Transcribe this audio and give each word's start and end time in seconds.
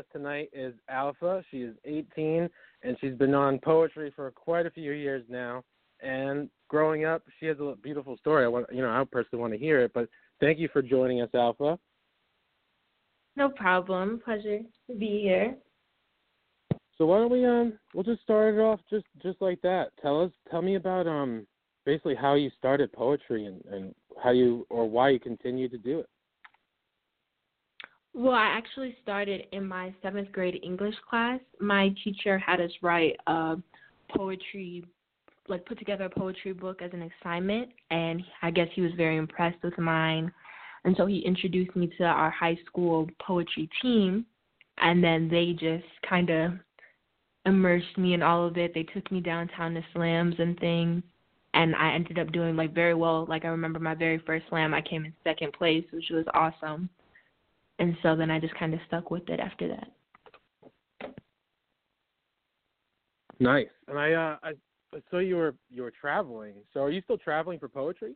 us 0.00 0.06
tonight 0.12 0.48
is 0.52 0.74
Alpha. 0.88 1.44
She 1.50 1.58
is 1.58 1.76
18 1.84 2.48
and 2.82 2.96
she's 3.00 3.14
been 3.14 3.34
on 3.34 3.58
poetry 3.58 4.12
for 4.16 4.30
quite 4.30 4.66
a 4.66 4.70
few 4.70 4.92
years 4.92 5.22
now. 5.28 5.62
And 6.02 6.48
growing 6.68 7.04
up, 7.04 7.22
she 7.38 7.46
has 7.46 7.58
a 7.60 7.74
beautiful 7.82 8.16
story. 8.16 8.44
I 8.44 8.48
want, 8.48 8.66
you 8.72 8.80
know, 8.80 8.88
I 8.88 9.04
personally 9.10 9.40
want 9.40 9.52
to 9.52 9.58
hear 9.58 9.80
it. 9.80 9.92
But 9.94 10.08
thank 10.40 10.58
you 10.58 10.68
for 10.72 10.80
joining 10.80 11.20
us, 11.20 11.28
Alpha. 11.34 11.78
No 13.36 13.50
problem. 13.50 14.20
Pleasure 14.24 14.60
to 14.88 14.96
be 14.96 15.20
here. 15.22 15.56
So 16.96 17.06
why 17.06 17.18
don't 17.18 17.30
we 17.30 17.46
um 17.46 17.78
we'll 17.94 18.04
just 18.04 18.20
start 18.20 18.54
it 18.54 18.58
off 18.58 18.80
just 18.90 19.06
just 19.22 19.40
like 19.40 19.60
that. 19.62 19.90
Tell 20.02 20.22
us 20.22 20.30
tell 20.50 20.60
me 20.60 20.74
about 20.74 21.06
um 21.06 21.46
basically 21.86 22.14
how 22.14 22.34
you 22.34 22.50
started 22.58 22.92
poetry 22.92 23.46
and, 23.46 23.64
and 23.72 23.94
how 24.22 24.32
you 24.32 24.66
or 24.68 24.88
why 24.88 25.08
you 25.08 25.18
continue 25.18 25.68
to 25.70 25.78
do 25.78 26.00
it. 26.00 26.06
Well, 28.12 28.34
I 28.34 28.46
actually 28.46 28.96
started 29.02 29.46
in 29.52 29.66
my 29.66 29.94
seventh 30.02 30.32
grade 30.32 30.58
English 30.62 30.96
class. 31.08 31.40
My 31.60 31.94
teacher 32.02 32.38
had 32.38 32.60
us 32.60 32.70
write 32.82 33.16
a 33.28 33.56
poetry, 34.14 34.84
like 35.48 35.64
put 35.64 35.78
together 35.78 36.04
a 36.04 36.10
poetry 36.10 36.52
book 36.52 36.82
as 36.82 36.92
an 36.92 37.08
assignment, 37.22 37.70
and 37.90 38.22
I 38.42 38.50
guess 38.50 38.68
he 38.74 38.82
was 38.82 38.92
very 38.96 39.16
impressed 39.16 39.62
with 39.62 39.78
mine. 39.78 40.32
And 40.84 40.96
so 40.96 41.06
he 41.06 41.20
introduced 41.20 41.76
me 41.76 41.88
to 41.98 42.04
our 42.04 42.30
high 42.30 42.58
school 42.66 43.08
poetry 43.24 43.68
team, 43.80 44.26
and 44.78 45.04
then 45.04 45.28
they 45.28 45.52
just 45.52 45.86
kind 46.08 46.30
of 46.30 46.52
immersed 47.46 47.96
me 47.96 48.14
in 48.14 48.22
all 48.22 48.44
of 48.44 48.56
it. 48.58 48.74
They 48.74 48.82
took 48.82 49.10
me 49.12 49.20
downtown 49.20 49.74
to 49.74 49.84
slams 49.92 50.34
and 50.38 50.58
things, 50.58 51.04
and 51.54 51.76
I 51.76 51.92
ended 51.92 52.18
up 52.18 52.32
doing 52.32 52.56
like 52.56 52.74
very 52.74 52.94
well. 52.94 53.24
Like 53.28 53.44
I 53.44 53.48
remember 53.48 53.78
my 53.78 53.94
very 53.94 54.18
first 54.18 54.46
slam, 54.48 54.74
I 54.74 54.80
came 54.80 55.04
in 55.04 55.12
second 55.22 55.52
place, 55.52 55.84
which 55.92 56.10
was 56.10 56.24
awesome 56.34 56.90
and 57.80 57.96
so 58.02 58.14
then 58.14 58.30
I 58.30 58.38
just 58.38 58.54
kind 58.54 58.74
of 58.74 58.80
stuck 58.86 59.10
with 59.10 59.28
it 59.28 59.40
after 59.40 59.66
that. 59.68 59.88
Nice. 63.40 63.68
And 63.88 63.98
I 63.98 64.12
uh 64.12 64.36
I, 64.42 64.50
I 64.94 65.00
saw 65.10 65.18
you 65.18 65.36
were 65.36 65.54
you 65.70 65.82
were 65.82 65.92
traveling. 65.98 66.54
So 66.72 66.80
are 66.80 66.90
you 66.90 67.00
still 67.02 67.18
traveling 67.18 67.58
for 67.58 67.68
poetry? 67.68 68.14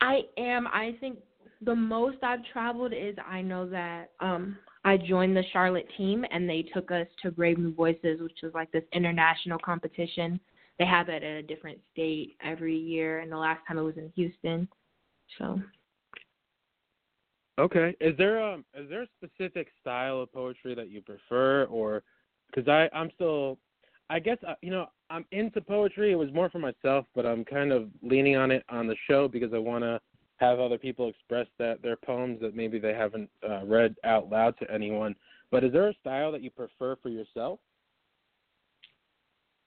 I 0.00 0.22
am. 0.38 0.66
I 0.68 0.96
think 1.00 1.18
the 1.60 1.74
most 1.74 2.18
I've 2.22 2.44
traveled 2.52 2.92
is 2.92 3.16
I 3.26 3.42
know 3.42 3.68
that 3.68 4.12
um 4.20 4.56
I 4.84 4.96
joined 4.96 5.36
the 5.36 5.44
Charlotte 5.52 5.88
team 5.98 6.24
and 6.30 6.48
they 6.48 6.62
took 6.74 6.90
us 6.90 7.06
to 7.22 7.32
Brave 7.32 7.58
New 7.58 7.74
Voices, 7.74 8.20
which 8.20 8.42
is 8.42 8.54
like 8.54 8.70
this 8.70 8.84
international 8.92 9.58
competition. 9.58 10.40
They 10.78 10.86
have 10.86 11.08
it 11.08 11.22
at 11.22 11.36
a 11.36 11.42
different 11.42 11.78
state 11.92 12.36
every 12.42 12.76
year, 12.76 13.20
and 13.20 13.30
the 13.30 13.36
last 13.36 13.60
time 13.66 13.78
it 13.78 13.82
was 13.82 13.96
in 13.96 14.10
Houston. 14.14 14.68
So 15.38 15.60
Okay. 17.58 17.94
Is 18.00 18.16
there 18.16 18.42
um 18.42 18.64
is 18.74 18.88
there 18.88 19.02
a 19.02 19.08
specific 19.16 19.68
style 19.80 20.20
of 20.20 20.32
poetry 20.32 20.74
that 20.74 20.88
you 20.90 21.02
prefer, 21.02 21.64
or 21.64 22.02
because 22.46 22.68
I 22.68 22.88
I'm 22.96 23.10
still 23.14 23.58
I 24.10 24.18
guess 24.18 24.38
uh, 24.46 24.54
you 24.62 24.70
know 24.70 24.86
I'm 25.10 25.24
into 25.32 25.60
poetry. 25.60 26.12
It 26.12 26.16
was 26.16 26.32
more 26.32 26.48
for 26.48 26.58
myself, 26.58 27.06
but 27.14 27.26
I'm 27.26 27.44
kind 27.44 27.72
of 27.72 27.88
leaning 28.02 28.36
on 28.36 28.50
it 28.50 28.64
on 28.68 28.86
the 28.86 28.96
show 29.08 29.28
because 29.28 29.52
I 29.52 29.58
want 29.58 29.84
to 29.84 30.00
have 30.38 30.58
other 30.58 30.78
people 30.78 31.08
express 31.08 31.46
that 31.58 31.82
their 31.82 31.96
poems 31.96 32.40
that 32.40 32.56
maybe 32.56 32.78
they 32.78 32.94
haven't 32.94 33.30
uh, 33.48 33.64
read 33.64 33.94
out 34.04 34.30
loud 34.30 34.58
to 34.58 34.70
anyone. 34.70 35.14
But 35.50 35.62
is 35.62 35.72
there 35.72 35.88
a 35.88 35.94
style 36.00 36.32
that 36.32 36.42
you 36.42 36.50
prefer 36.50 36.96
for 37.02 37.10
yourself? 37.10 37.60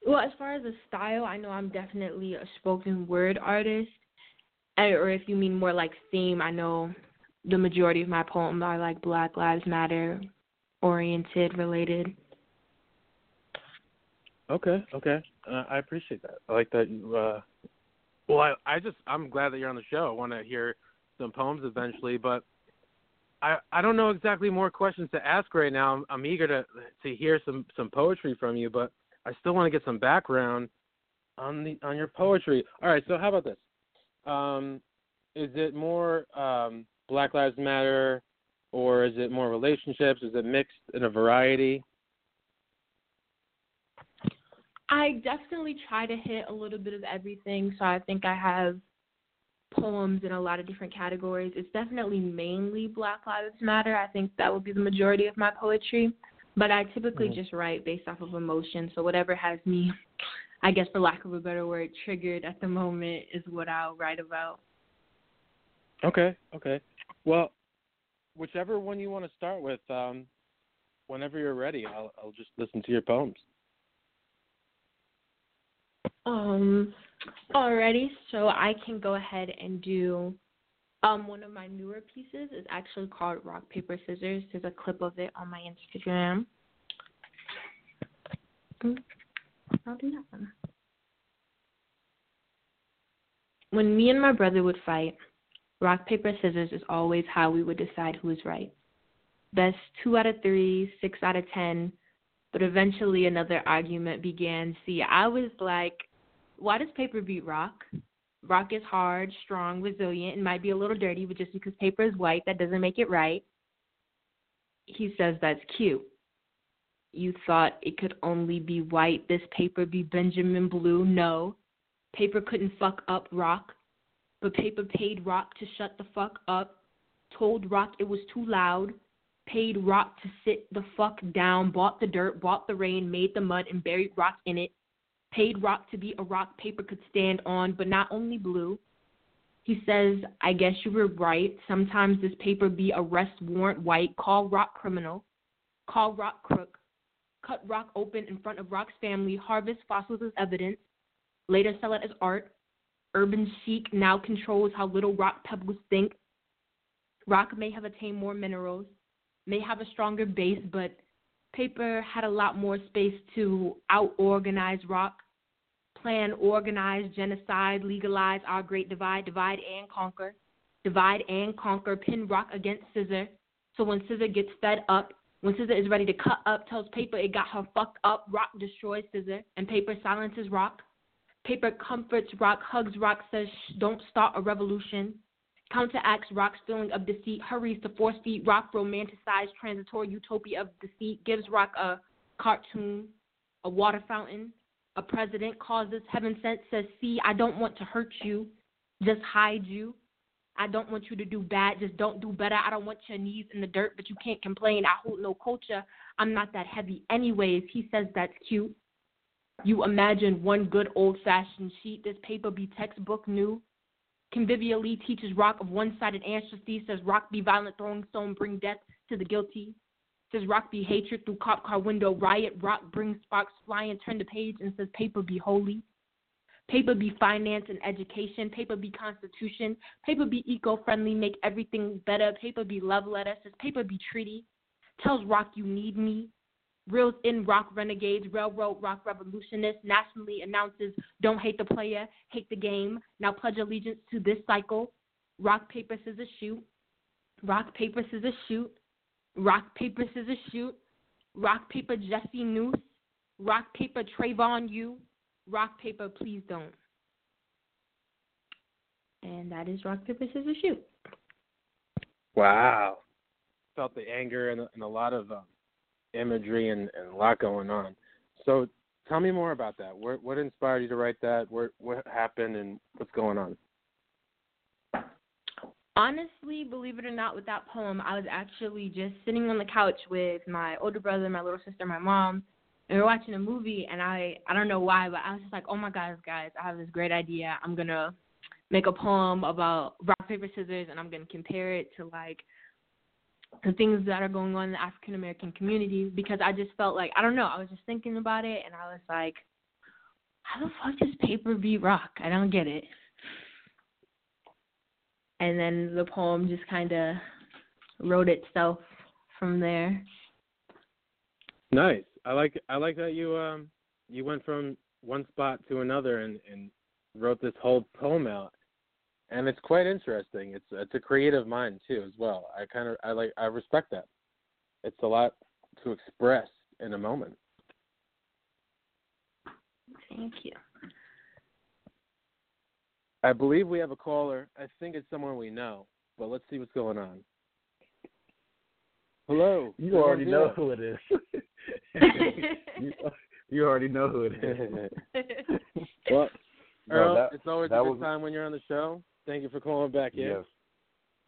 Well, 0.06 0.19
as 0.19 0.31
far 0.38 0.53
as 0.53 0.63
a 0.66 0.74
style, 0.88 1.24
I 1.24 1.38
know 1.38 1.50
I'm 1.50 1.69
definitely 1.69 2.35
a 2.35 2.44
spoken 2.57 3.07
word 3.07 3.40
artist. 3.41 3.90
Or 4.78 5.09
if 5.09 5.22
you 5.28 5.35
mean 5.35 5.56
more 5.56 5.72
like 5.72 5.91
theme, 6.12 6.41
I 6.41 6.51
know 6.51 6.94
the 7.47 7.57
majority 7.57 8.01
of 8.01 8.09
my 8.09 8.23
poems 8.23 8.63
are 8.63 8.78
like 8.78 9.01
Black 9.01 9.38
Lives 9.38 9.66
Matter 9.66 10.22
oriented, 10.81 11.57
related. 11.57 12.16
Okay, 14.50 14.83
okay. 14.94 15.23
Uh, 15.50 15.63
I 15.69 15.78
appreciate 15.79 16.22
that. 16.22 16.35
I 16.47 16.53
like 16.53 16.69
that 16.72 16.89
you. 16.89 17.16
Uh, 17.16 17.41
well, 18.28 18.39
I, 18.39 18.53
I 18.66 18.79
just 18.79 18.97
I'm 19.07 19.29
glad 19.29 19.50
that 19.50 19.57
you're 19.57 19.69
on 19.69 19.75
the 19.75 19.83
show. 19.89 20.07
I 20.07 20.11
want 20.11 20.31
to 20.31 20.44
hear 20.44 20.75
some 21.17 21.31
poems 21.31 21.61
eventually, 21.63 22.17
but 22.17 22.44
I 23.41 23.57
I 23.72 23.81
don't 23.81 23.95
know 23.95 24.12
exactly 24.12 24.50
more 24.50 24.69
questions 24.69 25.09
to 25.13 25.25
ask 25.25 25.53
right 25.53 25.73
now. 25.73 25.94
I'm, 25.94 26.06
I'm 26.09 26.25
eager 26.25 26.47
to 26.47 26.66
to 27.03 27.16
hear 27.16 27.39
some 27.45 27.66
some 27.75 27.89
poetry 27.89 28.35
from 28.39 28.56
you, 28.56 28.69
but 28.69 28.91
I 29.25 29.31
still 29.39 29.53
want 29.53 29.66
to 29.66 29.72
get 29.72 29.85
some 29.85 29.97
background 29.97 30.69
on 31.38 31.63
the 31.63 31.77
on 31.83 31.97
your 31.97 32.07
poetry. 32.07 32.63
All 32.83 32.89
right, 32.89 33.03
so 33.07 33.17
how 33.17 33.29
about 33.29 33.44
this? 33.44 33.57
Um, 34.25 34.81
is 35.35 35.50
it 35.56 35.75
more 35.75 36.25
um, 36.38 36.85
Black 37.07 37.33
Lives 37.33 37.57
Matter, 37.57 38.21
or 38.71 39.05
is 39.05 39.13
it 39.17 39.31
more 39.31 39.49
relationships? 39.49 40.21
Is 40.21 40.35
it 40.35 40.45
mixed 40.45 40.73
in 40.93 41.03
a 41.03 41.09
variety? 41.09 41.83
I 44.89 45.21
definitely 45.23 45.77
try 45.89 46.05
to 46.05 46.15
hit 46.15 46.45
a 46.49 46.53
little 46.53 46.77
bit 46.77 46.94
of 46.94 47.03
everything. 47.03 47.75
So 47.79 47.85
I 47.85 47.99
think 47.99 48.25
I 48.25 48.35
have 48.35 48.77
poems 49.73 50.21
in 50.23 50.31
a 50.31 50.39
lot 50.39 50.59
of 50.59 50.67
different 50.67 50.94
categories. 50.94 51.53
It's 51.55 51.71
definitely 51.73 52.19
mainly 52.19 52.88
Black 52.88 53.21
Lives 53.25 53.55
Matter. 53.61 53.95
I 53.95 54.07
think 54.07 54.31
that 54.38 54.53
would 54.53 54.63
be 54.63 54.74
the 54.74 54.80
majority 54.80 55.25
of 55.25 55.38
my 55.38 55.51
poetry. 55.51 56.13
But 56.57 56.71
I 56.71 56.83
typically 56.83 57.27
mm-hmm. 57.27 57.41
just 57.41 57.51
write 57.51 57.83
based 57.83 58.07
off 58.07 58.21
of 58.21 58.33
emotion. 58.33 58.91
So 58.95 59.03
whatever 59.03 59.35
has 59.35 59.59
me, 59.65 59.91
I 60.63 60.71
guess 60.71 60.88
for 60.91 61.00
lack 61.00 61.25
of 61.25 61.33
a 61.33 61.39
better 61.39 61.68
word, 61.68 61.89
triggered 62.06 62.45
at 62.45 62.62
the 62.62 62.68
moment 62.68 63.24
is 63.33 63.44
what 63.50 63.68
I'll 63.68 63.95
write 63.95 64.19
about. 64.19 64.59
Okay, 66.03 66.35
okay. 66.56 66.80
Well, 67.25 67.51
whichever 68.38 68.80
one 68.80 69.00
you 69.00 69.10
want 69.10 69.25
to 69.25 69.31
start 69.36 69.62
with, 69.62 69.80
um, 69.89 70.25
whenever 71.07 71.39
you're 71.39 71.56
ready, 71.56 71.86
I'll 71.86 72.12
I'll 72.22 72.31
just 72.31 72.50
listen 72.57 72.81
to 72.83 72.92
your 72.92 73.01
poems. 73.01 73.36
Um, 76.25 76.94
alrighty, 77.54 78.10
so 78.31 78.48
I 78.48 78.74
can 78.86 79.00
go 79.00 79.16
ahead 79.16 79.50
and 79.62 79.81
do 79.81 80.33
um 81.04 81.27
one 81.27 81.44
of 81.44 81.51
my 81.51 81.68
newer 81.68 82.01
pieces 82.13 82.50
is 82.51 82.66
actually 82.69 83.07
called 83.07 83.39
Rock 83.44 83.68
Paper 83.69 84.00
Scissors. 84.06 84.44
There's 84.51 84.63
a 84.63 84.71
clip 84.71 85.01
of 85.01 85.18
it 85.19 85.31
on 85.36 85.50
my 85.50 85.60
Instagram. 85.60 86.45
Mm, 88.83 88.98
I'll 89.88 89.98
do 89.98 90.12
that 90.12 90.24
one. 90.30 90.51
When 93.71 93.98
me 93.98 94.10
and 94.10 94.21
my 94.21 94.31
brother 94.31 94.63
would 94.63 94.78
fight, 94.86 95.18
Rock, 95.81 96.07
paper, 96.07 96.31
scissors 96.42 96.69
is 96.72 96.81
always 96.88 97.25
how 97.31 97.50
we 97.50 97.63
would 97.63 97.77
decide 97.77 98.16
who 98.16 98.30
is 98.30 98.45
right. 98.45 98.74
Best 99.54 99.77
two 100.04 100.18
out 100.18 100.25
of 100.25 100.42
three, 100.42 100.92
six 101.01 101.19
out 101.22 101.36
of 101.36 101.45
ten, 101.54 101.92
but 102.54 102.62
eventually 102.62 103.25
another 103.25 103.62
argument 103.66 104.22
began. 104.22 104.75
See, 104.86 105.01
I 105.01 105.27
was 105.27 105.51
like, 105.60 105.98
why 106.57 106.77
does 106.77 106.88
paper 106.95 107.22
beat 107.22 107.45
rock? 107.45 107.83
Rock 108.48 108.72
is 108.72 108.83
hard, 108.83 109.31
strong, 109.44 109.81
resilient, 109.81 110.36
and 110.36 110.44
might 110.44 110.62
be 110.62 110.69
a 110.69 110.77
little 110.77 110.95
dirty, 110.95 111.25
but 111.25 111.38
just 111.38 111.51
because 111.51 111.74
paper 111.80 112.04
is 112.04 112.16
white, 112.16 112.44
that 112.45 112.57
doesn't 112.57 112.81
make 112.81 113.00
it 113.00 113.10
right. 113.10 113.44
He 114.86 115.13
says 115.18 115.36
that's 115.42 115.60
cute. 115.75 116.04
You 117.12 117.33
thought 117.45 117.78
it 117.81 117.98
could 117.98 118.16
only 118.24 118.60
be 118.60 118.81
white, 118.81 119.28
this 119.28 119.42
paper 119.56 119.86
be 119.86 120.04
Benjamin 120.04 120.69
Blue. 120.69 121.06
No. 121.06 121.56
Paper 122.16 122.39
couldn't 122.39 122.78
fuck 122.80 123.01
up 123.07 123.28
rock 123.31 123.75
but 124.45 124.53
paper 124.53 124.83
paid 124.83 125.25
Rock 125.25 125.57
to 125.57 125.65
shut 125.75 125.97
the 125.97 126.06
fuck 126.13 126.38
up, 126.47 126.75
told 127.36 127.71
Rock 127.71 127.94
it 127.97 128.07
was 128.07 128.19
too 128.31 128.45
loud, 128.45 128.94
paid 129.47 129.75
Rock 129.75 130.21
to 130.21 130.30
sit 130.44 130.71
the 130.71 130.86
fuck 130.95 131.19
down, 131.33 131.71
bought 131.71 132.00
the 132.00 132.06
dirt, 132.06 132.39
bought 132.39 132.68
the 132.68 132.75
rain, 132.75 133.09
made 133.09 133.33
the 133.33 133.42
mud, 133.42 133.65
and 133.71 133.83
buried 133.83 134.12
Rock 134.15 134.36
in 134.45 134.59
it, 134.59 134.69
paid 135.31 135.63
Rock 135.63 135.89
to 135.89 135.97
be 135.97 136.13
a 136.19 136.24
rock 136.24 136.56
paper 136.59 136.83
could 136.83 137.00
stand 137.09 137.42
on, 137.47 137.71
but 137.71 137.88
not 137.88 138.07
only 138.12 138.38
blue. 138.38 138.77
He 139.63 139.81
says, 139.83 140.18
I 140.42 140.53
guess 140.53 140.74
you 140.83 140.92
were 140.92 141.07
right. 141.07 141.57
Sometimes 141.68 142.21
this 142.21 142.33
paper 142.38 142.69
be 142.69 142.94
arrest 142.95 143.42
warrant 143.42 143.81
white. 143.81 144.15
Call 144.18 144.47
Rock 144.47 144.75
criminal. 144.75 145.24
Call 145.89 146.13
Rock 146.13 146.44
crook. 146.44 146.77
Cut 147.44 147.63
Rock 147.65 147.89
open 147.95 148.25
in 148.25 148.38
front 148.38 148.59
of 148.59 148.71
Rock's 148.71 148.94
family. 149.01 149.38
Harvest 149.38 149.80
fossils 149.88 150.21
as 150.24 150.31
evidence. 150.38 150.77
Later 151.47 151.74
sell 151.81 151.94
it 151.94 152.01
as 152.03 152.12
art. 152.21 152.51
Urban 153.15 153.50
chic 153.63 153.91
now 153.94 154.17
controls 154.17 154.71
how 154.75 154.88
little 154.88 155.13
rock 155.15 155.44
pebbles 155.45 155.77
think. 155.89 156.13
Rock 157.27 157.57
may 157.57 157.71
have 157.71 157.85
attained 157.85 158.17
more 158.17 158.33
minerals, 158.33 158.85
may 159.47 159.59
have 159.62 159.81
a 159.81 159.85
stronger 159.94 160.25
base, 160.25 160.59
but 160.71 160.91
paper 161.53 162.01
had 162.01 162.25
a 162.25 162.29
lot 162.29 162.57
more 162.57 162.77
space 162.89 163.15
to 163.33 163.77
out 163.89 164.13
organize 164.17 164.79
rock, 164.88 165.15
plan, 166.00 166.33
organize, 166.33 167.09
genocide, 167.15 167.83
legalize 167.83 168.41
our 168.45 168.62
great 168.62 168.89
divide, 168.89 169.25
divide 169.25 169.59
and 169.59 169.89
conquer, 169.89 170.35
divide 170.83 171.23
and 171.29 171.57
conquer, 171.57 171.95
pin 171.95 172.27
rock 172.27 172.50
against 172.53 172.83
scissor. 172.94 173.27
So 173.77 173.83
when 173.83 174.01
scissor 174.07 174.27
gets 174.27 174.50
fed 174.61 174.83
up, 174.89 175.13
when 175.41 175.56
scissor 175.56 175.73
is 175.73 175.89
ready 175.89 176.06
to 176.06 176.13
cut 176.13 176.39
up, 176.45 176.68
tells 176.68 176.88
paper 176.91 177.18
it 177.18 177.33
got 177.33 177.47
her 177.47 177.65
fucked 177.73 177.97
up, 178.03 178.27
rock 178.29 178.50
destroys 178.59 179.03
scissor, 179.11 179.41
and 179.57 179.68
paper 179.68 179.95
silences 180.03 180.50
rock. 180.50 180.81
Paper 181.45 181.71
comforts 181.71 182.30
Rock, 182.39 182.59
hugs 182.63 182.97
Rock, 182.97 183.19
says 183.31 183.47
don't 183.77 184.01
start 184.09 184.33
a 184.36 184.42
revolution. 184.42 185.13
Counteracts 185.71 186.27
Rock's 186.31 186.59
feeling 186.68 186.92
of 186.92 187.06
deceit, 187.06 187.42
hurries 187.42 187.81
to 187.83 187.89
force 187.89 188.15
feed 188.24 188.45
Rock 188.45 188.74
romanticized 188.74 189.53
transitory 189.59 190.09
utopia 190.09 190.62
of 190.62 190.69
deceit, 190.80 191.24
gives 191.24 191.47
Rock 191.50 191.71
a 191.77 192.00
cartoon, 192.39 193.06
a 193.63 193.69
water 193.69 194.03
fountain, 194.07 194.51
a 194.95 195.01
president 195.01 195.57
causes 195.59 196.01
heaven 196.12 196.38
sent, 196.42 196.59
says, 196.71 196.86
See, 197.01 197.19
I 197.24 197.33
don't 197.33 197.57
want 197.57 197.77
to 197.77 197.83
hurt 197.83 198.13
you, 198.24 198.47
just 199.03 199.21
hide 199.21 199.65
you. 199.65 199.94
I 200.57 200.68
don't 200.68 200.89
want 200.89 201.06
you 201.09 201.18
to 201.18 201.25
do 201.25 201.42
bad, 201.42 201.80
just 201.80 201.97
don't 201.97 202.21
do 202.21 202.31
better. 202.31 202.56
I 202.56 202.69
don't 202.69 202.86
want 202.86 203.00
your 203.07 203.18
knees 203.18 203.45
in 203.53 203.59
the 203.59 203.68
dirt, 203.68 203.94
but 203.97 204.09
you 204.09 204.15
can't 204.24 204.42
complain. 204.42 204.86
I 204.86 204.94
hold 205.03 205.19
no 205.19 205.33
culture. 205.33 205.83
I'm 206.18 206.33
not 206.33 206.53
that 206.53 206.65
heavy 206.65 207.03
anyways. 207.12 207.63
He 207.74 207.89
says 207.92 208.06
that's 208.15 208.31
cute. 208.47 208.74
You 209.63 209.84
imagine 209.84 210.44
one 210.44 210.66
good 210.66 210.90
old 210.96 211.18
fashioned 211.24 211.72
sheet, 211.81 212.04
this 212.04 212.18
paper 212.24 212.52
be 212.52 212.69
textbook 212.78 213.28
new. 213.28 213.62
Convivially 214.34 215.04
teaches 215.06 215.36
Rock 215.36 215.60
of 215.62 215.69
one 215.69 215.96
sided 216.00 216.24
ancestry, 216.24 216.84
says 216.86 217.00
Rock 217.04 217.31
be 217.31 217.42
violent, 217.42 217.78
throwing 217.78 218.04
stone, 218.10 218.34
bring 218.34 218.57
death 218.57 218.78
to 219.10 219.18
the 219.18 219.24
guilty. 219.24 219.74
Says 220.31 220.46
Rock 220.48 220.72
be 220.72 220.84
hatred 220.84 221.25
through 221.25 221.38
cop 221.38 221.63
car 221.63 221.80
window, 221.80 222.16
riot, 222.16 222.57
Rock 222.62 222.92
brings 222.92 223.18
sparks 223.24 223.54
flying, 223.66 223.98
turn 224.00 224.18
the 224.18 224.25
page 224.25 224.57
and 224.60 224.74
says 224.75 224.88
paper 224.94 225.22
be 225.22 225.38
holy. 225.38 225.81
Paper 226.68 226.96
be 226.96 227.16
finance 227.19 227.66
and 227.69 227.80
education. 227.86 228.50
Paper 228.50 228.75
be 228.75 228.90
constitution. 228.90 229.78
Paper 230.04 230.25
be 230.25 230.44
eco 230.52 230.78
friendly, 230.84 231.13
make 231.13 231.38
everything 231.44 232.02
better. 232.07 232.34
Paper 232.42 232.63
be 232.63 232.80
love 232.80 233.06
letter. 233.06 233.36
Says 233.44 233.54
paper 233.60 233.84
be 233.84 234.00
treaty. 234.12 234.44
Tells 235.04 235.24
Rock 235.25 235.52
you 235.56 235.66
need 235.66 235.96
me. 235.96 236.30
Reels 236.87 237.15
in 237.23 237.43
rock 237.45 237.69
renegades, 237.73 238.27
railroad 238.31 238.77
rock 238.79 239.01
revolutionists, 239.05 239.81
nationally 239.83 240.41
announces 240.41 240.93
don't 241.21 241.39
hate 241.39 241.57
the 241.57 241.65
player, 241.65 242.07
hate 242.29 242.47
the 242.49 242.55
game. 242.55 242.99
Now 243.19 243.31
pledge 243.31 243.57
allegiance 243.57 243.97
to 244.11 244.19
this 244.19 244.37
cycle. 244.45 244.91
Rock, 245.39 245.67
paper, 245.69 245.97
scissors, 246.05 246.27
shoot. 246.39 246.63
Rock, 247.43 247.73
paper, 247.73 248.03
scissors, 248.11 248.35
shoot. 248.47 248.71
Rock, 249.35 249.73
paper, 249.75 250.03
scissors, 250.13 250.37
shoot. 250.51 250.75
Rock, 251.33 251.69
paper, 251.69 251.97
Jesse 251.97 252.43
Noose. 252.43 252.75
Rock, 253.39 253.65
paper, 253.73 254.03
Trayvon 254.17 254.69
you. 254.69 254.97
Rock, 255.49 255.79
paper, 255.81 256.07
please 256.07 256.41
don't. 256.47 256.73
And 259.23 259.51
that 259.51 259.67
is 259.67 259.83
rock, 259.83 260.05
paper, 260.05 260.25
scissors, 260.31 260.55
shoot. 260.61 260.81
Wow. 262.35 262.99
Felt 263.75 263.95
the 263.95 264.07
anger 264.07 264.51
and, 264.51 264.61
and 264.73 264.83
a 264.83 264.87
lot 264.87 265.13
of 265.13 265.31
um, 265.31 265.43
imagery 266.15 266.69
and, 266.69 266.89
and 266.97 267.13
a 267.13 267.15
lot 267.15 267.39
going 267.39 267.69
on. 267.69 267.95
So 268.45 268.67
tell 269.07 269.19
me 269.19 269.31
more 269.31 269.51
about 269.51 269.77
that. 269.77 269.95
What, 269.95 270.23
what 270.23 270.38
inspired 270.38 270.81
you 270.83 270.88
to 270.89 270.95
write 270.95 271.19
that? 271.21 271.47
What, 271.50 271.71
what 271.79 272.06
happened 272.07 272.56
and 272.56 272.79
what's 272.97 273.12
going 273.12 273.38
on? 273.38 273.57
Honestly, 275.97 276.65
believe 276.69 277.00
it 277.00 277.06
or 277.06 277.12
not, 277.12 277.35
with 277.35 277.45
that 277.45 277.67
poem, 277.67 278.01
I 278.01 278.15
was 278.17 278.25
actually 278.29 278.89
just 278.89 279.13
sitting 279.23 279.50
on 279.50 279.57
the 279.57 279.65
couch 279.65 280.00
with 280.09 280.41
my 280.45 280.75
older 280.81 281.00
brother, 281.00 281.29
my 281.29 281.41
little 281.41 281.59
sister, 281.65 281.85
my 281.85 282.00
mom, 282.00 282.44
and 282.89 282.97
we 282.97 283.01
are 283.01 283.06
watching 283.06 283.33
a 283.33 283.39
movie. 283.39 283.88
And 283.89 284.01
I, 284.01 284.38
I 284.47 284.53
don't 284.53 284.68
know 284.68 284.81
why, 284.81 285.07
but 285.07 285.21
I 285.25 285.31
was 285.31 285.41
just 285.41 285.53
like, 285.53 285.63
oh 285.69 285.77
my 285.77 285.89
gosh, 285.89 286.18
guys, 286.25 286.51
I 286.61 286.68
have 286.68 286.77
this 286.77 286.89
great 286.91 287.13
idea. 287.13 287.57
I'm 287.63 287.75
gonna 287.75 288.13
make 288.71 288.88
a 288.88 288.91
poem 288.91 289.45
about 289.45 289.95
rock 290.03 290.27
paper 290.27 290.50
scissors, 290.53 290.88
and 290.91 291.00
I'm 291.00 291.09
gonna 291.09 291.25
compare 291.31 291.75
it 291.75 291.91
to 291.95 292.09
like 292.11 292.44
the 293.63 293.74
things 293.74 294.06
that 294.06 294.22
are 294.22 294.30
going 294.30 294.56
on 294.56 294.66
in 294.66 294.72
the 294.72 294.81
African 294.81 295.16
American 295.16 295.52
community 295.52 296.06
because 296.06 296.40
I 296.44 296.52
just 296.52 296.72
felt 296.78 296.96
like 296.96 297.12
I 297.16 297.22
don't 297.22 297.36
know. 297.36 297.46
I 297.46 297.60
was 297.60 297.69
just 297.69 297.84
thinking 297.86 298.18
about 298.18 298.46
it, 298.46 298.62
and 298.66 298.74
I 298.74 298.92
was 298.92 299.02
like, 299.10 299.36
how 300.44 300.60
the 300.60 300.72
fuck 300.84 301.00
does 301.00 301.16
paper 301.22 301.56
be 301.56 301.78
rock? 301.78 302.12
I 302.24 302.30
don't 302.30 302.50
get 302.50 302.68
it 302.68 302.84
and 305.40 305.60
then 305.60 305.96
the 305.96 306.06
poem 306.06 306.48
just 306.48 306.66
kind 306.68 306.92
of 306.92 307.16
wrote 308.00 308.30
itself 308.30 308.80
from 309.38 309.60
there. 309.60 310.04
Nice. 311.71 312.04
I 312.26 312.33
like 312.33 312.59
I 312.69 312.78
like 312.78 312.95
that 312.97 313.14
you 313.14 313.35
um 313.35 313.68
you 314.09 314.24
went 314.24 314.45
from 314.45 314.78
one 315.02 315.26
spot 315.30 315.59
to 315.69 315.81
another 315.81 316.21
and 316.21 316.40
and 316.52 316.69
wrote 317.18 317.42
this 317.42 317.54
whole 317.62 317.85
poem 317.94 318.28
out. 318.28 318.54
And 319.31 319.47
it's 319.47 319.59
quite 319.61 319.87
interesting. 319.87 320.53
It's 320.53 320.65
it's 320.71 320.94
a 320.94 320.99
creative 320.99 321.47
mind 321.47 321.79
too 321.87 322.03
as 322.05 322.13
well. 322.17 322.49
I 322.57 322.65
kind 322.65 322.87
of 322.87 322.97
I 323.03 323.11
like 323.11 323.31
I 323.37 323.45
respect 323.45 323.91
that. 323.91 324.05
It's 324.83 325.01
a 325.01 325.07
lot 325.07 325.33
to 325.83 325.91
express 325.91 326.47
in 326.79 326.94
a 326.94 326.97
moment. 326.97 327.35
Thank 330.09 330.33
you. 330.44 330.51
I 333.23 333.33
believe 333.33 333.67
we 333.67 333.79
have 333.79 333.91
a 333.91 333.95
caller. 333.95 334.47
I 334.57 334.67
think 334.79 334.95
it's 334.95 335.09
someone 335.09 335.35
we 335.37 335.49
know, 335.49 335.87
but 336.17 336.27
let's 336.27 336.44
see 336.49 336.59
what's 336.59 336.71
going 336.73 336.99
on. 336.99 337.21
Hello. 339.27 339.73
You 339.77 339.97
already 339.97 340.25
know 340.25 340.53
who 340.55 340.69
it 340.69 340.79
is. 340.79 340.97
you, 342.79 342.91
you, 343.49 343.65
already 343.65 343.87
know 343.87 344.07
who 344.07 344.23
it 344.23 344.33
is. 344.44 344.91
well, 346.11 346.29
Earl, 346.91 347.07
no, 347.07 347.15
that, 347.15 347.29
it's 347.33 347.47
always 347.47 347.71
a 347.71 347.75
good 347.75 347.89
was, 347.89 347.99
time 347.99 348.21
when 348.21 348.31
you're 348.31 348.45
on 348.45 348.51
the 348.51 348.61
show. 348.67 349.01
Thank 349.25 349.44
you 349.44 349.49
for 349.49 349.59
calling 349.59 349.91
back. 349.91 350.11
Yes. 350.15 350.44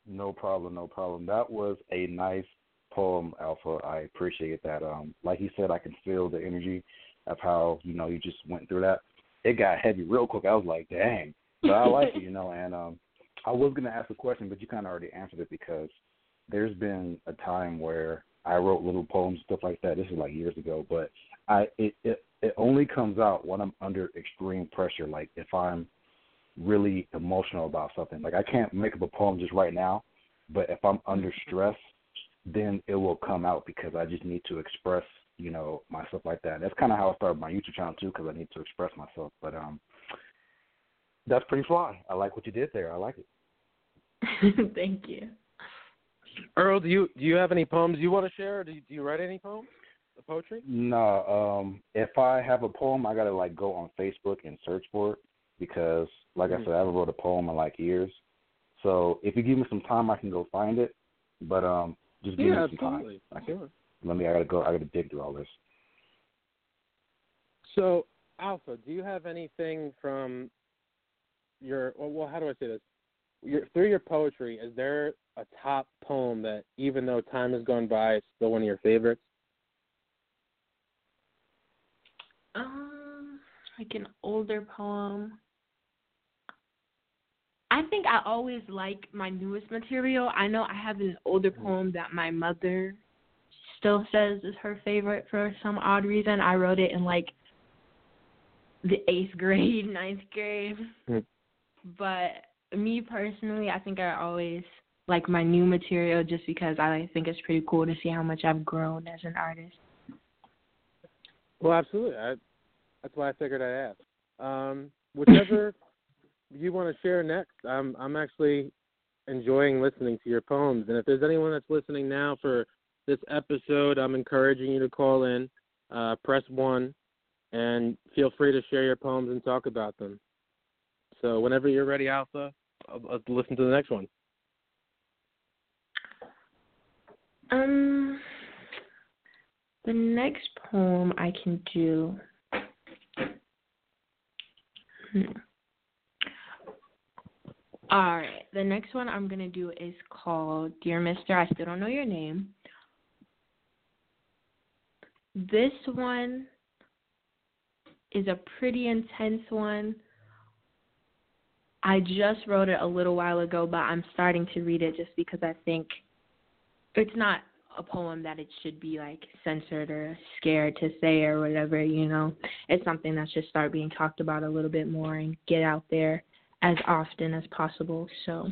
No 0.05 0.31
problem, 0.31 0.75
no 0.75 0.87
problem. 0.87 1.25
That 1.25 1.49
was 1.49 1.77
a 1.91 2.07
nice 2.07 2.45
poem, 2.91 3.33
Alpha. 3.41 3.79
I 3.83 3.99
appreciate 3.99 4.63
that. 4.63 4.83
Um, 4.83 5.13
like 5.23 5.41
you 5.41 5.49
said, 5.57 5.71
I 5.71 5.79
can 5.79 5.95
feel 6.05 6.29
the 6.29 6.37
energy 6.37 6.83
of 7.25 7.37
how, 7.41 7.79
you 7.83 7.93
know, 7.93 8.07
you 8.07 8.19
just 8.19 8.37
went 8.47 8.69
through 8.69 8.81
that. 8.81 8.99
It 9.43 9.53
got 9.53 9.79
heavy 9.79 10.03
real 10.03 10.27
quick. 10.27 10.45
I 10.45 10.55
was 10.55 10.65
like, 10.65 10.87
dang 10.89 11.33
but 11.61 11.71
I 11.71 11.87
like 11.87 12.15
it, 12.15 12.23
you 12.23 12.29
know. 12.29 12.51
And 12.51 12.73
um, 12.73 12.99
I 13.45 13.51
was 13.51 13.73
gonna 13.75 13.89
ask 13.89 14.09
a 14.09 14.15
question, 14.15 14.49
but 14.49 14.61
you 14.61 14.67
kind 14.67 14.85
of 14.85 14.91
already 14.91 15.11
answered 15.13 15.39
it 15.39 15.49
because 15.49 15.89
there's 16.49 16.75
been 16.75 17.17
a 17.27 17.33
time 17.33 17.79
where 17.79 18.23
I 18.45 18.55
wrote 18.55 18.83
little 18.83 19.03
poems, 19.03 19.39
stuff 19.43 19.59
like 19.63 19.79
that. 19.81 19.97
This 19.97 20.07
is 20.11 20.17
like 20.17 20.33
years 20.33 20.57
ago, 20.57 20.85
but 20.89 21.11
I 21.47 21.67
it 21.77 21.95
it, 22.03 22.23
it 22.41 22.53
only 22.57 22.85
comes 22.85 23.19
out 23.19 23.45
when 23.45 23.61
I'm 23.61 23.73
under 23.81 24.11
extreme 24.15 24.67
pressure. 24.71 25.07
Like 25.07 25.29
if 25.35 25.53
I'm 25.53 25.87
really 26.59 27.07
emotional 27.13 27.65
about 27.65 27.91
something. 27.95 28.21
Like 28.21 28.33
I 28.33 28.43
can't 28.43 28.73
make 28.73 28.95
up 28.95 29.01
a 29.01 29.07
poem 29.07 29.39
just 29.39 29.53
right 29.53 29.73
now, 29.73 30.03
but 30.49 30.69
if 30.69 30.83
I'm 30.83 30.99
under 31.07 31.29
mm-hmm. 31.29 31.49
stress, 31.49 31.75
then 32.45 32.81
it 32.87 32.95
will 32.95 33.15
come 33.15 33.45
out 33.45 33.65
because 33.65 33.93
I 33.95 34.05
just 34.05 34.23
need 34.23 34.41
to 34.47 34.59
express, 34.59 35.03
you 35.37 35.51
know, 35.51 35.83
myself 35.89 36.21
like 36.25 36.41
that. 36.43 36.61
That's 36.61 36.73
kind 36.79 36.91
of 36.91 36.97
how 36.97 37.11
I 37.11 37.15
started 37.15 37.39
my 37.39 37.51
YouTube 37.51 37.73
channel 37.75 37.93
too, 37.99 38.07
because 38.07 38.25
I 38.27 38.37
need 38.37 38.47
to 38.53 38.61
express 38.61 38.91
myself. 38.95 39.33
But 39.41 39.53
um, 39.53 39.79
that's 41.27 41.45
pretty 41.49 41.67
fly. 41.67 42.01
I 42.09 42.13
like 42.13 42.35
what 42.35 42.45
you 42.45 42.51
did 42.51 42.69
there. 42.73 42.91
I 42.91 42.95
like 42.95 43.15
it. 43.17 44.73
Thank 44.75 45.07
you. 45.07 45.29
Earl, 46.55 46.79
do 46.79 46.87
you 46.87 47.09
do 47.17 47.23
you 47.23 47.35
have 47.35 47.51
any 47.51 47.65
poems 47.65 47.97
you 47.99 48.11
want 48.11 48.25
to 48.25 48.31
share? 48.35 48.63
Do 48.63 48.71
you, 48.71 48.81
do 48.87 48.93
you 48.93 49.01
write 49.01 49.19
any 49.19 49.39
poems? 49.39 49.67
The 50.15 50.21
poetry? 50.21 50.61
No. 50.67 51.59
Um, 51.59 51.81
if 51.93 52.17
I 52.17 52.41
have 52.41 52.63
a 52.63 52.69
poem, 52.69 53.05
I 53.05 53.13
gotta 53.13 53.31
like 53.31 53.55
go 53.55 53.73
on 53.73 53.89
Facebook 53.99 54.37
and 54.43 54.57
search 54.65 54.85
for 54.91 55.13
it 55.13 55.19
because, 55.59 56.07
like 56.35 56.51
mm-hmm. 56.51 56.61
I 56.61 56.65
said, 56.65 56.73
I 56.73 56.77
haven't 56.79 56.93
wrote 56.93 57.09
a 57.09 57.13
poem 57.13 57.49
in 57.49 57.55
like 57.55 57.77
years. 57.77 58.11
So 58.83 59.19
if 59.23 59.35
you 59.35 59.43
give 59.43 59.57
me 59.57 59.65
some 59.69 59.81
time, 59.81 60.09
I 60.09 60.17
can 60.17 60.29
go 60.29 60.47
find 60.51 60.79
it. 60.79 60.95
But 61.41 61.63
um, 61.63 61.97
just 62.23 62.37
give 62.37 62.47
yeah, 62.47 62.65
me 62.65 62.77
some 62.79 62.87
absolutely. 62.87 63.21
time. 63.33 63.43
I 63.43 63.45
can. 63.45 63.69
Let 64.03 64.17
me. 64.17 64.27
I 64.27 64.33
gotta 64.33 64.45
go. 64.45 64.61
I 64.61 64.71
gotta 64.71 64.85
dig 64.85 65.09
through 65.09 65.21
all 65.21 65.33
this. 65.33 65.47
So, 67.75 68.05
Alpha, 68.39 68.77
do 68.85 68.91
you 68.91 69.03
have 69.03 69.25
anything 69.25 69.93
from 70.01 70.49
your 71.61 71.93
well, 71.97 72.27
how 72.27 72.39
do 72.39 72.49
I 72.49 72.53
say 72.53 72.67
this? 72.67 72.81
Your, 73.43 73.67
through 73.73 73.89
your 73.89 73.99
poetry, 73.99 74.55
is 74.55 74.75
there 74.75 75.13
a 75.37 75.45
top 75.61 75.87
poem 76.03 76.41
that, 76.41 76.63
even 76.77 77.05
though 77.05 77.21
time 77.21 77.53
has 77.53 77.63
gone 77.63 77.87
by, 77.87 78.15
it's 78.15 78.25
still 78.35 78.51
one 78.51 78.61
of 78.61 78.65
your 78.65 78.77
favorites? 78.77 79.21
Um, 82.55 83.39
like 83.77 83.93
an 83.93 84.07
older 84.23 84.67
poem. 84.75 85.33
I 87.77 87.83
think 87.89 88.07
I 88.07 88.21
always 88.25 88.63
like 88.67 89.07
my 89.11 89.29
newest 89.29 89.69
material. 89.69 90.31
I 90.35 90.47
know 90.47 90.63
I 90.63 90.73
have 90.73 90.99
an 90.99 91.15
older 91.25 91.51
mm-hmm. 91.51 91.61
poem 91.61 91.91
that 91.91 92.11
my 92.11 92.31
mother 92.31 92.95
still 93.77 94.03
says 94.11 94.39
is 94.43 94.55
her 94.63 94.81
favorite 94.83 95.27
for 95.29 95.55
some 95.61 95.77
odd 95.77 96.03
reason. 96.03 96.41
I 96.41 96.55
wrote 96.55 96.79
it 96.79 96.91
in 96.91 97.03
like 97.03 97.27
the 98.83 98.97
eighth 99.07 99.31
grade, 99.37 99.87
ninth 99.87 100.21
grade. 100.33 100.77
Mm-hmm. 101.07 101.19
But 101.99 102.75
me 102.75 102.99
personally, 102.99 103.69
I 103.69 103.77
think 103.77 103.99
I 103.99 104.15
always 104.15 104.63
like 105.07 105.29
my 105.29 105.43
new 105.43 105.63
material 105.63 106.23
just 106.23 106.47
because 106.47 106.79
I 106.79 107.07
think 107.13 107.27
it's 107.27 107.39
pretty 107.45 107.63
cool 107.69 107.85
to 107.85 107.93
see 108.01 108.09
how 108.09 108.23
much 108.23 108.41
I've 108.43 108.65
grown 108.65 109.07
as 109.07 109.19
an 109.23 109.35
artist. 109.37 109.75
Well, 111.61 111.73
absolutely. 111.73 112.17
I, 112.17 112.35
that's 113.03 113.15
why 113.15 113.29
I 113.29 113.33
figured 113.33 113.61
I'd 113.61 113.91
ask. 113.91 113.99
Um, 114.39 114.91
whichever 115.15 115.75
you 116.51 116.71
want 116.71 116.93
to 116.93 117.01
share 117.01 117.23
next, 117.23 117.53
I'm 117.67 117.95
I'm 117.97 118.15
actually 118.15 118.71
enjoying 119.27 119.81
listening 119.81 120.17
to 120.23 120.29
your 120.29 120.41
poems. 120.41 120.85
And 120.87 120.97
if 120.97 121.05
there's 121.05 121.23
anyone 121.23 121.51
that's 121.51 121.69
listening 121.69 122.07
now 122.07 122.37
for 122.41 122.65
this 123.07 123.19
episode, 123.29 123.97
I'm 123.97 124.15
encouraging 124.15 124.71
you 124.71 124.79
to 124.79 124.89
call 124.89 125.23
in, 125.25 125.49
uh, 125.91 126.15
press 126.23 126.43
one, 126.49 126.93
and 127.51 127.97
feel 128.15 128.31
free 128.37 128.51
to 128.51 128.61
share 128.69 128.83
your 128.83 128.95
poems 128.95 129.29
and 129.29 129.43
talk 129.43 129.65
about 129.65 129.97
them. 129.97 130.19
So 131.21 131.39
whenever 131.39 131.67
you're 131.67 131.85
ready, 131.85 132.07
Alpha, 132.07 132.53
let's 133.09 133.23
listen 133.27 133.55
to 133.57 133.63
the 133.63 133.71
next 133.71 133.89
one. 133.89 134.07
Um, 137.51 138.19
the 139.85 139.93
next 139.93 140.49
poem 140.69 141.13
I 141.17 141.31
can 141.43 141.61
do. 141.73 142.19
Hmm. 145.13 145.21
All 147.89 148.17
right, 148.17 148.45
the 148.53 148.63
next 148.63 148.93
one 148.93 149.07
I'm 149.07 149.27
gonna 149.29 149.47
do 149.47 149.71
is 149.79 149.93
called 150.09 150.73
"Dear 150.81 150.99
Mister, 150.99 151.37
I 151.37 151.47
Still 151.47 151.67
Don't 151.67 151.79
Know 151.79 151.87
Your 151.87 152.05
Name." 152.05 152.53
This 155.35 155.71
one 155.85 156.47
is 158.11 158.27
a 158.27 158.39
pretty 158.59 158.87
intense 158.87 159.41
one. 159.49 159.95
I 161.83 162.01
just 162.01 162.45
wrote 162.47 162.67
it 162.67 162.81
a 162.81 162.85
little 162.85 163.15
while 163.15 163.39
ago, 163.39 163.65
but 163.65 163.77
I'm 163.77 164.03
starting 164.13 164.47
to 164.53 164.63
read 164.63 164.81
it 164.81 164.97
just 164.97 165.15
because 165.15 165.39
I 165.41 165.53
think 165.63 165.87
it's 166.95 167.15
not 167.15 167.41
a 167.77 167.83
poem 167.83 168.23
that 168.23 168.39
it 168.39 168.49
should 168.63 168.79
be 168.79 168.97
like 168.97 169.23
censored 169.43 169.91
or 169.91 170.17
scared 170.37 170.75
to 170.77 170.89
say 170.99 171.23
or 171.23 171.39
whatever, 171.39 171.81
you 171.81 172.07
know. 172.07 172.33
It's 172.67 172.83
something 172.83 173.15
that 173.15 173.29
should 173.29 173.47
start 173.47 173.71
being 173.71 173.91
talked 173.91 174.19
about 174.19 174.43
a 174.43 174.49
little 174.49 174.71
bit 174.71 174.89
more 174.89 175.15
and 175.15 175.37
get 175.47 175.61
out 175.61 175.83
there 175.89 176.23
as 176.61 176.75
often 176.87 177.33
as 177.33 177.43
possible. 177.51 178.07
So 178.25 178.49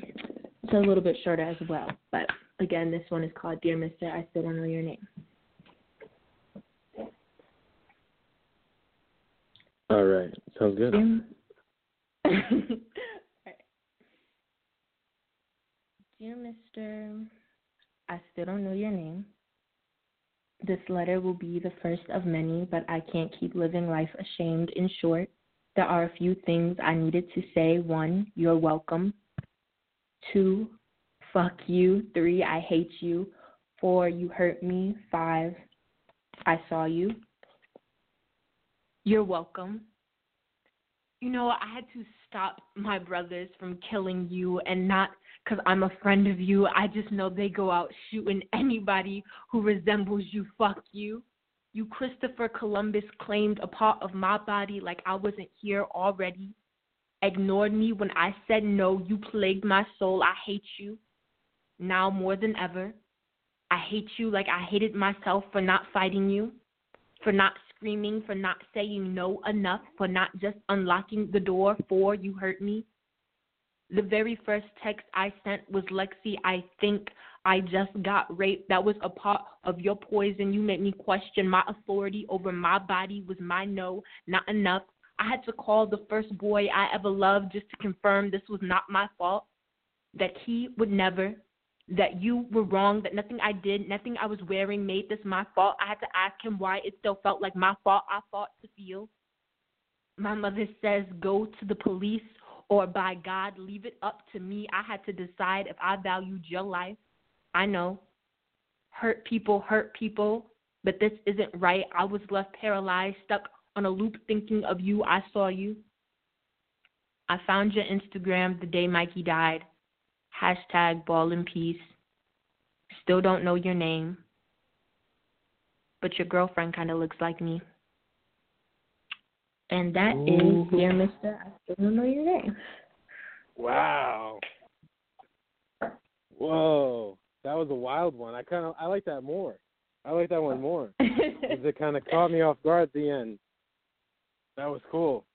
it's 0.63 0.73
a 0.73 0.77
little 0.77 1.03
bit 1.03 1.17
shorter 1.23 1.43
as 1.43 1.57
well. 1.67 1.89
But 2.11 2.27
again, 2.59 2.91
this 2.91 3.03
one 3.09 3.23
is 3.23 3.31
called 3.35 3.61
Dear 3.61 3.77
Mister, 3.77 4.09
I 4.09 4.25
Still 4.31 4.43
Don't 4.43 4.57
Know 4.57 4.63
Your 4.63 4.81
Name. 4.81 5.07
All 9.89 10.03
right. 10.03 10.33
Sounds 10.59 10.77
good. 10.77 10.93
Dear 16.19 16.35
Mister 16.37 17.19
I 18.09 18.19
still 18.31 18.45
don't 18.45 18.63
know 18.63 18.73
your 18.73 18.91
name. 18.91 19.25
This 20.65 20.79
letter 20.89 21.19
will 21.19 21.33
be 21.33 21.59
the 21.59 21.71
first 21.81 22.03
of 22.09 22.25
many, 22.25 22.65
but 22.65 22.85
I 22.89 23.01
can't 23.11 23.33
keep 23.39 23.55
living 23.55 23.89
life 23.89 24.09
ashamed. 24.19 24.69
In 24.75 24.89
short, 25.01 25.29
there 25.75 25.85
are 25.85 26.03
a 26.03 26.15
few 26.17 26.35
things 26.45 26.77
I 26.81 26.93
needed 26.93 27.25
to 27.33 27.43
say. 27.53 27.79
One, 27.79 28.31
you're 28.35 28.57
welcome. 28.57 29.13
Two, 30.31 30.69
fuck 31.33 31.53
you. 31.67 32.03
Three, 32.13 32.43
I 32.43 32.59
hate 32.61 32.91
you. 32.99 33.27
Four, 33.79 34.07
you 34.07 34.29
hurt 34.29 34.63
me. 34.63 34.95
Five, 35.11 35.53
I 36.45 36.59
saw 36.69 36.85
you. 36.85 37.11
You're 39.03 39.23
welcome. 39.23 39.81
You 41.21 41.29
know, 41.29 41.49
I 41.49 41.73
had 41.73 41.85
to 41.93 42.05
stop 42.27 42.57
my 42.75 42.99
brothers 42.99 43.49
from 43.59 43.79
killing 43.89 44.27
you 44.29 44.59
and 44.61 44.87
not 44.87 45.09
because 45.43 45.59
I'm 45.65 45.83
a 45.83 45.91
friend 46.01 46.27
of 46.27 46.39
you. 46.39 46.67
I 46.67 46.87
just 46.87 47.11
know 47.11 47.29
they 47.29 47.49
go 47.49 47.69
out 47.69 47.91
shooting 48.09 48.41
anybody 48.53 49.23
who 49.51 49.61
resembles 49.61 50.23
you. 50.31 50.45
Fuck 50.57 50.83
you. 50.91 51.21
You, 51.75 51.85
Christopher 51.87 52.47
Columbus, 52.47 53.03
claimed 53.19 53.59
a 53.61 53.67
part 53.67 54.01
of 54.01 54.13
my 54.13 54.37
body 54.37 54.79
like 54.79 55.01
I 55.05 55.13
wasn't 55.15 55.49
here 55.59 55.83
already. 55.93 56.51
Ignored 57.21 57.73
me 57.73 57.91
when 57.91 58.11
I 58.11 58.33
said 58.47 58.63
no. 58.63 59.03
You 59.05 59.17
plagued 59.17 59.65
my 59.65 59.85
soul. 59.99 60.23
I 60.23 60.33
hate 60.45 60.63
you. 60.79 60.97
Now 61.77 62.09
more 62.09 62.37
than 62.37 62.55
ever. 62.55 62.93
I 63.71 63.77
hate 63.89 64.07
you 64.15 64.29
like 64.29 64.47
I 64.47 64.63
hated 64.69 64.95
myself 64.95 65.43
for 65.51 65.59
not 65.59 65.81
fighting 65.91 66.29
you, 66.29 66.53
for 67.21 67.33
not 67.33 67.51
screaming, 67.75 68.23
for 68.25 68.35
not 68.35 68.55
saying 68.73 69.13
no 69.13 69.41
enough, 69.45 69.81
for 69.97 70.07
not 70.07 70.29
just 70.39 70.55
unlocking 70.69 71.29
the 71.33 71.41
door 71.41 71.75
for 71.89 72.15
you 72.15 72.35
hurt 72.35 72.61
me. 72.61 72.85
The 73.89 74.01
very 74.01 74.39
first 74.45 74.67
text 74.81 75.05
I 75.13 75.33
sent 75.43 75.69
was 75.69 75.83
Lexi, 75.91 76.37
I 76.45 76.63
think 76.79 77.09
I 77.45 77.59
just 77.59 77.91
got 78.01 78.35
raped. 78.35 78.67
That 78.69 78.83
was 78.83 78.95
a 79.03 79.09
part 79.09 79.41
of 79.63 79.79
your 79.79 79.95
poison. 79.95 80.51
You 80.51 80.61
made 80.61 80.81
me 80.81 80.91
question 80.91 81.47
my 81.47 81.61
authority 81.67 82.25
over 82.27 82.51
my 82.51 82.79
body. 82.79 83.23
Was 83.27 83.37
my 83.39 83.65
no 83.65 84.03
not 84.25 84.47
enough? 84.49 84.81
I 85.19 85.29
had 85.29 85.45
to 85.45 85.53
call 85.53 85.85
the 85.85 86.05
first 86.09 86.35
boy 86.37 86.65
I 86.67 86.89
ever 86.93 87.09
loved 87.09 87.51
just 87.53 87.69
to 87.69 87.77
confirm 87.77 88.31
this 88.31 88.41
was 88.49 88.59
not 88.63 88.83
my 88.89 89.07
fault. 89.17 89.45
That 90.17 90.31
he 90.45 90.69
would 90.77 90.91
never, 90.91 91.33
that 91.89 92.21
you 92.21 92.47
were 92.51 92.63
wrong, 92.63 93.01
that 93.03 93.13
nothing 93.13 93.37
I 93.41 93.51
did, 93.51 93.87
nothing 93.87 94.15
I 94.19 94.25
was 94.25 94.39
wearing 94.49 94.85
made 94.85 95.07
this 95.07 95.19
my 95.23 95.45
fault. 95.53 95.75
I 95.79 95.87
had 95.87 95.99
to 95.99 96.07
ask 96.15 96.43
him 96.43 96.57
why 96.57 96.77
it 96.83 96.95
still 96.99 97.19
felt 97.21 97.41
like 97.41 97.55
my 97.55 97.75
fault 97.83 98.03
I 98.09 98.21
fought 98.31 98.49
to 98.61 98.69
feel. 98.75 99.07
My 100.17 100.33
mother 100.33 100.67
says, 100.81 101.03
go 101.19 101.45
to 101.45 101.65
the 101.65 101.75
police 101.75 102.21
or 102.69 102.87
by 102.87 103.15
God, 103.23 103.57
leave 103.59 103.85
it 103.85 103.97
up 104.01 104.21
to 104.31 104.39
me. 104.39 104.67
I 104.73 104.81
had 104.81 105.05
to 105.05 105.13
decide 105.13 105.67
if 105.67 105.75
I 105.81 105.97
valued 105.97 106.45
your 106.47 106.63
life. 106.63 106.97
I 107.55 107.65
know. 107.65 107.99
Hurt 108.89 109.25
people 109.25 109.61
hurt 109.61 109.93
people, 109.95 110.45
but 110.83 110.99
this 110.99 111.13
isn't 111.25 111.49
right. 111.55 111.85
I 111.97 112.03
was 112.03 112.21
left 112.29 112.53
paralyzed, 112.59 113.15
stuck 113.25 113.43
on 113.75 113.85
a 113.85 113.89
loop 113.89 114.17
thinking 114.27 114.63
of 114.65 114.79
you. 114.79 115.03
I 115.03 115.23
saw 115.33 115.47
you. 115.47 115.77
I 117.27 117.39
found 117.47 117.73
your 117.73 117.85
Instagram 117.85 118.59
the 118.59 118.67
day 118.67 118.87
Mikey 118.87 119.23
died. 119.23 119.63
Hashtag 120.39 121.05
ball 121.05 121.31
in 121.31 121.45
peace. 121.45 121.81
Still 123.01 123.21
don't 123.21 123.43
know 123.43 123.55
your 123.55 123.73
name, 123.73 124.17
but 126.01 126.17
your 126.17 126.27
girlfriend 126.27 126.75
kind 126.75 126.91
of 126.91 126.99
looks 126.99 127.17
like 127.19 127.39
me. 127.41 127.61
And 129.69 129.95
that 129.95 130.15
Ooh. 130.15 130.63
is 130.63 130.77
Dear 130.77 130.93
Mister, 130.93 131.39
I 131.43 131.49
still 131.63 131.75
don't 131.79 131.95
know 131.95 132.03
your 132.03 132.25
name. 132.25 132.55
Wow. 133.55 134.39
Whoa. 136.37 137.17
That 137.45 137.55
was 137.55 137.69
a 137.69 137.75
wild 137.75 138.15
one. 138.15 138.33
I 138.33 138.41
kinda 138.41 138.73
I 138.79 138.87
like 138.87 139.05
that 139.05 139.21
more. 139.21 139.55
I 140.03 140.11
like 140.11 140.29
that 140.29 140.41
one 140.41 140.59
more. 140.59 140.91
It 140.99 141.77
kinda 141.77 142.01
caught 142.01 142.31
me 142.31 142.41
off 142.41 142.57
guard 142.63 142.83
at 142.83 142.93
the 142.93 143.07
end. 143.07 143.37
That 144.57 144.65
was 144.65 144.81
cool. 144.91 145.25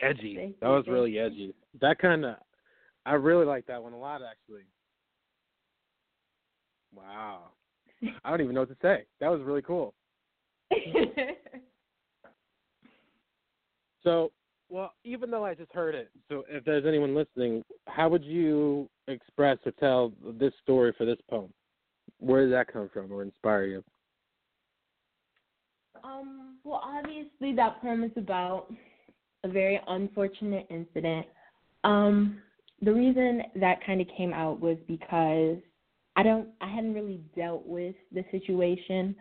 Edgy. 0.00 0.56
That 0.60 0.68
was 0.68 0.84
really 0.88 1.20
edgy. 1.20 1.54
That 1.80 2.00
kinda 2.00 2.36
I 3.06 3.14
really 3.14 3.46
like 3.46 3.64
that 3.66 3.80
one 3.80 3.92
a 3.92 3.98
lot 3.98 4.22
actually. 4.28 4.64
Wow. 6.92 7.52
I 8.24 8.30
don't 8.30 8.40
even 8.40 8.54
know 8.54 8.62
what 8.62 8.70
to 8.70 8.76
say. 8.82 9.04
That 9.20 9.28
was 9.28 9.40
really 9.42 9.62
cool. 9.62 9.94
So, 14.04 14.32
well, 14.72 14.94
even 15.04 15.30
though 15.30 15.44
I 15.44 15.54
just 15.54 15.70
heard 15.72 15.94
it, 15.94 16.10
so 16.30 16.44
if 16.48 16.64
there's 16.64 16.86
anyone 16.86 17.14
listening, 17.14 17.62
how 17.88 18.08
would 18.08 18.24
you 18.24 18.88
express 19.06 19.58
or 19.66 19.72
tell 19.72 20.12
this 20.40 20.54
story 20.62 20.94
for 20.96 21.04
this 21.04 21.18
poem? 21.28 21.52
Where 22.18 22.44
did 22.44 22.54
that 22.54 22.72
come 22.72 22.88
from 22.90 23.12
or 23.12 23.22
inspire 23.22 23.64
you? 23.64 23.84
Um, 26.02 26.56
well, 26.64 26.80
obviously, 26.82 27.54
that 27.54 27.82
poem 27.82 28.02
is 28.02 28.12
about 28.16 28.72
a 29.44 29.48
very 29.48 29.78
unfortunate 29.88 30.66
incident. 30.70 31.26
Um, 31.84 32.40
the 32.80 32.94
reason 32.94 33.42
that 33.56 33.84
kind 33.84 34.00
of 34.00 34.06
came 34.16 34.32
out 34.32 34.58
was 34.58 34.78
because 34.88 35.58
I 36.16 36.22
don't, 36.22 36.48
I 36.62 36.68
hadn't 36.68 36.94
really 36.94 37.20
dealt 37.36 37.66
with 37.66 37.94
the 38.10 38.24
situation, 38.30 39.14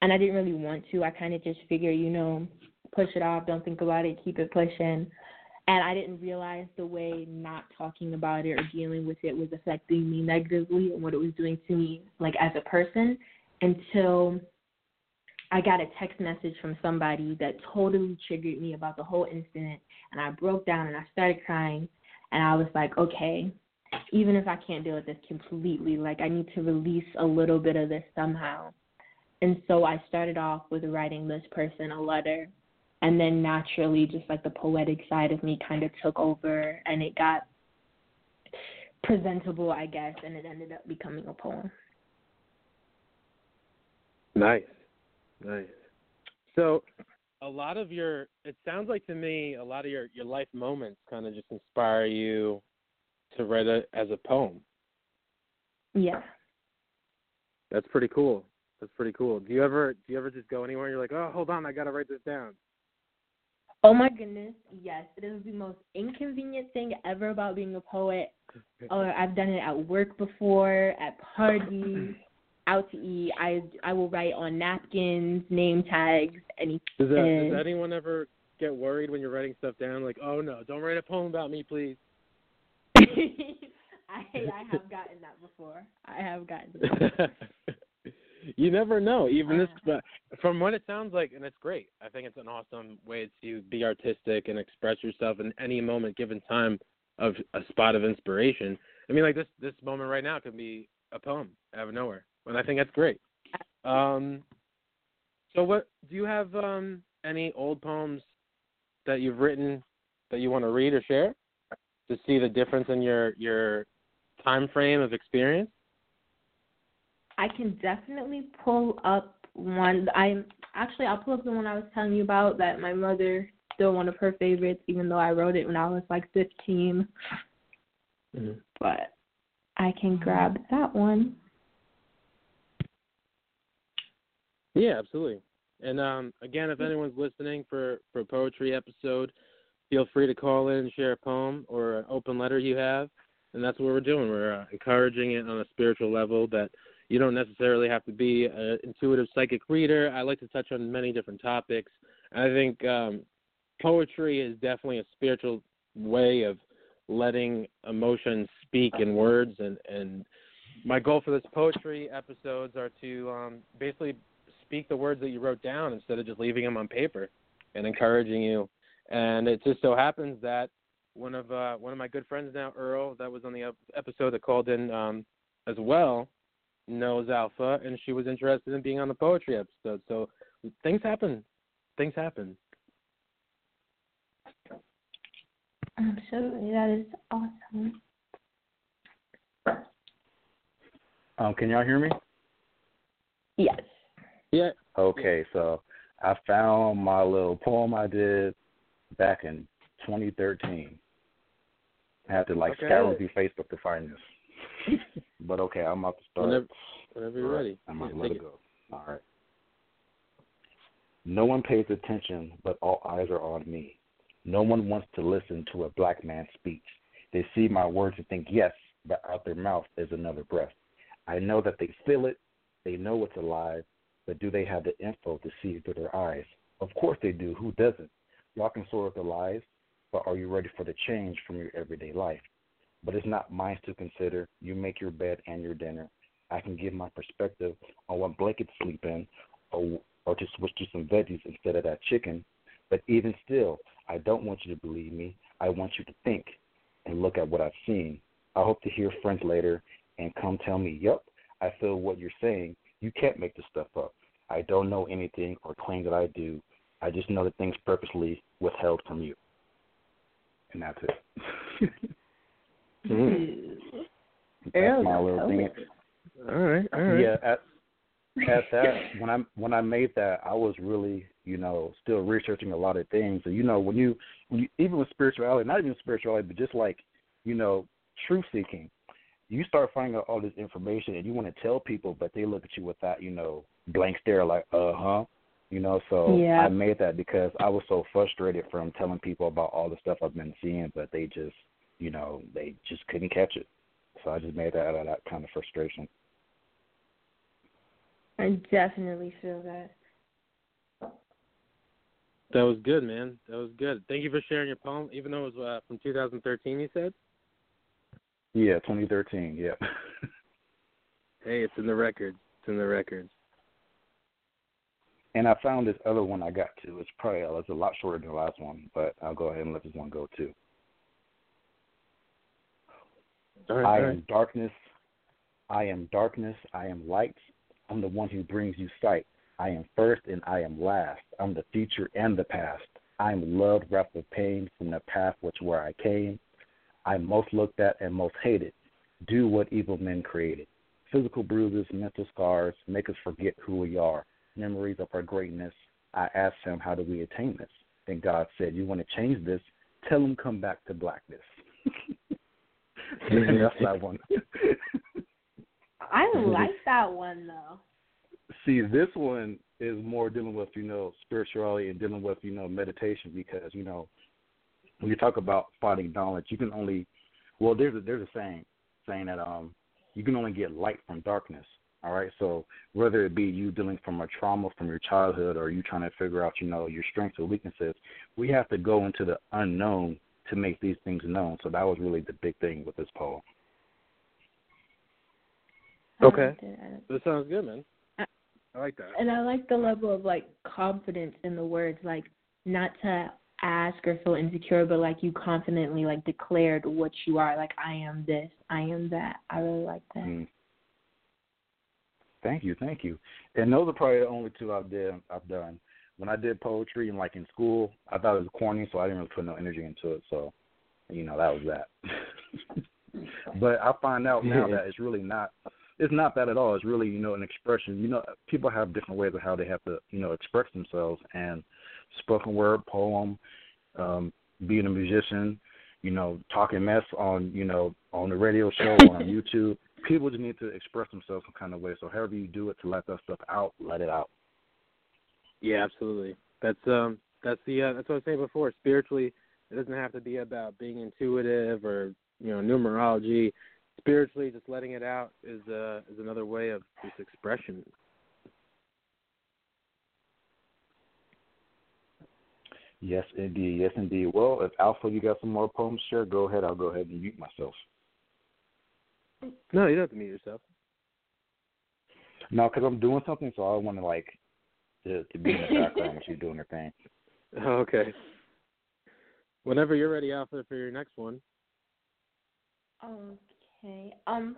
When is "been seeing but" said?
290.34-291.10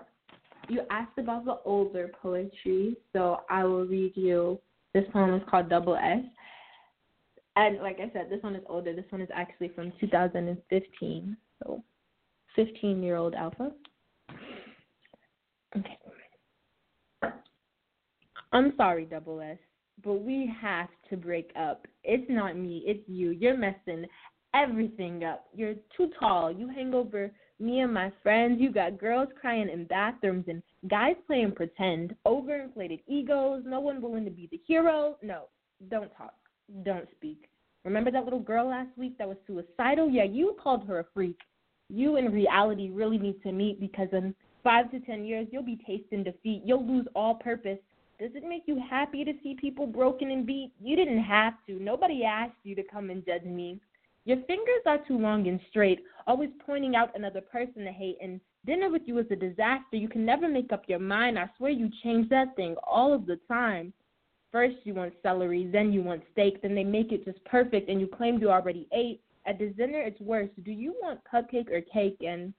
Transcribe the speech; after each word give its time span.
you 0.69 0.83
asked 0.91 1.19
about 1.19 1.45
the 1.45 1.59
older 1.65 2.11
poetry, 2.23 2.97
so 3.13 3.41
I 3.51 3.65
will 3.65 3.85
read 3.85 4.13
you. 4.15 4.61
This 4.93 5.03
poem 5.13 5.35
is 5.35 5.43
called 5.51 5.69
Double 5.69 5.97
S. 5.97 6.21
And 7.57 7.79
like 7.79 7.99
I 8.01 8.11
said, 8.13 8.29
this 8.31 8.43
one 8.43 8.55
is 8.55 8.63
older. 8.69 8.95
This 8.95 9.05
one 9.11 9.21
is 9.21 9.29
actually 9.35 9.69
from 9.75 9.93
2015. 10.01 11.37
So, 11.63 11.83
15 12.57 13.03
year 13.03 13.17
old 13.17 13.35
Alpha. 13.35 13.73
Okay. 15.77 15.99
I'm 18.53 18.73
sorry, 18.77 19.05
Double 19.05 19.41
S, 19.41 19.59
but 20.05 20.23
we 20.23 20.53
have 20.61 20.89
to 21.11 21.17
break 21.17 21.51
up. 21.59 21.87
It's 22.03 22.29
not 22.29 22.57
me, 22.57 22.83
it's 22.87 23.09
you. 23.09 23.31
You're 23.31 23.57
messing 23.57 24.07
everything 24.55 25.25
up. 25.25 25.47
You're 25.55 25.75
too 25.97 26.11
tall. 26.19 26.53
You 26.53 26.69
hang 26.69 26.95
over 26.95 27.31
me 27.61 27.81
and 27.81 27.93
my 27.95 28.13
friends, 28.23 28.61
you 28.61 28.73
got 28.73 28.99
girls 28.99 29.29
crying 29.41 29.69
in 29.69 29.85
bathrooms 29.85 30.45
and 30.49 30.63
guys 30.89 31.15
playing 31.27 31.53
pretend, 31.53 32.15
overinflated 32.27 33.01
egos, 33.07 33.63
no 33.65 33.81
one 33.81 34.03
willing 34.03 34.25
to 34.25 34.31
be 34.31 34.49
the 34.51 34.61
hero. 34.67 35.17
No, 35.23 35.45
don't 35.91 36.11
talk. 36.17 36.35
Don't 36.85 37.09
speak. 37.17 37.49
Remember 37.85 38.11
that 38.11 38.25
little 38.25 38.41
girl 38.41 38.69
last 38.69 38.97
week 38.97 39.19
that 39.19 39.29
was 39.29 39.37
suicidal? 39.47 40.11
Yeah, 40.11 40.25
you 40.25 40.57
called 40.63 40.87
her 40.87 41.01
a 41.01 41.05
freak. 41.13 41.39
You 41.91 42.17
in 42.17 42.33
reality 42.33 42.91
really 42.91 43.19
need 43.19 43.43
to 43.43 43.53
meet 43.53 43.79
because 43.79 44.09
in 44.13 44.35
five 44.63 44.91
to 44.91 45.01
ten 45.01 45.25
years 45.25 45.47
you'll 45.51 45.63
be 45.63 45.79
tasting 45.87 46.25
defeat. 46.25 46.63
You'll 46.65 46.87
lose 46.87 47.07
all 47.15 47.35
purpose. 47.35 47.79
Does 48.25 48.37
it 48.37 48.49
make 48.49 48.63
you 48.65 48.81
happy 48.89 49.23
to 49.23 49.35
see 49.43 49.55
people 49.55 49.87
broken 49.87 50.31
and 50.31 50.47
beat? 50.47 50.73
You 50.81 50.97
didn't 50.97 51.23
have 51.25 51.53
to. 51.67 51.75
Nobody 51.79 52.25
asked 52.25 52.57
you 52.63 52.75
to 52.75 52.83
come 52.83 53.11
and 53.11 53.23
judge 53.23 53.45
me. 53.45 53.79
Your 54.25 54.39
fingers 54.47 54.81
are 54.87 54.97
too 55.07 55.19
long 55.19 55.47
and 55.47 55.61
straight, 55.69 56.01
always 56.27 56.49
pointing 56.65 56.97
out 56.97 57.15
another 57.15 57.43
person 57.43 57.85
to 57.85 57.93
hate, 57.93 58.17
and 58.23 58.41
dinner 58.65 58.91
with 58.91 59.03
you 59.05 59.19
is 59.19 59.27
a 59.31 59.37
disaster. 59.37 59.99
You 59.99 60.09
can 60.09 60.25
never 60.25 60.49
make 60.49 60.73
up 60.73 60.85
your 60.89 61.01
mind. 61.01 61.39
I 61.39 61.51
swear 61.59 61.71
you 61.71 61.91
change 62.03 62.31
that 62.31 62.57
thing 62.57 62.77
all 62.87 63.13
of 63.13 63.27
the 63.27 63.39
time. 63.47 63.93
First 64.51 64.77
you 64.85 64.95
want 64.95 65.13
celery, 65.23 65.69
then 65.71 65.93
you 65.93 66.03
want 66.03 66.23
steak, 66.33 66.63
then 66.63 66.75
they 66.75 66.83
make 66.83 67.13
it 67.13 67.27
just 67.27 67.45
perfect, 67.45 67.91
and 67.91 68.01
you 68.01 68.07
claim 68.07 68.39
you 68.39 68.51
already 68.51 68.89
ate. 68.95 69.21
At 69.45 69.59
the 69.59 69.67
dinner, 69.67 70.01
it's 70.01 70.21
worse. 70.23 70.49
Do 70.65 70.73
you 70.73 70.97
want 71.03 71.21
cupcake 71.31 71.71
or 71.71 71.83
cake? 71.83 72.17
And 72.27 72.55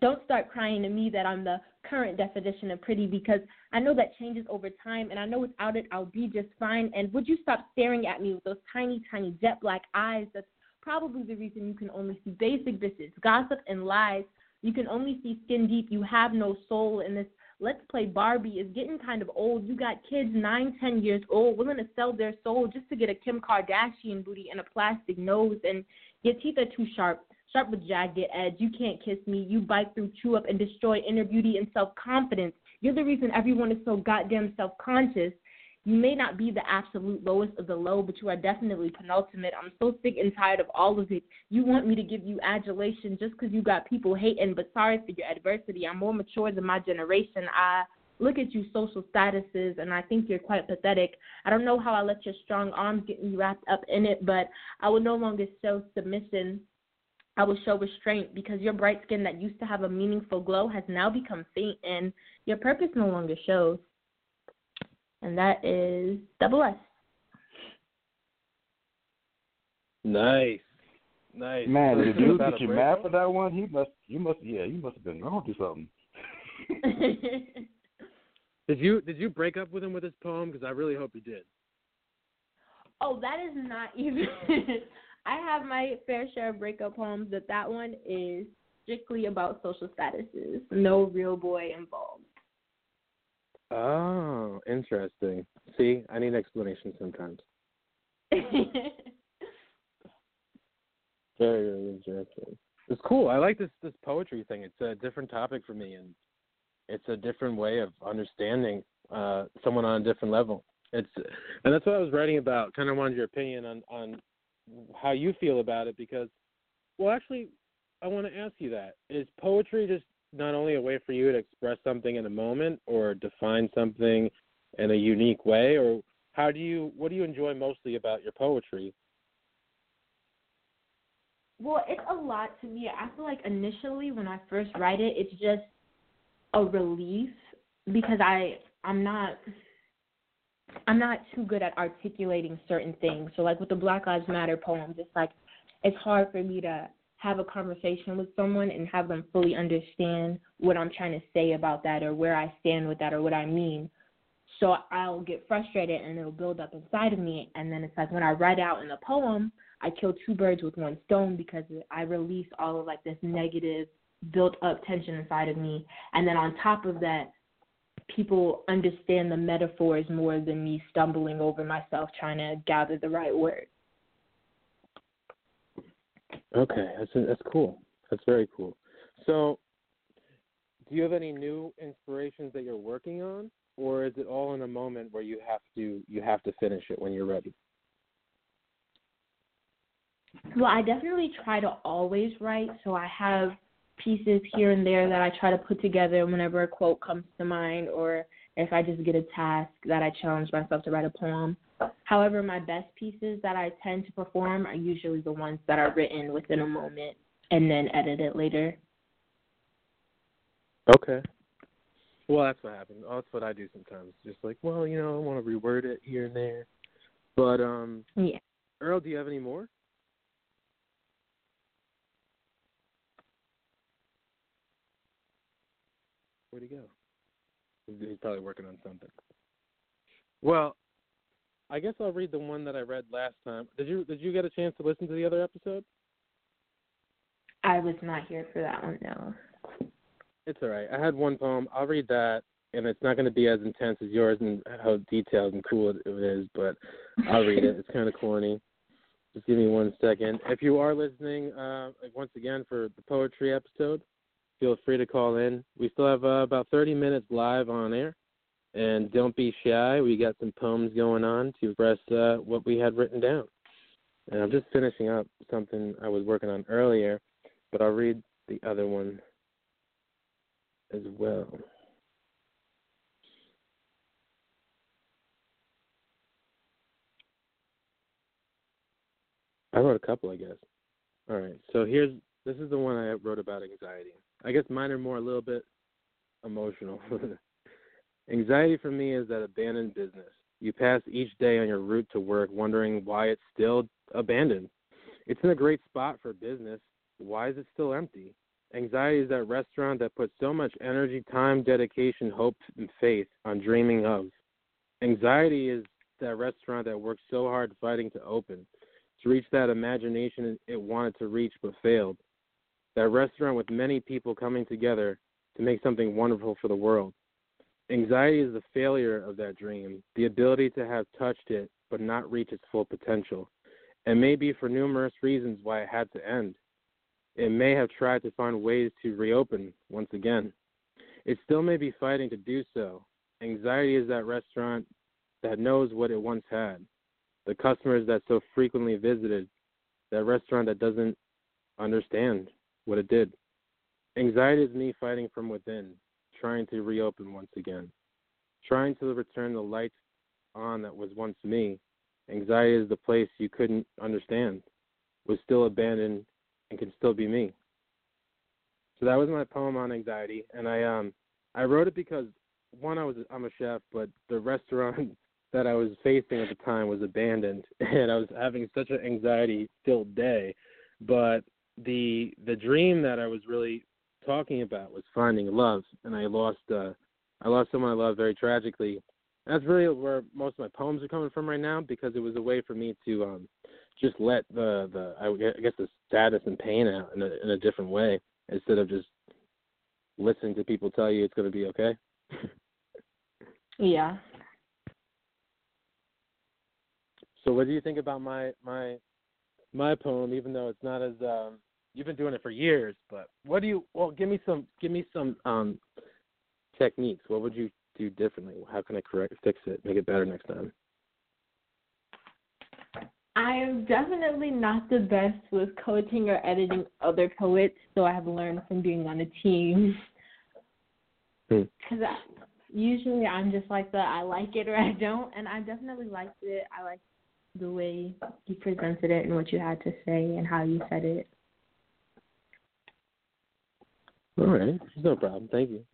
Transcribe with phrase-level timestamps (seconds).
[0.00, 3.40] don't start crying to me that I'm the current definition of pretty because
[3.72, 6.90] I know that changes over time and I know without it I'll be just fine.
[6.94, 10.46] And would you stop staring at me with those tiny, tiny jet black eyes that's
[10.80, 14.24] probably the reason you can only see basic visits, gossip, and lies.
[14.62, 15.88] You can only see skin deep.
[15.90, 17.00] You have no soul.
[17.00, 17.26] And this
[17.60, 19.66] let's play Barbie is getting kind of old.
[19.66, 23.10] You got kids nine, ten years old willing to sell their soul just to get
[23.10, 25.58] a Kim Kardashian booty and a plastic nose.
[25.64, 25.84] And
[26.22, 28.54] your teeth are too sharp, sharp with jagged edge.
[28.58, 29.46] You can't kiss me.
[29.48, 32.54] You bite through, chew up, and destroy inner beauty and self confidence.
[32.80, 35.32] You're the reason everyone is so goddamn self conscious.
[35.84, 39.54] You may not be the absolute lowest of the low, but you are definitely penultimate.
[39.58, 41.22] I'm so sick and tired of all of it.
[41.48, 44.98] You want me to give you adulation just because you got people hating, but sorry
[44.98, 45.86] for your adversity.
[45.86, 47.46] I'm more mature than my generation.
[47.54, 47.84] I
[48.18, 51.14] look at you social statuses and I think you're quite pathetic.
[51.44, 54.26] I don't know how I let your strong arms get me wrapped up in it,
[54.26, 54.48] but
[54.80, 56.60] I will no longer show submission.
[57.38, 60.66] I will show restraint because your bright skin that used to have a meaningful glow
[60.66, 62.12] has now become faint and
[62.46, 63.78] your purpose no longer shows
[65.22, 66.74] and that is double S.
[70.02, 70.58] Nice.
[71.32, 71.68] Nice.
[71.68, 74.78] Man, the dude that you mad for that one, he must you must yeah, you
[74.82, 75.88] must have been wrong to something.
[78.68, 80.50] did you did you break up with him with his poem?
[80.50, 81.42] Because I really hope you did.
[83.00, 84.26] Oh, that is not even.
[85.26, 88.46] I have my fair share of breakup poems, but that one is
[88.84, 90.60] strictly about social statuses.
[90.70, 92.24] No real boy involved.
[93.70, 95.44] Oh, interesting.
[95.76, 97.40] See, I need explanation sometimes.
[98.32, 98.50] very,
[101.38, 102.56] very interesting.
[102.88, 103.28] It's cool.
[103.28, 104.62] I like this this poetry thing.
[104.62, 106.14] It's a different topic for me, and
[106.88, 110.64] it's a different way of understanding uh, someone on a different level.
[110.94, 111.08] It's
[111.64, 112.72] and that's what I was writing about.
[112.72, 114.22] Kind of wanted your opinion on on
[115.00, 116.28] how you feel about it because,
[116.98, 117.48] well, actually,
[118.02, 121.32] I want to ask you that: is poetry just not only a way for you
[121.32, 124.30] to express something in a moment or define something
[124.78, 126.00] in a unique way, or
[126.32, 128.92] how do you what do you enjoy mostly about your poetry?
[131.60, 132.88] Well, it's a lot to me.
[132.88, 135.62] I feel like initially when I first write it, it's just
[136.54, 137.30] a relief
[137.86, 139.38] because I I'm not
[140.86, 143.30] I'm not too good at articulating certain things.
[143.36, 145.30] So like with the Black Lives Matter poems, it's like
[145.82, 150.38] it's hard for me to have a conversation with someone and have them fully understand
[150.58, 153.34] what I'm trying to say about that or where I stand with that or what
[153.34, 153.90] I mean.
[154.60, 158.10] So I'll get frustrated and it'll build up inside of me and then it's like
[158.10, 161.64] when I write out in the poem, I kill two birds with one stone because
[161.90, 163.86] I release all of like this negative
[164.32, 167.30] built up tension inside of me and then on top of that
[168.14, 173.36] people understand the metaphors more than me stumbling over myself trying to gather the right
[173.36, 173.66] words.
[176.56, 177.80] Okay, that's that's cool.
[178.10, 178.76] That's very cool.
[179.26, 179.58] So,
[180.88, 184.62] do you have any new inspirations that you're working on, or is it all in
[184.62, 187.52] a moment where you have to you have to finish it when you're ready?
[190.56, 193.50] Well, I definitely try to always write, so I have
[194.02, 197.44] pieces here and there that I try to put together whenever a quote comes to
[197.44, 201.10] mind or if I just get a task that I challenge myself to write a
[201.10, 201.56] poem.
[202.04, 205.94] However, my best pieces that I tend to perform are usually the ones that are
[205.94, 207.16] written within a moment
[207.50, 208.76] and then edited later.
[210.96, 211.22] Okay.
[212.28, 213.04] Well, that's what happens.
[213.08, 214.12] That's what I do sometimes.
[214.26, 216.66] Just like, well, you know, I want to reword it here and there.
[217.36, 218.38] But um Yeah.
[218.80, 219.68] Earl, do you have any more?
[226.58, 228.08] Where'd he go?
[228.08, 229.08] He's probably working on something.
[230.42, 230.74] Well,
[231.70, 233.68] I guess I'll read the one that I read last time.
[233.76, 235.84] Did you did you get a chance to listen to the other episode?
[237.62, 239.34] I was not here for that one, no.
[240.48, 240.88] It's all right.
[240.92, 241.68] I had one poem.
[241.72, 242.42] I'll read that,
[242.74, 245.90] and it's not going to be as intense as yours and how detailed and cool
[245.90, 246.76] it is, but
[247.30, 247.76] I'll read it.
[247.78, 248.60] It's kind of corny.
[249.34, 250.40] Just give me one second.
[250.48, 254.00] If you are listening, uh, once again for the poetry episode,
[254.60, 255.64] feel free to call in.
[255.78, 258.16] We still have uh, about 30 minutes live on air.
[258.74, 260.00] And don't be shy.
[260.00, 263.44] We got some poems going on to express uh, what we had written down.
[264.30, 267.18] And I'm just finishing up something I was working on earlier,
[267.72, 269.20] but I'll read the other one
[270.92, 271.46] as well.
[279.72, 280.56] I wrote a couple, I guess.
[281.30, 281.58] All right.
[281.72, 282.12] So here's
[282.44, 284.10] this is the one I wrote about anxiety.
[284.44, 285.64] I guess mine are more a little bit
[286.44, 287.00] emotional.
[288.30, 290.28] Anxiety for me is that abandoned business.
[290.60, 294.68] You pass each day on your route to work wondering why it's still abandoned.
[295.26, 296.80] It's in a great spot for business.
[297.18, 298.34] Why is it still empty?
[298.74, 303.60] Anxiety is that restaurant that puts so much energy, time, dedication, hope, and faith on
[303.60, 304.26] dreaming of.
[305.02, 305.84] Anxiety is
[306.20, 308.66] that restaurant that worked so hard fighting to open,
[309.22, 312.16] to reach that imagination it wanted to reach but failed.
[312.98, 315.20] That restaurant with many people coming together
[315.56, 317.14] to make something wonderful for the world.
[317.92, 322.28] Anxiety is the failure of that dream, the ability to have touched it but not
[322.28, 323.48] reach its full potential,
[324.06, 326.56] and may be for numerous reasons why it had to end.
[327.36, 330.52] It may have tried to find ways to reopen once again.
[331.24, 333.04] It still may be fighting to do so.
[333.40, 334.84] Anxiety is that restaurant
[335.44, 336.84] that knows what it once had,
[337.46, 339.48] the customers that so frequently visited,
[340.10, 341.16] that restaurant that doesn't
[341.78, 342.48] understand
[342.88, 343.32] what it did.
[344.16, 345.90] Anxiety is me fighting from within,
[346.40, 347.90] trying to reopen once again,
[348.66, 349.92] trying to return the light
[350.54, 351.78] on that was once me.
[352.30, 354.62] Anxiety is the place you couldn't understand,
[355.26, 356.24] was still abandoned,
[356.70, 357.52] and can still be me.
[358.98, 361.12] So that was my poem on anxiety, and I um
[361.54, 362.26] I wrote it because
[362.80, 365.16] one I was I'm a chef, but the restaurant
[365.52, 369.00] that I was facing at the time was abandoned, and I was having such an
[369.04, 370.54] anxiety filled day.
[371.00, 371.44] But
[371.84, 373.84] the the dream that I was really
[374.26, 376.92] talking about was finding love, and I lost uh,
[377.42, 379.02] I lost someone I love very tragically.
[379.46, 382.36] That's really where most of my poems are coming from right now because it was
[382.36, 383.48] a way for me to um,
[384.00, 387.58] just let the the I guess the sadness and pain out in a in a
[387.58, 389.08] different way instead of just
[390.18, 391.96] listening to people tell you it's going to be okay.
[393.78, 394.16] yeah.
[397.44, 398.96] So what do you think about my my
[399.72, 401.58] my poem even though it's not as um
[401.98, 403.84] you've been doing it for years, but what do you?
[403.92, 404.66] Well, give me some.
[404.80, 405.78] Give me some um,
[406.78, 407.24] techniques.
[407.26, 408.54] What would you do differently?
[408.70, 410.72] How can I correct, fix it, make it better next time?
[413.34, 418.26] I am definitely not the best with coaching or editing other poets, so I have
[418.26, 419.96] learned from being on a team.
[421.48, 422.04] Because hmm.
[422.72, 426.42] usually I'm just like the I like it or I don't, and I definitely liked
[426.42, 426.64] it.
[426.76, 427.02] I liked
[427.58, 428.14] the way
[428.46, 431.28] you presented it and what you had to say and how you said it.
[434.38, 435.48] All right, no problem.
[435.50, 435.84] Thank you.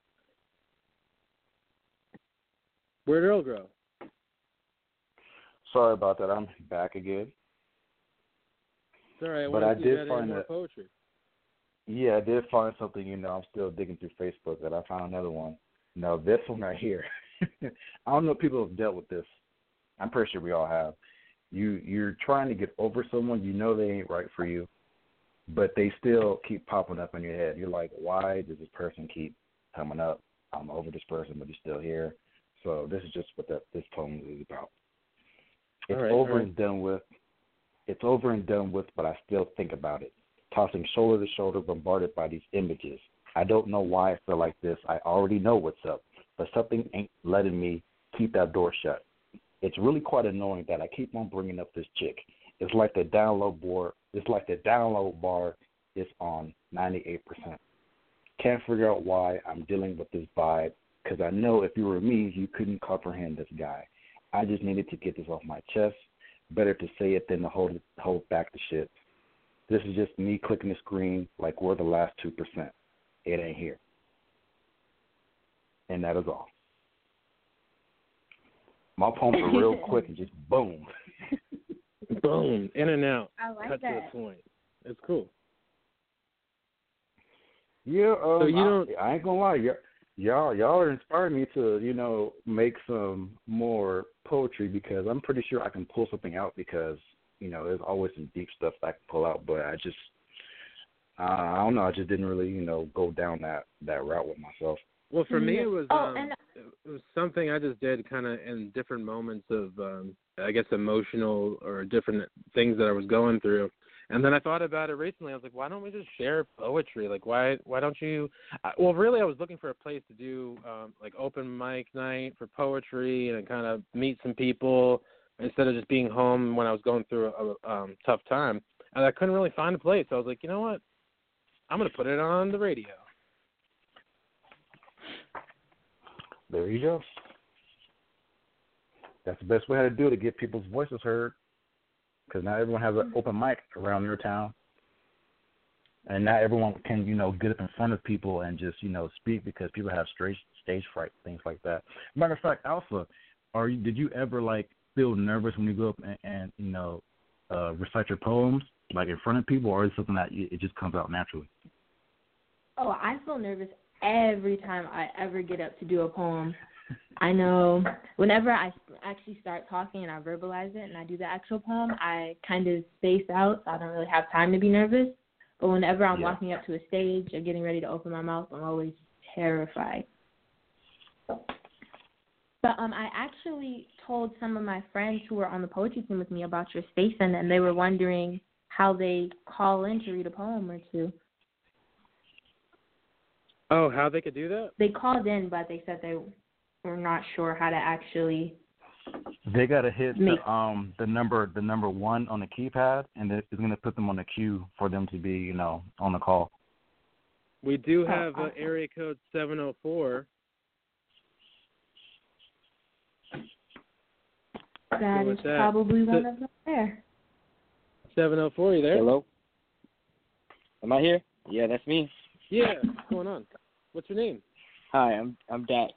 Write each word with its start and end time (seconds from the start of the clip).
Where'd 3.07 3.25
Earl 3.25 3.43
grow? 3.43 3.69
Sorry 5.73 5.95
about 5.95 6.19
that. 6.19 6.31
I'm 6.31 6.47
back 6.69 6.95
again. 6.95 7.29
Sorry, 9.19 9.47
I 9.47 9.49
but 9.49 9.65
I 9.65 9.75
did 9.75 10.09
find 10.09 10.31
that 10.31 10.47
poetry. 10.47 10.85
Yeah, 11.87 12.17
I 12.17 12.21
did 12.21 12.45
find 12.51 12.75
something. 12.79 13.07
You 13.07 13.17
know, 13.17 13.31
I'm 13.31 13.43
still 13.51 13.71
digging 13.71 13.97
through 13.97 14.11
Facebook, 14.21 14.61
that 14.63 14.73
I 14.73 14.83
found 14.89 15.13
another 15.13 15.31
one. 15.31 15.57
Now 15.97 16.17
this 16.17 16.41
one 16.47 16.61
right 16.61 16.77
here. 16.77 17.05
I 17.63 18.11
don't 18.11 18.27
know 18.27 18.33
if 18.33 18.39
people 18.39 18.67
have 18.67 18.77
dealt 18.77 18.95
with 18.95 19.09
this. 19.09 19.25
I'm 19.99 20.11
pretty 20.11 20.31
sure 20.33 20.41
we 20.41 20.53
all 20.53 20.67
have. 20.67 20.95
You 21.51 21.81
you're 21.85 22.17
trying 22.25 22.49
to 22.49 22.55
get 22.55 22.75
over 22.79 23.07
someone, 23.11 23.43
you 23.43 23.53
know 23.53 23.77
they 23.77 23.91
ain't 23.91 24.11
right 24.11 24.27
for 24.35 24.45
you, 24.45 24.67
but 25.49 25.73
they 25.77 25.93
still 25.99 26.41
keep 26.47 26.67
popping 26.67 26.99
up 26.99 27.15
in 27.15 27.23
your 27.23 27.37
head. 27.37 27.57
You're 27.59 27.69
like, 27.69 27.91
why 27.95 28.43
does 28.43 28.59
this 28.59 28.69
person 28.73 29.09
keep 29.13 29.35
coming 29.75 30.01
up? 30.01 30.21
I'm 30.53 30.71
over 30.71 30.91
this 30.91 31.03
person, 31.09 31.35
but 31.39 31.49
he's 31.49 31.57
still 31.61 31.81
here. 31.81 32.15
So 32.63 32.89
this 32.91 33.03
is 33.03 33.11
just 33.13 33.29
what 33.37 33.49
that 33.49 33.63
this 33.73 33.85
poem 33.93 34.23
is 34.27 34.47
about. 34.49 34.71
It's 35.89 36.01
right, 36.01 36.11
over 36.11 36.35
right. 36.35 36.45
and 36.45 36.57
done 36.57 36.81
with. 36.81 37.03
It's 37.87 38.01
over 38.03 38.31
and 38.31 38.47
done 38.47 38.73
with, 38.73 38.87
but 38.97 39.05
I 39.05 39.17
still 39.27 39.51
think 39.57 39.73
about 39.73 40.03
it. 40.03 40.13
Tossing 40.55 40.87
shoulder 40.95 41.23
to 41.23 41.31
shoulder, 41.33 41.61
bombarded 41.61 42.15
by 42.15 42.29
these 42.29 42.43
images. 42.53 42.99
I 43.37 43.45
don't 43.45 43.69
know 43.69 43.81
why 43.81 44.13
I 44.13 44.19
feel 44.25 44.39
like 44.39 44.55
this. 44.63 44.79
I 44.89 44.99
already 44.99 45.39
know 45.39 45.57
what's 45.57 45.85
up, 45.87 46.03
but 46.39 46.47
something 46.55 46.89
ain't 46.95 47.11
letting 47.25 47.61
me 47.61 47.83
keep 48.17 48.33
that 48.33 48.53
door 48.53 48.73
shut. 48.83 49.05
It's 49.61 49.77
really 49.77 50.01
quite 50.01 50.25
annoying 50.25 50.65
that 50.69 50.81
I 50.81 50.87
keep 50.87 51.15
on 51.15 51.29
bringing 51.29 51.59
up 51.59 51.75
this 51.75 51.87
chick. 51.97 52.17
It's 52.61 52.73
like 52.73 52.95
the 52.95 53.03
download 53.03 53.61
board. 53.61 53.93
It's 54.15 54.29
like 54.29 54.47
the 54.47 54.61
download 54.65 55.21
bar 55.21 55.57
is 55.97 56.07
on 56.21 56.55
98%. 56.75 57.21
Can't 58.41 58.63
figure 58.67 58.91
out 58.91 59.05
why 59.05 59.39
I'm 59.49 59.65
dealing 59.65 59.97
with 59.97 60.11
this 60.13 60.27
vibe 60.37 60.73
because 61.03 61.21
I 61.21 61.31
know 61.31 61.63
if 61.63 61.73
you 61.77 61.85
were 61.85 62.01
me, 62.01 62.33
you 62.35 62.47
couldn't 62.49 62.81
comprehend 62.81 63.37
this 63.37 63.49
guy. 63.59 63.87
I 64.33 64.45
just 64.45 64.63
needed 64.63 64.89
to 64.91 64.97
get 64.97 65.17
this 65.17 65.29
off 65.29 65.43
my 65.45 65.61
chest. 65.73 65.97
Better 66.51 66.75
to 66.75 66.87
say 66.99 67.15
it 67.15 67.27
than 67.29 67.43
to 67.43 67.49
hold 67.49 67.79
hold 67.99 68.29
back 68.29 68.53
the 68.53 68.59
shit. 68.71 68.91
This 69.69 69.81
is 69.87 69.95
just 69.95 70.17
me 70.19 70.39
clicking 70.45 70.71
the 70.71 70.77
screen 70.77 71.29
like 71.39 71.61
we're 71.61 71.75
the 71.75 71.83
last 71.83 72.13
two 72.23 72.31
percent. 72.31 72.71
It 73.25 73.41
ain't 73.41 73.57
here. 73.57 73.79
And 75.89 76.03
that 76.05 76.17
is 76.17 76.25
all. 76.27 76.47
My 78.97 79.11
poems 79.19 79.39
are 79.43 79.59
real 79.59 79.77
quick 79.77 80.09
and 80.09 80.17
just 80.17 80.33
boom. 80.49 80.87
Boom. 82.23 82.71
In 82.75 82.89
and 82.89 83.05
out. 83.05 83.31
I 83.39 83.51
like 83.53 83.69
Cut 83.69 83.83
that. 83.83 83.89
to 83.89 84.01
the 84.05 84.19
point. 84.19 84.39
It's 84.85 85.01
cool. 85.07 85.29
Yeah, 87.87 88.13
um, 88.13 88.41
so 88.41 88.47
you 88.47 88.61
I, 88.61 88.65
don't. 88.65 88.91
I 89.01 89.15
ain't 89.15 89.23
gonna 89.23 89.39
lie, 89.39 89.55
y'all, 89.57 89.75
y'all, 90.17 90.55
y'all 90.55 90.81
are 90.81 90.91
inspiring 90.91 91.37
me 91.37 91.47
to, 91.55 91.79
you 91.81 91.93
know, 91.93 92.33
make 92.47 92.77
some 92.87 93.31
more 93.47 94.05
poetry 94.27 94.69
because 94.69 95.07
I'm 95.07 95.21
pretty 95.21 95.45
sure 95.49 95.63
I 95.63 95.69
can 95.69 95.85
pull 95.87 96.07
something 96.11 96.37
out 96.37 96.55
because, 96.57 96.99
you 97.41 97.51
know, 97.51 97.65
there's 97.65 97.81
always 97.87 98.13
some 98.15 98.31
deep 98.35 98.49
stuff 98.57 98.73
I 98.83 98.93
can 98.93 99.01
pull 99.11 99.27
out, 99.27 99.45
but 99.47 99.61
I 99.61 99.77
just, 99.83 99.97
uh, 101.19 101.25
I 101.25 101.57
don't 101.57 101.75
know, 101.75 101.83
I 101.83 101.93
just 101.93 102.09
didn't 102.09 102.27
really, 102.27 102.49
you 102.49 102.63
know, 102.63 102.89
go 102.95 103.11
down 103.11 103.41
that 103.43 103.65
that 103.83 104.03
route 104.05 104.29
with 104.29 104.39
myself. 104.39 104.79
Well, 105.11 105.27
for 105.29 105.41
me, 105.41 105.61
it 105.61 105.67
was 105.67 105.87
oh, 105.91 105.97
um, 105.97 106.17
and... 106.17 106.33
something 107.15 107.51
I 107.51 107.59
just 107.59 107.81
did 107.81 108.09
kind 108.09 108.27
of 108.27 108.39
in 108.41 108.71
different 108.75 109.05
moments 109.05 109.47
of, 109.51 109.79
um, 109.79 110.17
I 110.39 110.51
guess, 110.51 110.65
emotional 110.73 111.57
or 111.63 111.85
different 111.85 112.29
things 112.55 112.77
that 112.79 112.85
I 112.85 112.93
was 112.93 113.07
going 113.07 113.41
through. 113.41 113.71
And 114.11 114.23
then 114.23 114.35
I 114.35 114.39
thought 114.39 114.61
about 114.61 114.91
it 114.91 114.95
recently. 114.95 115.33
I 115.33 115.37
was 115.37 115.43
like, 115.43 115.55
why 115.55 115.69
don't 115.69 115.83
we 115.83 115.91
just 115.91 116.09
share 116.19 116.45
poetry? 116.59 117.09
Like, 117.09 117.25
why 117.25 117.57
why 117.65 117.81
don't 117.81 117.97
you? 118.01 118.29
I, 118.63 118.73
well, 118.77 118.93
really, 118.93 119.21
I 119.21 119.25
was 119.25 119.37
looking 119.41 119.57
for 119.57 119.71
a 119.71 119.75
place 119.75 120.03
to 120.09 120.15
do 120.15 120.59
um, 120.69 120.93
like 121.01 121.15
open 121.19 121.57
mic 121.57 121.87
night 121.95 122.35
for 122.39 122.47
poetry 122.47 123.31
and 123.31 123.49
kind 123.49 123.67
of 123.67 123.83
meet 123.95 124.19
some 124.23 124.35
people 124.35 125.01
instead 125.39 125.67
of 125.69 125.75
just 125.75 125.89
being 125.89 126.11
home 126.11 126.55
when 126.55 126.67
I 126.67 126.73
was 126.73 126.83
going 126.85 127.05
through 127.09 127.33
a, 127.33 127.69
a 127.69 127.83
um, 127.83 127.97
tough 128.05 128.21
time. 128.29 128.61
And 128.95 129.05
I 129.05 129.11
couldn't 129.11 129.35
really 129.35 129.53
find 129.57 129.75
a 129.75 129.79
place. 129.79 130.07
So 130.11 130.17
I 130.17 130.19
was 130.19 130.27
like, 130.27 130.43
you 130.43 130.49
know 130.49 130.61
what? 130.61 130.81
I'm 131.71 131.79
gonna 131.79 131.91
put 131.97 132.07
it 132.07 132.21
on 132.21 132.53
the 132.53 132.59
radio. 132.59 133.04
There 136.51 136.69
you 136.69 136.81
go. 136.81 137.01
That's 139.25 139.39
the 139.39 139.47
best 139.47 139.69
way 139.69 139.79
to 139.79 139.91
do 139.91 140.09
it 140.09 140.11
to 140.11 140.17
get 140.17 140.37
people's 140.37 140.67
voices 140.71 141.01
heard 141.03 141.33
because 142.27 142.45
not 142.45 142.61
everyone 142.61 142.83
has 142.83 142.95
an 142.95 143.13
open 143.15 143.39
mic 143.39 143.59
around 143.77 144.05
your 144.05 144.17
town, 144.17 144.53
and 146.07 146.25
not 146.25 146.43
everyone 146.43 146.75
can 146.85 147.07
you 147.07 147.15
know 147.15 147.33
get 147.33 147.51
up 147.51 147.61
in 147.61 147.69
front 147.77 147.93
of 147.93 148.03
people 148.05 148.43
and 148.43 148.59
just 148.59 148.83
you 148.83 148.89
know 148.89 149.09
speak 149.17 149.45
because 149.45 149.71
people 149.73 149.91
have 149.91 150.07
stage 150.15 150.37
stage 150.63 150.85
fright, 150.93 151.13
things 151.25 151.41
like 151.45 151.61
that. 151.63 151.83
Matter 152.15 152.35
of 152.35 152.41
fact, 152.41 152.67
Alpha, 152.67 153.07
are 153.55 153.69
you 153.69 153.79
did 153.83 153.97
you 153.97 154.11
ever 154.11 154.43
like 154.43 154.69
feel 154.95 155.15
nervous 155.15 155.57
when 155.57 155.67
you 155.67 155.75
go 155.75 155.89
up 155.91 156.01
and, 156.05 156.19
and 156.25 156.53
you 156.59 156.67
know 156.67 157.03
uh, 157.51 157.73
recite 157.75 158.09
your 158.09 158.19
poems 158.19 158.63
like 158.93 159.09
in 159.09 159.19
front 159.25 159.39
of 159.39 159.47
people, 159.47 159.71
or 159.71 159.85
is 159.85 159.91
it 159.91 159.97
something 159.97 160.15
that 160.15 160.33
you, 160.33 160.49
it 160.51 160.61
just 160.61 160.75
comes 160.77 160.95
out 160.95 161.11
naturally? 161.11 161.49
Oh, 162.77 162.91
I 162.91 163.17
feel 163.25 163.39
nervous 163.39 163.69
every 164.05 164.59
time 164.59 164.87
I 164.93 165.09
ever 165.19 165.43
get 165.43 165.61
up 165.61 165.79
to 165.79 165.85
do 165.85 166.03
a 166.03 166.09
poem. 166.09 166.55
I 167.19 167.33
know 167.33 167.83
whenever 168.17 168.53
I 168.53 168.73
actually 169.03 169.39
start 169.41 169.69
talking 169.71 170.03
and 170.03 170.13
I 170.13 170.21
verbalize 170.21 170.75
it 170.75 170.89
and 170.89 170.97
I 170.97 171.05
do 171.05 171.17
the 171.17 171.25
actual 171.25 171.61
poem, 171.61 171.93
I 172.01 172.37
kind 172.47 172.67
of 172.67 172.85
space 172.99 173.25
out, 173.35 173.63
so 173.65 173.71
I 173.71 173.79
don't 173.79 173.89
really 173.89 174.07
have 174.07 174.31
time 174.31 174.53
to 174.53 174.59
be 174.59 174.69
nervous. 174.69 175.09
But 175.61 175.69
whenever 175.69 176.05
I'm 176.05 176.21
yeah. 176.21 176.27
walking 176.27 176.53
up 176.53 176.67
to 176.67 176.75
a 176.75 176.87
stage 176.89 177.29
or 177.33 177.41
getting 177.41 177.63
ready 177.63 177.81
to 177.81 177.89
open 177.89 178.13
my 178.13 178.21
mouth, 178.21 178.49
I'm 178.53 178.63
always 178.65 178.93
terrified. 179.35 180.05
But 181.27 182.79
um, 182.79 182.93
I 182.93 183.09
actually 183.15 183.87
told 184.07 184.33
some 184.41 184.57
of 184.57 184.63
my 184.63 184.83
friends 184.93 185.21
who 185.29 185.37
were 185.37 185.47
on 185.47 185.63
the 185.63 185.69
poetry 185.69 186.03
team 186.03 186.19
with 186.19 186.31
me 186.31 186.43
about 186.43 186.67
your 186.75 186.83
station, 186.93 187.37
and 187.37 187.51
they 187.51 187.61
were 187.61 187.75
wondering 187.75 188.41
how 188.69 188.93
they 188.93 189.31
call 189.47 189.85
in 189.85 190.01
to 190.01 190.13
read 190.13 190.27
a 190.27 190.31
poem 190.31 190.71
or 190.71 190.81
two. 190.91 191.13
Oh, 193.75 193.91
how 193.91 194.09
they 194.09 194.21
could 194.21 194.35
do 194.35 194.49
that? 194.51 194.71
They 194.79 194.89
called 194.89 195.27
in, 195.27 195.49
but 195.49 195.67
they 195.69 195.83
said 195.85 195.99
they 196.01 196.15
we're 196.85 196.97
not 196.97 197.23
sure 197.35 197.57
how 197.59 197.71
to 197.71 197.77
actually. 197.77 198.55
They 199.53 199.67
gotta 199.67 199.91
hit 199.91 200.17
make... 200.17 200.39
the 200.39 200.51
um 200.51 200.93
the 201.01 201.07
number 201.07 201.51
the 201.53 201.61
number 201.61 201.89
one 201.89 202.29
on 202.29 202.39
the 202.39 202.47
keypad, 202.47 203.07
and 203.17 203.33
it's 203.33 203.49
gonna 203.59 203.77
put 203.77 203.97
them 203.97 204.09
on 204.09 204.15
the 204.15 204.25
queue 204.33 204.65
for 204.79 204.89
them 204.89 205.09
to 205.09 205.19
be 205.19 205.33
you 205.33 205.55
know 205.55 205.83
on 205.99 206.13
the 206.13 206.21
call. 206.21 206.53
We 207.65 207.77
do 207.77 208.05
oh, 208.05 208.07
have 208.07 208.35
oh, 208.37 208.43
awesome. 208.43 208.53
uh, 208.57 208.63
area 208.63 208.87
code 208.95 209.19
seven 209.33 209.57
zero 209.57 209.71
oh 209.71 209.77
four. 209.83 210.27
That 214.93 215.27
is 215.27 215.39
that? 215.43 215.57
probably 215.57 216.05
one 216.05 216.27
of 216.27 216.39
them 216.39 216.49
there. 216.65 217.03
Seven 218.15 218.39
zero 218.39 218.53
four, 218.55 218.77
you 218.77 218.83
there? 218.83 218.99
Hello. 218.99 219.25
Am 220.85 220.93
I 220.93 221.01
here? 221.01 221.21
Yeah, 221.51 221.67
that's 221.67 221.85
me. 221.89 222.09
Yeah, 222.51 222.75
what's 222.85 223.11
going 223.11 223.27
on? 223.27 223.47
What's 223.95 224.11
your 224.11 224.19
name? 224.19 224.43
Hi, 224.91 225.13
I'm 225.13 225.37
I'm 225.49 225.65
Dax. 225.67 225.93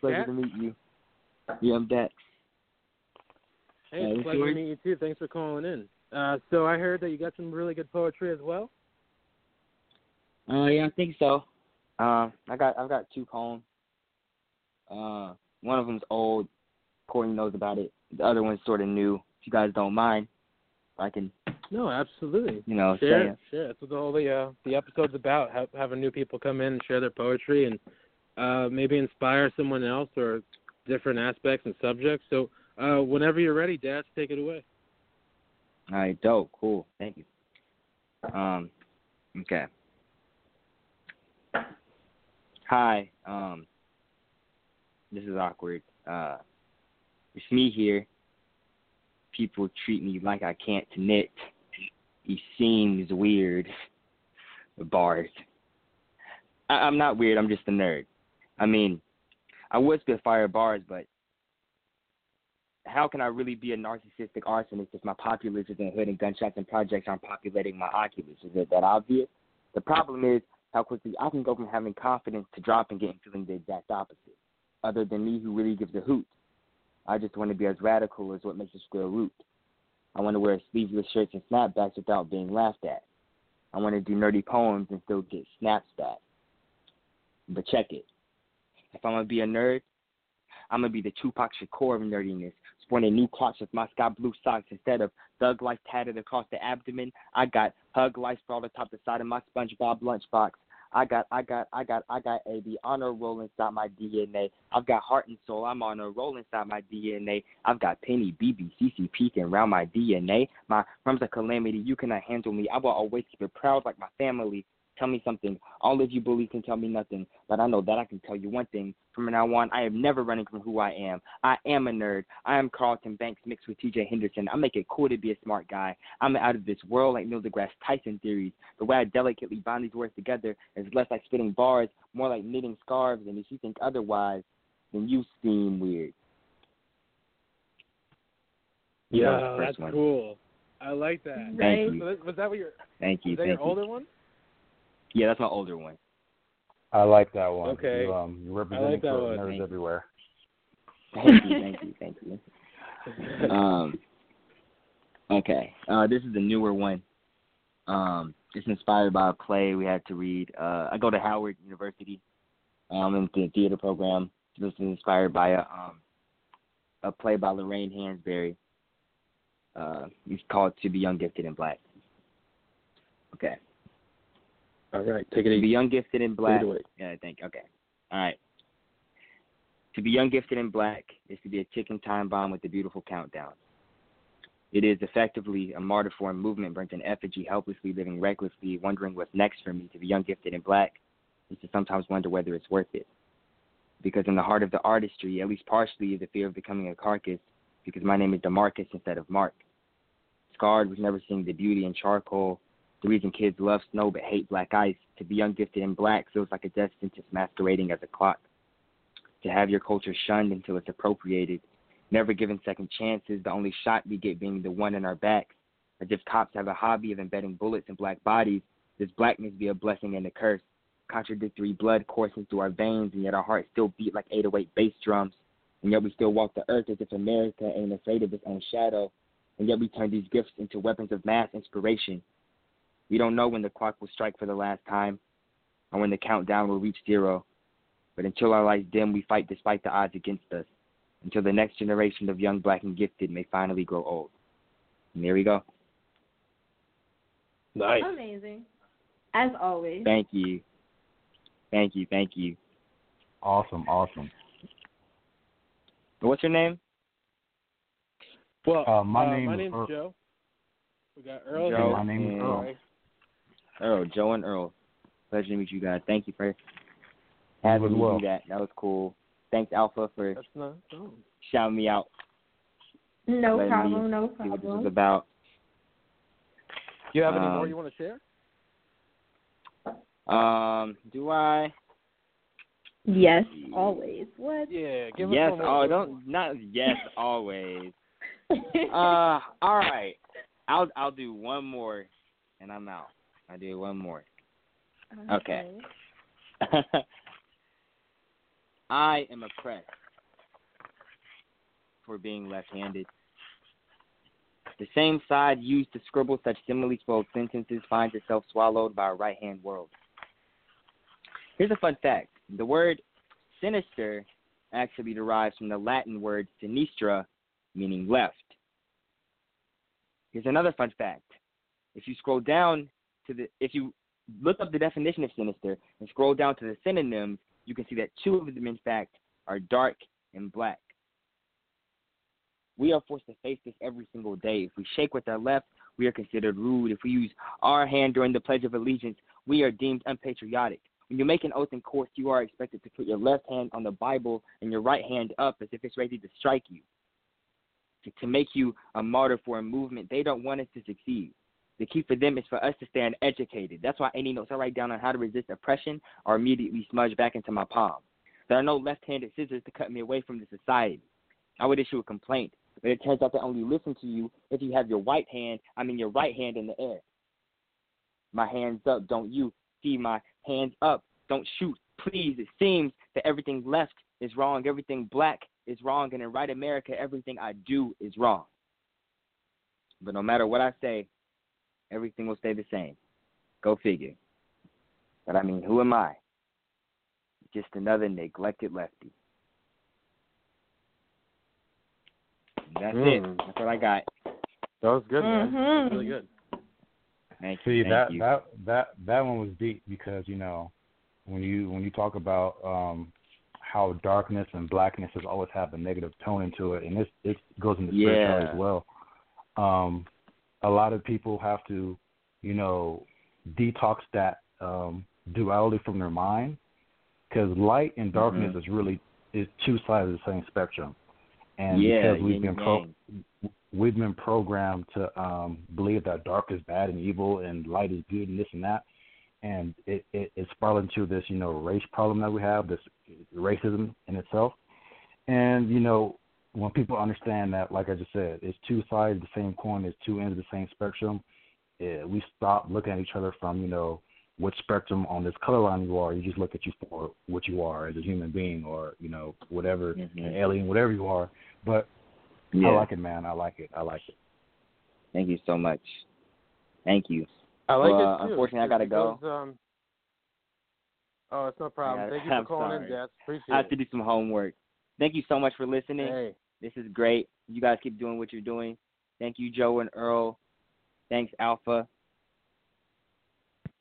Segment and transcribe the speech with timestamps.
[0.00, 0.28] Pleasure Dax?
[0.28, 0.74] to meet you.
[1.60, 2.14] Yeah, I'm Dax.
[3.90, 4.96] Hey, it's uh, pleasure to meet you too.
[4.96, 5.88] Thanks for calling in.
[6.16, 8.70] Uh, so I heard that you got some really good poetry as well.
[10.48, 11.42] Uh, yeah, I think so.
[11.98, 13.64] Uh, I got I've got two poems.
[14.88, 16.46] Uh, one of them's old.
[17.08, 17.92] Courtney knows about it.
[18.16, 19.16] The other one's sort of new.
[19.40, 20.28] If you guys don't mind,
[20.98, 21.30] I can.
[21.70, 22.62] No, absolutely.
[22.66, 23.66] You know, share, say share.
[23.68, 25.50] That's what the whole the uh, the episode's about.
[25.52, 27.78] Have, having new people come in and share their poetry and
[28.36, 30.42] uh, maybe inspire someone else or
[30.86, 32.24] different aspects and subjects.
[32.30, 34.64] So uh, whenever you're ready, Dax, take it away.
[35.92, 37.24] All right, dope, cool, thank you.
[38.34, 38.70] Um,
[39.40, 39.66] okay.
[42.68, 43.66] Hi, um,
[45.12, 45.82] this is awkward.
[46.10, 46.38] Uh,
[47.36, 48.04] it's me here.
[49.36, 51.30] People treat me like I can't knit.
[52.22, 53.68] He seems weird.
[54.90, 55.28] Bars.
[56.68, 57.38] I, I'm not weird.
[57.38, 58.06] I'm just a nerd.
[58.58, 59.00] I mean,
[59.70, 61.04] I would spit fire bars, but
[62.86, 66.18] how can I really be a narcissistic arsonist if my populace is in hood and
[66.18, 68.38] gunshots and projects aren't populating my oculus?
[68.44, 69.28] Is it that obvious?
[69.74, 70.40] The problem is
[70.72, 73.90] how quickly I can go from having confidence to dropping it and feeling the exact
[73.90, 74.36] opposite.
[74.84, 76.26] Other than me, who really gives a hoot.
[77.08, 79.32] I just want to be as radical as what makes a square root.
[80.14, 83.02] I want to wear sleeveless shirts and snapbacks without being laughed at.
[83.72, 86.16] I want to do nerdy poems and still get snaps back.
[87.48, 88.06] But check it.
[88.94, 89.82] If I'm gonna be a nerd,
[90.70, 92.52] I'm gonna be the Tupac Shakur of nerdiness,
[92.82, 96.62] sporting new clocks with my sky blue socks instead of thug life tatted across the
[96.64, 97.12] abdomen.
[97.34, 100.52] I got hug life sprawled atop the side of my SpongeBob lunchbox.
[100.92, 104.50] I got, I got, I got, I got AB honor roll inside my DNA.
[104.72, 105.64] I've got heart and soul.
[105.64, 107.44] I'm on a roll inside my DNA.
[107.64, 110.48] I've got Penny, BB, CC peeking around my DNA.
[110.68, 111.78] My rhymes are calamity.
[111.78, 112.68] You cannot handle me.
[112.72, 114.64] I will always keep it proud like my family.
[114.98, 115.58] Tell me something.
[115.80, 118.36] All of you bullies can tell me nothing, but I know that I can tell
[118.36, 118.94] you one thing.
[119.14, 121.20] From now on, I am never running from who I am.
[121.42, 122.24] I am a nerd.
[122.44, 124.48] I am Carlton Banks mixed with TJ Henderson.
[124.52, 125.96] I make it cool to be a smart guy.
[126.20, 128.52] I'm out of this world like Neil deGrasse Tyson theories.
[128.78, 132.44] The way I delicately bind these words together is less like spitting bars, more like
[132.44, 134.42] knitting scarves, and if you think otherwise,
[134.92, 136.12] then you seem weird.
[139.10, 139.92] Yeah, that's one.
[139.92, 140.36] cool.
[140.80, 141.36] I like that.
[141.36, 141.92] Thank right.
[141.92, 142.18] you.
[142.24, 142.70] Was that what your?
[143.00, 143.32] Thank you.
[143.32, 143.64] Was that thank your you.
[143.64, 144.06] older one?
[145.16, 145.96] Yeah, that's my older one.
[146.92, 147.70] I like that one.
[147.70, 148.02] Okay.
[148.02, 149.38] You, um, you're representing like for one.
[149.38, 150.04] nerds Thank everywhere.
[151.14, 152.38] Thank you, thank you, thank you.
[153.50, 153.98] Um,
[155.30, 157.00] okay, uh, this is a newer one.
[157.86, 160.52] Um, it's inspired by a play we had to read.
[160.60, 162.20] Uh, I go to Howard University.
[162.90, 164.28] I'm in the theater program.
[164.58, 166.00] This is inspired by a um,
[167.04, 168.56] a play by Lorraine Hansberry.
[169.76, 171.78] Uh, it's called "To Be Young, Gifted, and Black."
[173.34, 173.56] Okay.
[174.92, 176.60] All right, take it To be young, gifted, and black.
[176.60, 176.78] Take it away.
[176.98, 177.38] Yeah, I think.
[177.44, 177.62] Okay.
[178.12, 178.38] All right.
[179.94, 182.68] To be young, gifted, and black is to be a ticking time bomb with a
[182.68, 183.52] beautiful countdown.
[184.72, 189.14] It is effectively a martyr for a movement burnt in effigy, helplessly living recklessly, wondering
[189.14, 189.88] what's next for me.
[189.92, 190.94] To be young, gifted, and black
[191.50, 193.06] is to sometimes wonder whether it's worth it.
[194.02, 196.88] Because in the heart of the artistry, at least partially, is the fear of becoming
[196.88, 197.38] a carcass,
[197.84, 199.54] because my name is Demarcus instead of Mark.
[200.54, 202.60] Scarred with never seeing the beauty in charcoal,
[203.02, 204.96] the reason kids love snow but hate black ice.
[205.18, 208.40] To be ungifted in black feels like a death sentence masquerading as a clock.
[209.42, 211.60] To have your culture shunned until it's appropriated.
[212.10, 215.54] Never given second chances, the only shot we get being the one in our backs.
[216.00, 218.62] As if cops have a hobby of embedding bullets in black bodies,
[218.98, 220.60] does blackness be a blessing and a curse?
[221.08, 224.92] Contradictory blood coursing through our veins, and yet our hearts still beat like 808 bass
[225.04, 225.32] drums.
[225.82, 228.60] And yet we still walk the earth as if America ain't afraid of its own
[228.70, 229.12] shadow.
[229.58, 232.22] And yet we turn these gifts into weapons of mass inspiration.
[233.10, 235.18] We don't know when the clock will strike for the last time
[235.92, 237.44] or when the countdown will reach zero.
[238.16, 240.64] But until our lights dim, we fight despite the odds against us.
[241.24, 244.30] Until the next generation of young, black, and gifted may finally grow old.
[245.14, 245.62] And there we go.
[247.74, 248.02] Nice.
[248.10, 248.62] Amazing.
[249.34, 250.02] As always.
[250.04, 250.60] Thank you.
[251.70, 252.06] Thank you.
[252.08, 252.56] Thank you.
[253.42, 254.30] Awesome, awesome.
[256.20, 256.78] What's your name?
[258.66, 259.86] Well, Uh, my uh, name my is name's Earl.
[259.86, 260.14] Joe.
[261.16, 261.70] We got Earl.
[261.70, 261.92] Joe.
[261.92, 262.74] my name is and- Earl.
[263.80, 264.72] Earl, Joe and Earl.
[265.30, 266.00] Pleasure to meet you guys.
[266.06, 266.54] Thank you for
[267.62, 268.18] having me well.
[268.18, 268.42] do that.
[268.48, 269.14] That was cool.
[269.50, 270.74] Thanks, Alpha, for That's not.
[271.52, 272.06] Shouting me out.
[273.26, 274.86] No Let me problem, no See what this is problem.
[274.86, 275.26] about.
[277.12, 278.20] Do you have any Um, more you want to share?
[280.32, 281.72] Um, do I?
[283.04, 284.26] Yes, always.
[284.36, 284.70] What?
[284.70, 285.52] Yeah, give yes.
[285.52, 285.88] us one Oh, more.
[285.88, 287.92] don't not yes always.
[288.92, 290.14] Uh, all right.
[290.68, 292.06] I'll I'll do one more,
[292.60, 293.08] and I'm out.
[293.48, 294.24] I do one more.
[295.32, 295.78] okay.
[298.90, 299.86] I am oppressed
[302.04, 303.06] for being left-handed.
[304.78, 309.14] The same side used to scribble such similarly spelled sentences finds itself swallowed by a
[309.14, 309.88] right-hand world.
[311.58, 313.00] Here's a fun fact: the word
[313.60, 314.24] sinister
[314.72, 317.24] actually derives from the Latin word sinistra,
[317.74, 318.34] meaning left.
[320.32, 321.32] Here's another fun fact:
[321.94, 322.90] if you scroll down
[323.26, 323.92] to the, if you
[324.42, 327.94] look up the definition of sinister and scroll down to the synonyms, you can see
[327.96, 329.16] that two of them, in fact,
[329.46, 329.96] are dark
[330.34, 330.78] and black.
[332.78, 334.64] We are forced to face this every single day.
[334.64, 335.66] If we shake with our left,
[335.98, 336.90] we are considered rude.
[336.92, 337.30] If we use
[337.62, 339.16] our hand during the Pledge of Allegiance,
[339.46, 340.80] we are deemed unpatriotic.
[341.08, 343.70] When you make an oath in court, you are expected to put your left hand
[343.72, 346.80] on the Bible and your right hand up as if it's ready to strike you.
[348.04, 351.32] To, to make you a martyr for a movement, they don't want us to succeed.
[351.78, 353.80] The key for them is for us to stay educated.
[353.82, 357.16] That's why any notes I write down on how to resist oppression are immediately smudged
[357.16, 357.98] back into my palm.
[358.48, 361.02] There are no left handed scissors to cut me away from the society.
[361.60, 362.52] I would issue a complaint,
[362.82, 365.60] but it turns out they only listen to you if you have your right hand,
[365.76, 367.00] I mean your right hand in the air.
[368.32, 369.52] My hands up, don't you?
[369.82, 371.76] See my hands up, don't shoot.
[371.98, 376.50] Please, it seems that everything left is wrong, everything black is wrong, and in right
[376.50, 378.44] America, everything I do is wrong.
[380.00, 381.08] But no matter what I say,
[381.90, 382.96] everything will stay the same.
[383.62, 384.14] Go figure.
[385.26, 386.14] But I mean, who am I?
[387.52, 389.10] Just another neglected lefty.
[392.80, 393.24] That's mm.
[393.24, 393.38] it.
[393.38, 394.02] That's what I got.
[394.82, 395.50] That was good, man.
[395.50, 395.94] Mm-hmm.
[395.94, 396.26] really good.
[397.40, 397.82] Thank you.
[397.82, 398.18] See that you.
[398.20, 400.70] that that that one was deep because you know
[401.24, 403.12] when you when you talk about um
[403.60, 407.36] how darkness and blackness has always had a negative tone into it, and this it
[407.58, 408.06] goes into yeah.
[408.06, 408.86] spirituality as well.
[409.56, 410.04] Um,
[410.66, 411.96] a lot of people have to,
[412.42, 413.04] you know,
[413.58, 416.56] detox that um, duality from their mind
[417.28, 418.58] because light and darkness mm-hmm.
[418.58, 419.00] is really
[419.32, 420.94] is two sides of the same spectrum,
[421.58, 422.86] and yeah, because we've been pro-
[423.72, 428.02] we've been programmed to um, believe that dark is bad and evil and light is
[428.10, 428.82] good and this and that,
[429.42, 432.80] and it, it it's spiraled into this you know race problem that we have, this
[433.36, 434.52] racism in itself,
[435.28, 436.18] and you know
[436.56, 439.84] when people understand that, like I just said, it's two sides of the same coin,
[439.84, 441.22] it's two ends of the same spectrum.
[441.78, 444.00] Yeah, we stop looking at each other from you know
[444.38, 446.14] what spectrum on this color line you are.
[446.14, 449.10] You just look at you for what you are as a human being, or you
[449.10, 450.18] know whatever mm-hmm.
[450.18, 451.28] an alien, whatever you are.
[451.66, 451.88] But
[452.52, 452.68] yeah.
[452.68, 453.26] I like it, man.
[453.26, 453.68] I like it.
[453.76, 454.16] I like it.
[455.12, 455.80] Thank you so much.
[456.84, 457.26] Thank you.
[457.68, 458.30] I like well, it too.
[458.30, 459.18] Unfortunately, I gotta go.
[459.20, 459.30] go.
[459.30, 459.58] Um,
[461.32, 462.08] oh, it's no problem.
[462.08, 462.86] Thank you I'm for calling sorry.
[462.86, 463.08] in, Jess.
[463.22, 463.70] Appreciate I have it.
[463.70, 464.54] to do some homework.
[464.98, 466.06] Thank you so much for listening.
[466.06, 466.34] Hey.
[466.60, 467.28] This is great.
[467.48, 468.76] You guys keep doing what you're doing.
[469.18, 470.38] Thank you, Joe and Earl.
[471.08, 471.86] Thanks, Alpha.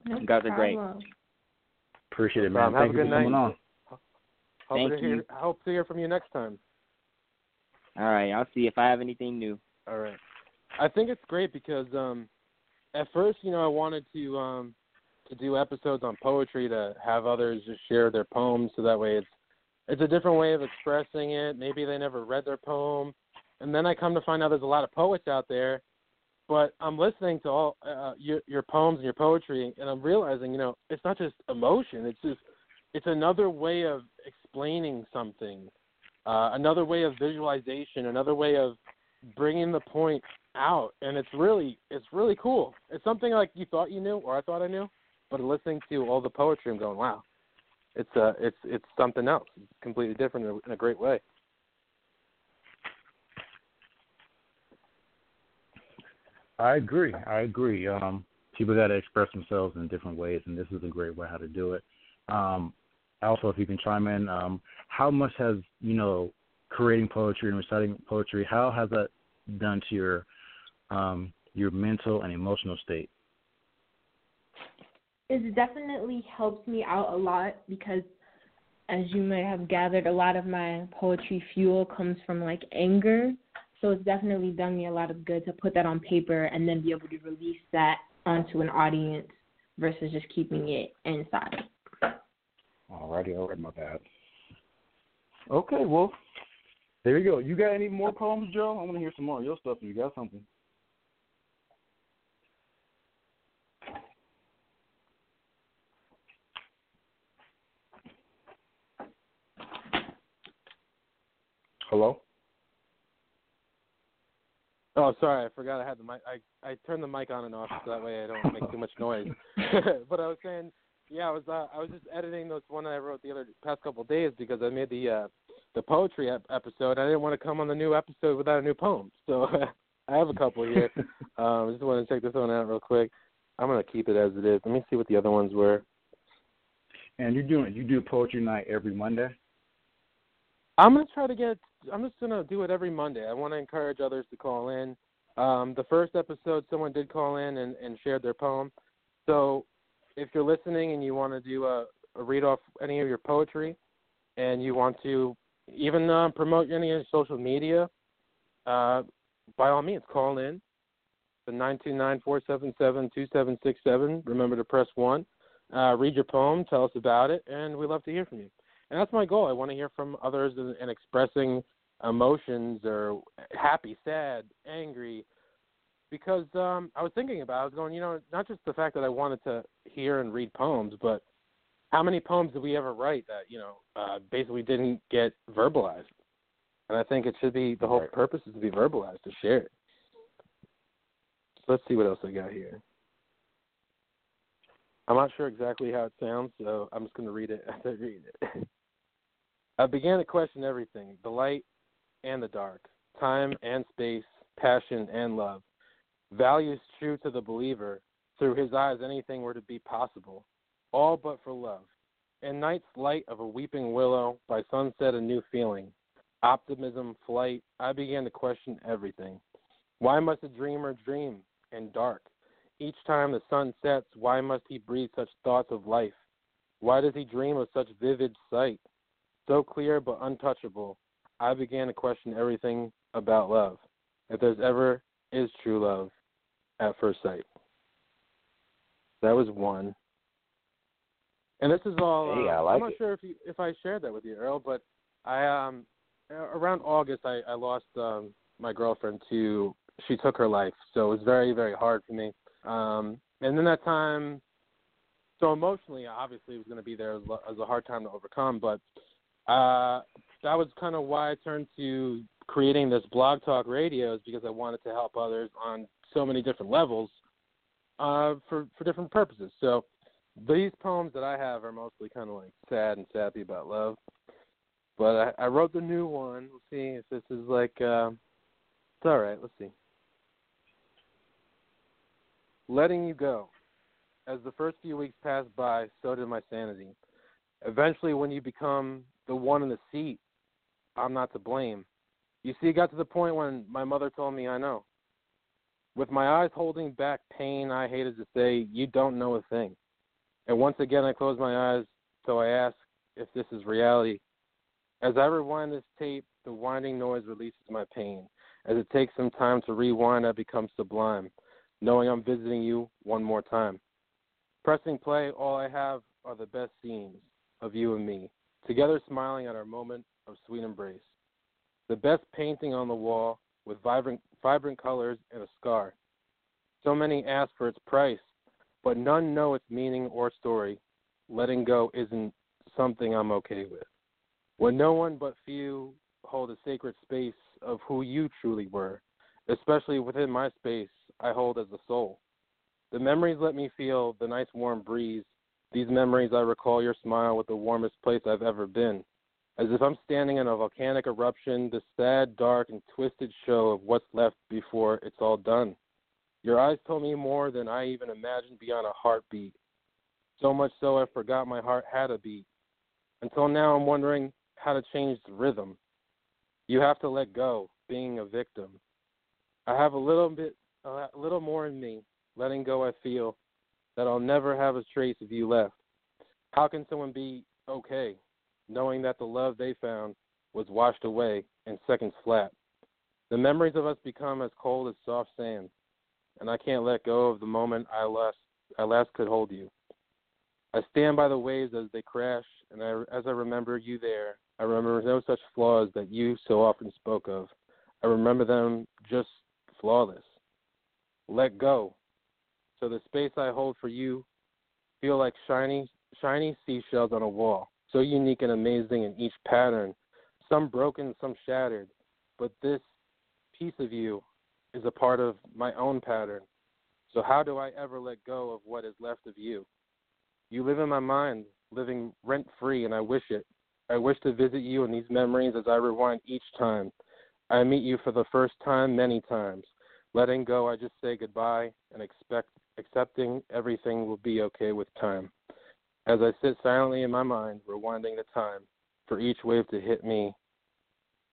[0.06, 0.78] No you guys are great.
[2.12, 2.72] Appreciate it, man.
[2.72, 2.82] problem.
[2.82, 3.38] Thank Have you a for good coming night.
[3.38, 3.56] on.
[4.68, 5.24] Hope Thank to hear, you.
[5.32, 6.58] Hope to hear from you next time.
[7.98, 9.60] All right, I'll see if I have anything new.
[9.88, 10.18] All right.
[10.80, 12.28] I think it's great because um
[12.94, 14.76] at first, you know, I wanted to um
[15.30, 19.18] to do episodes on poetry to have others just share their poems so that way
[19.18, 19.28] it's
[19.88, 21.58] it's a different way of expressing it.
[21.58, 23.14] Maybe they never read their poem.
[23.62, 25.82] And then I come to find out there's a lot of poets out there,
[26.48, 30.52] but I'm listening to all uh, your your poems and your poetry and I'm realizing,
[30.52, 32.40] you know, it's not just emotion, it's just
[32.94, 35.68] it's another way of explaining something.
[36.26, 38.78] Uh, another way of visualization, another way of
[39.36, 40.24] bringing the point
[40.56, 42.74] out, and it's really it's really cool.
[42.90, 44.90] It's something like you thought you knew, or I thought I knew,
[45.30, 47.24] but listening to all the poetry, I'm going, wow,
[47.96, 51.20] it's uh it's it's something else, it's completely different in a, in a great way.
[56.58, 57.14] I agree.
[57.28, 57.88] I agree.
[57.88, 58.26] Um,
[58.58, 61.38] people got to express themselves in different ways, and this is a great way how
[61.38, 61.84] to do it.
[62.30, 62.74] Um,
[63.22, 66.32] also, if you can chime in, um, how much has you know
[66.70, 68.48] creating poetry and reciting poetry?
[68.50, 69.10] How has that
[69.58, 70.26] done to your
[70.92, 73.10] um, your mental and emotional state?
[75.30, 78.04] It's definitely helps me out a lot because,
[78.90, 83.34] as you might have gathered, a lot of my poetry fuel comes from like anger.
[83.82, 86.68] So it's definitely done me a lot of good to put that on paper and
[86.68, 89.28] then be able to release that onto an audience
[89.78, 91.64] versus just keeping it inside.
[92.92, 94.00] Alrighty, all right, my bad.
[95.50, 96.12] Okay, well,
[97.04, 97.40] there you go.
[97.40, 98.78] You got any more poems, Joe?
[98.80, 99.78] I want to hear some more of your stuff.
[99.82, 100.42] You got something.
[111.96, 112.20] Hello.
[114.98, 116.20] Oh, sorry, I forgot I had the mic.
[116.28, 118.78] I I turned the mic on and off so that way I don't make too
[118.78, 119.30] much noise.
[120.10, 120.74] but I was saying,
[121.10, 123.82] yeah, I was uh, I was just editing this one I wrote the other past
[123.82, 125.28] couple of days because I made the uh
[125.74, 127.00] the poetry ep- episode.
[127.00, 129.48] I didn't want to come on the new episode without a new poem, so
[130.10, 130.92] I have a couple here.
[131.38, 133.10] um, I just want to check this one out real quick.
[133.58, 134.60] I'm gonna keep it as it is.
[134.66, 135.82] Let me see what the other ones were.
[137.20, 139.30] And you're doing you do poetry night every Monday.
[140.78, 141.58] I'm gonna try to get.
[141.92, 143.28] I'm just gonna do it every Monday.
[143.28, 144.96] I want to encourage others to call in.
[145.38, 148.72] Um, the first episode, someone did call in and, and shared their poem.
[149.26, 149.66] So,
[150.16, 153.18] if you're listening and you want to do a, a read off any of your
[153.18, 153.76] poetry,
[154.38, 155.36] and you want to
[155.74, 157.90] even uh, promote any of your social media,
[158.66, 159.04] uh,
[159.58, 160.62] by all means, call in.
[161.48, 164.24] The nine two nine four seven seven two seven six seven.
[164.26, 165.26] Remember to press one.
[165.74, 168.50] uh, read your poem, tell us about it, and we love to hear from you.
[168.92, 169.48] And that's my goal.
[169.48, 171.64] I want to hear from others and, and expressing
[172.04, 173.22] emotions or
[173.60, 175.26] happy, sad, angry.
[176.12, 178.74] Because um, I was thinking about, it, I was going, you know, not just the
[178.74, 181.24] fact that I wanted to hear and read poems, but
[181.92, 186.04] how many poems did we ever write that you know uh, basically didn't get verbalized?
[186.90, 188.12] And I think it should be the whole right.
[188.12, 189.72] purpose is to be verbalized, to share it.
[191.66, 192.82] So let's see what else I got here.
[195.08, 197.82] I'm not sure exactly how it sounds, so I'm just going to read it as
[197.86, 198.68] I read it.
[199.80, 201.64] I began to question everything the light
[202.26, 202.82] and the dark,
[203.20, 204.24] time and space,
[204.60, 205.62] passion and love.
[206.34, 208.02] Values true to the believer,
[208.38, 210.44] through his eyes anything were to be possible,
[210.92, 211.84] all but for love.
[212.42, 215.92] In night's light of a weeping willow, by sunset a new feeling,
[216.44, 219.40] optimism, flight, I began to question everything.
[220.00, 221.38] Why must a dreamer dream
[221.72, 222.22] in dark?
[222.80, 226.14] Each time the sun sets, why must he breathe such thoughts of life?
[226.82, 228.80] Why does he dream of such vivid sight?
[229.48, 230.98] So clear but untouchable,
[231.40, 233.78] I began to question everything about love.
[234.30, 236.10] If there's ever is true love
[236.80, 237.44] at first sight.
[239.22, 239.96] That was one.
[241.62, 242.36] And this is all.
[242.36, 242.98] Hey, uh, I like I'm not it.
[242.98, 244.82] sure if you, if I shared that with you, Earl, but
[245.24, 245.86] I um
[246.30, 249.76] around August I I lost um my girlfriend to
[250.08, 252.32] she took her life, so it was very very hard for me.
[252.66, 254.42] Um, and then that time,
[255.40, 258.10] so emotionally, obviously, it was going to be there as, as a hard time to
[258.10, 258.60] overcome.
[258.60, 258.80] But
[259.48, 260.02] uh,
[260.44, 264.44] that was kind of why I turned to creating this blog talk radio, is because
[264.46, 267.10] I wanted to help others on so many different levels
[268.00, 269.52] uh, for for different purposes.
[269.60, 269.86] So
[270.48, 273.96] these poems that I have are mostly kind of like sad and sappy about love.
[274.98, 276.50] But I, I wrote the new one.
[276.52, 277.74] Let's see if this is like.
[277.82, 279.38] Uh, it's all right.
[279.42, 279.72] Let's see
[282.68, 283.50] letting you go.
[284.28, 286.88] As the first few weeks passed by, so did my sanity.
[287.66, 290.20] Eventually, when you become the one in the seat,
[290.96, 291.86] I'm not to blame.
[292.44, 294.86] You see, it got to the point when my mother told me, I know.
[295.96, 299.76] With my eyes holding back pain, I hated to say, You don't know a thing.
[300.48, 301.86] And once again, I closed my eyes,
[302.26, 302.76] so I ask
[303.16, 304.20] if this is reality.
[305.02, 308.28] As I rewind this tape, the winding noise releases my pain.
[308.66, 311.30] As it takes some time to rewind, I become sublime
[311.82, 313.80] knowing I'm visiting you one more time.
[314.64, 317.18] Pressing play, all I have are the best scenes
[317.62, 318.30] of you and me,
[318.68, 321.00] together smiling at our moment of sweet embrace.
[321.88, 325.94] The best painting on the wall with vibrant, vibrant colors and a scar.
[326.84, 328.20] So many ask for its price,
[328.84, 330.80] but none know its meaning or story.
[331.30, 332.34] Letting go isn't
[332.78, 333.84] something I'm okay with.
[334.58, 335.94] When no one but few
[336.24, 339.02] hold a sacred space of who you truly were,
[339.50, 340.90] especially within my space
[341.20, 342.20] I hold as a soul.
[342.92, 345.24] The memories let me feel the nice warm breeze.
[345.76, 349.04] These memories I recall your smile with the warmest place I've ever been.
[349.60, 353.82] As if I'm standing in a volcanic eruption, the sad, dark, and twisted show of
[353.84, 355.76] what's left before it's all done.
[356.44, 359.54] Your eyes told me more than I even imagined beyond a heartbeat.
[360.40, 362.46] So much so I forgot my heart had a beat.
[363.22, 365.76] Until now, I'm wondering how to change the rhythm.
[366.68, 368.80] You have to let go, being a victim.
[369.68, 370.56] I have a little bit
[370.86, 372.02] a little more in me,
[372.38, 373.36] letting go I feel
[373.96, 375.74] that I'll never have a trace of you left.
[376.52, 378.16] How can someone be okay
[378.70, 380.16] knowing that the love they found
[380.54, 382.52] was washed away in seconds flat?
[383.30, 385.70] The memories of us become as cold as soft sand,
[386.40, 388.38] and I can't let go of the moment I last
[388.80, 389.70] I last could hold you.
[390.74, 394.38] I stand by the waves as they crash, and I, as I remember you there,
[394.60, 397.48] I remember no such flaws that you so often spoke of.
[398.04, 399.30] I remember them just
[399.80, 400.24] flawless
[401.28, 401.96] let go.
[402.80, 404.26] So the space I hold for you
[405.02, 405.90] feel like shiny
[406.22, 409.94] shiny seashells on a wall, so unique and amazing in each pattern,
[410.48, 411.90] some broken, some shattered,
[412.40, 412.80] but this
[413.58, 414.24] piece of you
[414.74, 416.42] is a part of my own pattern.
[417.14, 419.66] So how do I ever let go of what is left of you?
[420.50, 423.46] You live in my mind, living rent free, and I wish it.
[423.90, 426.92] I wish to visit you in these memories as I rewind each time.
[427.50, 429.64] I meet you for the first time many times.
[430.14, 435.30] Letting go, I just say goodbye and expect accepting everything will be okay with time.
[436.08, 438.62] As I sit silently in my mind, rewinding the time
[439.08, 440.34] for each wave to hit me